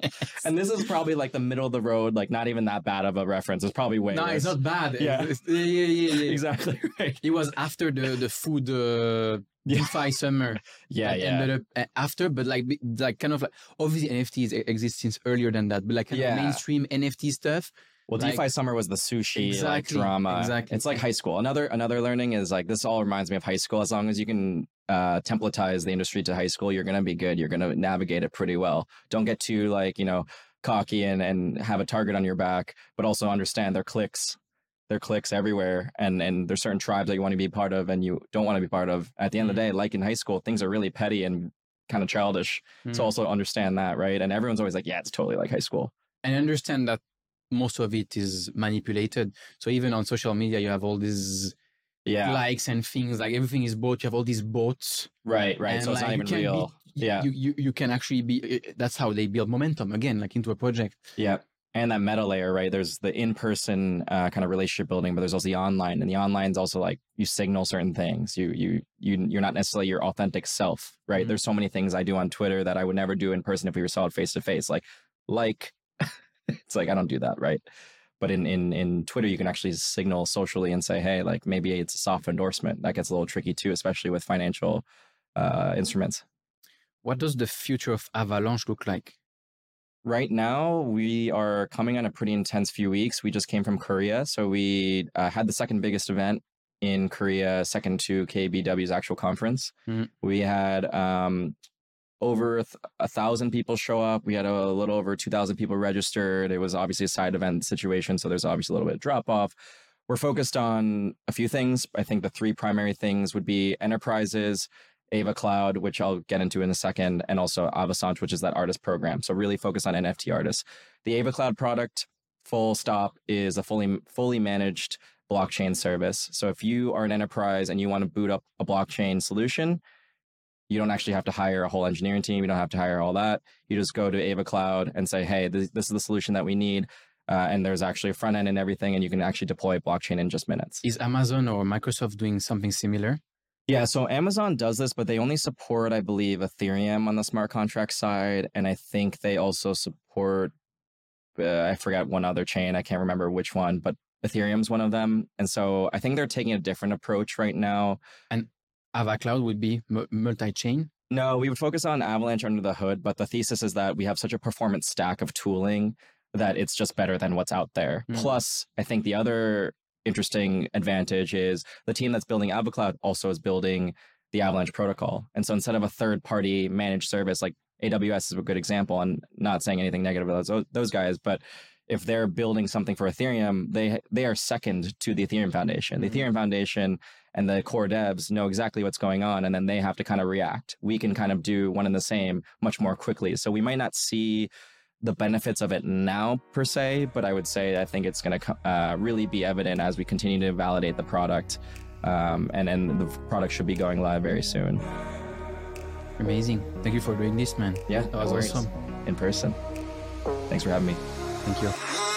and 0.45 0.57
this 0.57 0.71
is 0.71 0.85
probably 0.85 1.13
like 1.13 1.33
the 1.33 1.41
middle 1.41 1.65
of 1.65 1.73
the 1.73 1.81
road, 1.81 2.15
like 2.15 2.31
not 2.31 2.47
even 2.47 2.63
that 2.63 2.85
bad 2.85 3.03
of 3.03 3.17
a 3.17 3.25
reference. 3.25 3.65
It's 3.65 3.73
probably 3.73 3.99
way. 3.99 4.13
no, 4.13 4.23
worse. 4.23 4.35
it's 4.37 4.45
not 4.45 4.63
bad. 4.63 4.97
Yeah. 5.01 5.23
It's- 5.23 5.41
yeah, 5.45 5.57
yeah, 5.57 5.85
yeah, 5.85 6.13
yeah. 6.23 6.31
exactly 6.31 6.79
right. 6.97 7.19
It 7.21 7.31
was 7.31 7.51
after 7.57 7.91
the 7.91 8.15
the 8.15 8.29
food 8.29 8.69
uh, 8.69 9.39
Yeah. 9.67 9.79
DeFi 9.79 10.11
summer. 10.11 10.57
Yeah, 10.89 11.09
that 11.09 11.19
yeah, 11.19 11.25
Ended 11.25 11.49
up 11.51 11.61
uh, 11.75 11.85
after, 11.95 12.29
but 12.29 12.45
like 12.45 12.65
like 12.99 13.19
kind 13.19 13.33
of 13.33 13.41
like 13.41 13.51
obviously 13.79 14.09
NFTs 14.09 14.53
exist 14.67 14.99
since 14.99 15.19
earlier 15.25 15.51
than 15.51 15.67
that, 15.69 15.85
but 15.87 15.95
like 15.95 16.07
kind 16.09 16.21
Yeah. 16.21 16.35
of 16.37 16.41
mainstream 16.43 16.85
NFT 16.89 17.31
stuff. 17.31 17.71
Well, 18.09 18.21
Like- 18.21 18.35
DeFi 18.37 18.47
summer 18.49 18.73
was 18.73 18.87
the 18.87 18.95
sushi 18.95 19.61
like 19.61 19.87
drama. 19.87 20.39
exactly. 20.39 20.75
It's 20.75 20.85
like 20.85 20.97
high 20.97 21.11
school. 21.11 21.39
Another 21.39 21.65
another 21.65 21.99
learning 22.01 22.33
is 22.33 22.51
like 22.51 22.67
this 22.67 22.85
all 22.85 23.03
reminds 23.03 23.29
me 23.29 23.35
of 23.35 23.43
high 23.43 23.57
school. 23.57 23.81
As 23.81 23.91
long 23.91 24.07
as 24.09 24.17
you 24.17 24.25
can 24.25 24.67
uh, 24.87 25.19
templatize 25.21 25.83
the 25.83 25.91
industry 25.91 26.23
to 26.23 26.33
high 26.33 26.47
school, 26.47 26.71
you're 26.71 26.85
gonna 26.85 27.01
be 27.03 27.15
good. 27.15 27.37
You're 27.37 27.49
gonna 27.49 27.75
navigate 27.75 28.23
it 28.23 28.31
pretty 28.31 28.55
well. 28.55 28.87
Don't 29.09 29.25
get 29.25 29.41
too 29.41 29.67
like 29.67 29.99
you 29.99 30.05
know 30.05 30.25
cocky 30.63 31.03
and 31.03 31.21
and 31.21 31.61
have 31.61 31.81
a 31.81 31.85
target 31.85 32.15
on 32.15 32.23
your 32.23 32.35
back, 32.35 32.75
but 32.95 33.05
also 33.05 33.27
understand 33.29 33.75
their 33.75 33.83
clicks. 33.83 34.37
Their 34.89 34.99
clicks 34.99 35.33
everywhere, 35.33 35.91
and 35.99 36.21
and 36.21 36.47
there's 36.47 36.61
certain 36.61 36.79
tribes 36.79 37.07
that 37.07 37.15
you 37.15 37.21
want 37.21 37.33
to 37.33 37.37
be 37.37 37.49
part 37.49 37.73
of, 37.73 37.89
and 37.89 38.03
you 38.05 38.21
don't 38.31 38.45
want 38.45 38.55
to 38.55 38.61
be 38.61 38.69
part 38.69 38.87
of. 38.89 39.11
At 39.19 39.31
the 39.33 39.39
end 39.39 39.49
of 39.49 39.55
the 39.55 39.61
day, 39.61 39.71
like 39.73 39.93
in 39.93 40.01
high 40.01 40.13
school, 40.13 40.39
things 40.39 40.63
are 40.63 40.69
really 40.69 40.89
petty 40.89 41.25
and 41.25 41.51
kind 41.89 42.03
of 42.03 42.09
childish. 42.09 42.61
So 42.93 43.01
Mm. 43.01 43.05
also 43.05 43.25
understand 43.27 43.77
that, 43.77 43.97
right? 43.97 44.21
And 44.21 44.31
everyone's 44.31 44.61
always 44.61 44.75
like, 44.75 44.87
"Yeah, 44.87 44.99
it's 44.99 45.11
totally 45.11 45.35
like 45.35 45.49
high 45.51 45.59
school." 45.69 45.91
and 46.23 46.35
understand 46.35 46.87
that 46.87 46.99
most 47.51 47.79
of 47.79 47.93
it 47.93 48.17
is 48.17 48.49
manipulated. 48.55 49.33
So 49.59 49.69
even 49.69 49.93
on 49.93 50.03
social 50.05 50.33
media, 50.33 50.59
you 50.59 50.69
have 50.69 50.83
all 50.83 50.97
these 50.97 51.53
Yeah, 52.05 52.31
likes 52.31 52.67
and 52.69 52.85
things. 52.85 53.19
Like 53.19 53.33
everything 53.35 53.63
is 53.63 53.75
bought. 53.75 54.01
You 54.03 54.07
have 54.07 54.13
all 54.13 54.23
these 54.23 54.41
bots. 54.41 55.09
right, 55.25 55.59
right. 55.59 55.83
so 55.83 55.91
it's 55.91 56.01
like, 56.01 56.07
not 56.09 56.13
even 56.13 56.27
can 56.27 56.37
be- 56.37 56.43
real. 56.43 56.71
Yeah. 56.95 57.23
You, 57.23 57.31
you 57.31 57.53
you 57.57 57.71
can 57.73 57.91
actually 57.91 58.21
be. 58.23 58.35
uh, 58.55 58.71
That's 58.77 58.97
how 58.97 59.11
they 59.13 59.27
build 59.27 59.49
momentum 59.49 59.91
again, 59.93 60.19
like 60.19 60.35
into 60.37 60.49
a 60.51 60.55
project. 60.55 60.95
Yeah. 61.17 61.37
And 61.81 61.91
that 61.91 61.99
meta 62.01 62.25
layer, 62.25 62.51
right? 62.53 62.71
There's 62.71 62.97
the 62.97 63.13
in 63.13 63.33
person 63.33 64.03
uh, 64.07 64.29
kind 64.29 64.43
of 64.43 64.49
relationship 64.49 64.87
building, 64.87 65.13
but 65.13 65.21
there's 65.21 65.33
also 65.33 65.47
the 65.47 65.55
online. 65.55 66.01
And 66.01 66.09
the 66.09 66.15
online 66.17 66.51
is 66.51 66.57
also 66.57 66.79
like 66.79 66.99
you 67.17 67.25
signal 67.25 67.65
certain 67.65 67.93
things. 67.93 68.35
You, 68.35 68.51
you, 68.53 68.81
you, 68.99 69.25
you're 69.29 69.41
not 69.41 69.53
necessarily 69.53 69.87
your 69.87 70.03
authentic 70.03 70.47
self, 70.47 70.97
right? 71.07 71.25
Mhm. 71.25 71.27
There's 71.27 71.43
so 71.43 71.53
many 71.53 71.67
things 71.69 71.93
I 71.93 72.03
do 72.03 72.15
on 72.15 72.29
Twitter 72.29 72.63
that 72.63 72.77
I 72.77 72.83
would 72.83 72.95
never 72.95 73.15
do 73.15 73.31
in 73.31 73.43
person 73.43 73.67
if 73.69 73.75
we 73.75 73.81
were 73.81 73.87
solid 73.87 74.13
face 74.13 74.33
to 74.33 74.41
face. 74.41 74.69
Like, 74.69 74.83
like, 75.27 75.73
it's 76.47 76.75
like, 76.75 76.89
I 76.89 76.95
don't 76.95 77.07
do 77.07 77.19
that, 77.19 77.39
right? 77.39 77.61
But 78.19 78.31
in, 78.31 78.47
in, 78.47 78.73
in 78.73 79.05
Twitter, 79.05 79.27
you 79.27 79.37
can 79.37 79.47
actually 79.47 79.73
signal 79.73 80.25
socially 80.25 80.71
and 80.71 80.83
say, 80.83 80.99
hey, 80.99 81.21
like 81.21 81.45
maybe 81.45 81.73
it's 81.79 81.93
a 81.95 81.99
soft 81.99 82.27
endorsement. 82.27 82.81
That 82.81 82.95
gets 82.95 83.09
a 83.09 83.13
little 83.13 83.27
tricky 83.27 83.53
too, 83.53 83.71
especially 83.71 84.09
with 84.09 84.23
financial 84.23 84.83
uh, 85.35 85.75
instruments. 85.77 86.23
What 87.03 87.19
does 87.19 87.35
the 87.35 87.47
future 87.47 87.93
of 87.93 88.09
Avalanche 88.15 88.67
look 88.67 88.87
like? 88.87 89.13
Right 90.07 90.31
now, 90.31 90.79
we 90.79 91.31
are 91.31 91.67
coming 91.67 91.97
on 91.97 92.05
a 92.05 92.09
pretty 92.09 92.31
intense 92.31 92.71
few 92.71 92.89
weeks. 92.89 93.23
We 93.23 93.29
just 93.29 93.49
came 93.49 93.65
from 93.65 93.77
Korea. 93.77 94.25
So 94.25 94.47
we 94.47 95.09
uh, 95.15 95.29
had 95.29 95.47
the 95.49 95.51
second 95.51 95.81
biggest 95.81 96.09
event 96.09 96.43
in 96.79 97.09
Korea, 97.09 97.65
second 97.65 97.99
to 98.01 98.25
KBW's 98.27 98.89
actual 98.89 99.17
conference. 99.17 99.73
Mhm. 99.85 100.07
We 100.21 100.39
had 100.39 100.85
um, 100.95 101.57
over 102.21 102.59
th- 102.63 102.75
a 103.01 103.09
thousand 103.09 103.51
people 103.51 103.75
show 103.75 103.99
up. 103.99 104.23
We 104.23 104.33
had 104.33 104.45
a 104.45 104.71
little 104.71 104.95
over 104.95 105.17
2,000 105.17 105.57
people 105.57 105.75
registered. 105.75 106.53
It 106.53 106.59
was 106.59 106.73
obviously 106.73 107.03
a 107.03 107.09
side 107.09 107.35
event 107.35 107.65
situation. 107.65 108.17
So 108.17 108.29
there's 108.29 108.45
obviously 108.45 108.73
a 108.73 108.75
little 108.75 108.87
bit 108.87 108.95
of 108.95 109.01
drop 109.01 109.29
off. 109.29 109.53
We're 110.07 110.15
focused 110.15 110.55
on 110.55 111.15
a 111.27 111.33
few 111.33 111.49
things. 111.49 111.85
I 111.97 112.03
think 112.03 112.23
the 112.23 112.29
three 112.29 112.53
primary 112.53 112.93
things 112.93 113.33
would 113.33 113.45
be 113.45 113.75
enterprises, 113.81 114.69
Ava 115.11 115.33
Cloud, 115.33 115.77
which 115.77 116.01
I'll 116.01 116.19
get 116.19 116.41
into 116.41 116.61
in 116.61 116.69
a 116.69 116.75
second, 116.75 117.23
and 117.29 117.39
also 117.39 117.69
Avasant, 117.73 118.21
which 118.21 118.33
is 118.33 118.41
that 118.41 118.55
artist 118.55 118.81
program. 118.81 119.21
So 119.21 119.33
really 119.33 119.57
focus 119.57 119.85
on 119.85 119.93
NFT 119.93 120.33
artists. 120.33 120.63
The 121.05 121.15
Ava 121.15 121.31
Cloud 121.31 121.57
product, 121.57 122.07
full 122.45 122.75
stop, 122.75 123.17
is 123.27 123.57
a 123.57 123.63
fully 123.63 123.99
fully 124.07 124.39
managed 124.39 124.97
blockchain 125.31 125.75
service. 125.75 126.29
So 126.31 126.49
if 126.49 126.63
you 126.63 126.93
are 126.93 127.05
an 127.05 127.11
enterprise 127.11 127.69
and 127.69 127.79
you 127.79 127.89
want 127.89 128.03
to 128.03 128.09
boot 128.09 128.29
up 128.29 128.43
a 128.59 128.65
blockchain 128.65 129.21
solution, 129.21 129.81
you 130.69 130.77
don't 130.77 130.91
actually 130.91 131.13
have 131.13 131.25
to 131.25 131.31
hire 131.31 131.63
a 131.63 131.69
whole 131.69 131.85
engineering 131.85 132.21
team. 132.21 132.43
You 132.43 132.47
don't 132.47 132.57
have 132.57 132.69
to 132.69 132.77
hire 132.77 132.99
all 132.99 133.13
that. 133.13 133.41
You 133.69 133.77
just 133.77 133.93
go 133.93 134.11
to 134.11 134.21
Ava 134.21 134.43
Cloud 134.43 134.91
and 134.95 135.07
say, 135.07 135.23
"Hey, 135.23 135.47
this, 135.47 135.69
this 135.71 135.85
is 135.85 135.91
the 135.91 135.99
solution 135.99 136.33
that 136.33 136.45
we 136.45 136.55
need." 136.55 136.87
Uh, 137.29 137.47
and 137.49 137.65
there's 137.65 137.81
actually 137.81 138.11
a 138.11 138.13
front 138.13 138.37
end 138.37 138.47
and 138.47 138.57
everything, 138.57 138.95
and 138.95 139.03
you 139.03 139.09
can 139.09 139.21
actually 139.21 139.47
deploy 139.47 139.79
blockchain 139.79 140.17
in 140.17 140.29
just 140.29 140.47
minutes. 140.47 140.79
Is 140.83 140.97
Amazon 140.99 141.47
or 141.49 141.65
Microsoft 141.65 142.15
doing 142.15 142.39
something 142.39 142.71
similar? 142.71 143.19
Yeah, 143.67 143.83
so 143.83 144.07
Amazon 144.07 144.55
does 144.55 144.77
this, 144.77 144.93
but 144.93 145.07
they 145.07 145.19
only 145.19 145.35
support, 145.35 145.91
I 145.91 145.99
believe, 145.99 146.39
Ethereum 146.39 147.07
on 147.07 147.17
the 147.17 147.23
smart 147.23 147.51
contract 147.51 147.93
side, 147.93 148.49
and 148.55 148.65
I 148.65 148.75
think 148.75 149.19
they 149.19 149.35
also 149.37 149.73
support. 149.73 150.51
Uh, 151.37 151.63
I 151.63 151.75
forgot 151.75 152.07
one 152.07 152.25
other 152.25 152.45
chain. 152.45 152.75
I 152.75 152.81
can't 152.81 153.01
remember 153.01 153.29
which 153.29 153.53
one, 153.53 153.79
but 153.79 153.95
Ethereum's 154.25 154.69
one 154.69 154.81
of 154.81 154.91
them. 154.91 155.29
And 155.37 155.49
so 155.49 155.89
I 155.93 155.99
think 155.99 156.15
they're 156.15 156.27
taking 156.27 156.53
a 156.53 156.57
different 156.57 156.93
approach 156.93 157.37
right 157.37 157.55
now. 157.55 157.99
Ava 158.95 159.17
Cloud 159.17 159.41
would 159.41 159.59
be 159.59 159.81
mu- 159.89 160.07
multi-chain. 160.09 160.89
No, 161.11 161.37
we 161.37 161.49
would 161.49 161.59
focus 161.59 161.85
on 161.85 162.01
Avalanche 162.01 162.43
under 162.43 162.61
the 162.61 162.73
hood, 162.73 163.03
but 163.03 163.17
the 163.17 163.25
thesis 163.25 163.63
is 163.63 163.73
that 163.73 163.95
we 163.95 164.05
have 164.05 164.17
such 164.17 164.33
a 164.33 164.39
performance 164.39 164.87
stack 164.87 165.21
of 165.21 165.33
tooling 165.33 165.95
that 166.33 166.57
it's 166.57 166.75
just 166.75 166.95
better 166.95 167.17
than 167.17 167.35
what's 167.35 167.51
out 167.51 167.71
there. 167.75 168.05
Mm. 168.09 168.17
Plus, 168.17 168.65
I 168.77 168.83
think 168.83 169.03
the 169.03 169.13
other 169.13 169.73
interesting 170.07 170.67
advantage 170.73 171.33
is 171.33 171.63
the 171.85 171.93
team 171.93 172.11
that's 172.11 172.25
building 172.25 172.49
AvaCloud 172.49 172.95
also 173.01 173.29
is 173.29 173.39
building 173.39 173.93
the 174.31 174.41
Avalanche 174.41 174.73
protocol. 174.73 175.27
And 175.35 175.45
so 175.45 175.53
instead 175.53 175.75
of 175.75 175.83
a 175.83 175.89
third 175.89 176.23
party 176.23 176.67
managed 176.67 177.09
service, 177.09 177.41
like 177.41 177.53
AWS 177.83 178.31
is 178.31 178.37
a 178.37 178.41
good 178.41 178.57
example, 178.57 179.01
and 179.01 179.23
not 179.37 179.63
saying 179.63 179.79
anything 179.79 180.03
negative 180.03 180.27
about 180.27 180.45
those, 180.47 180.65
those 180.71 180.91
guys, 180.91 181.17
but 181.17 181.41
if 181.87 182.03
they're 182.03 182.27
building 182.27 182.67
something 182.67 182.95
for 182.95 183.07
Ethereum, 183.07 183.67
they 183.71 183.99
they 184.11 184.25
are 184.25 184.35
second 184.35 184.99
to 184.99 185.13
the 185.13 185.25
Ethereum 185.25 185.53
Foundation. 185.53 186.01
The 186.01 186.09
Mhm. 186.09 186.13
Ethereum 186.13 186.33
Foundation 186.33 186.99
and 187.33 187.49
the 187.49 187.63
core 187.63 187.87
devs 187.87 188.29
know 188.29 188.47
exactly 188.47 188.83
what's 188.83 188.97
going 188.97 189.23
on, 189.23 189.45
and 189.45 189.55
then 189.55 189.67
they 189.67 189.79
have 189.79 189.95
to 189.97 190.03
kind 190.03 190.19
of 190.19 190.27
react. 190.27 190.75
We 190.81 190.97
can 190.97 191.13
kind 191.13 191.31
of 191.31 191.41
do 191.41 191.71
one 191.71 191.85
and 191.85 191.95
the 191.95 192.01
same 192.01 192.41
much 192.61 192.81
more 192.81 192.95
quickly. 192.97 193.35
So 193.37 193.51
we 193.51 193.61
might 193.61 193.77
not 193.77 193.95
see 193.95 194.49
the 195.03 195.13
benefits 195.13 195.61
of 195.61 195.71
it 195.71 195.83
now 195.83 196.41
per 196.53 196.65
se, 196.65 197.09
but 197.13 197.23
I 197.23 197.33
would 197.33 197.47
say 197.47 197.79
I 197.79 197.85
think 197.85 198.05
it's 198.05 198.21
going 198.21 198.39
to 198.39 198.57
uh, 198.67 198.95
really 198.97 199.25
be 199.27 199.45
evident 199.45 199.79
as 199.79 199.97
we 199.97 200.03
continue 200.05 200.39
to 200.39 200.53
validate 200.53 200.97
the 200.97 201.03
product, 201.03 201.59
um, 202.03 202.49
and 202.53 202.67
and 202.67 202.99
the 202.99 203.05
product 203.29 203.53
should 203.53 203.67
be 203.67 203.75
going 203.75 204.01
live 204.01 204.23
very 204.23 204.41
soon. 204.43 204.81
Amazing. 206.19 206.63
Thank 206.81 206.95
you 206.95 207.01
for 207.01 207.15
doing 207.15 207.35
this, 207.35 207.57
man. 207.59 207.77
Yeah, 207.87 208.01
That 208.01 208.13
was 208.27 208.51
awesome. 208.51 208.67
in 209.05 209.15
person. 209.15 209.53
Thanks 210.49 210.63
for 210.63 210.71
having 210.71 210.87
me. 210.87 210.95
Thank 211.45 211.61
you. 211.61 212.16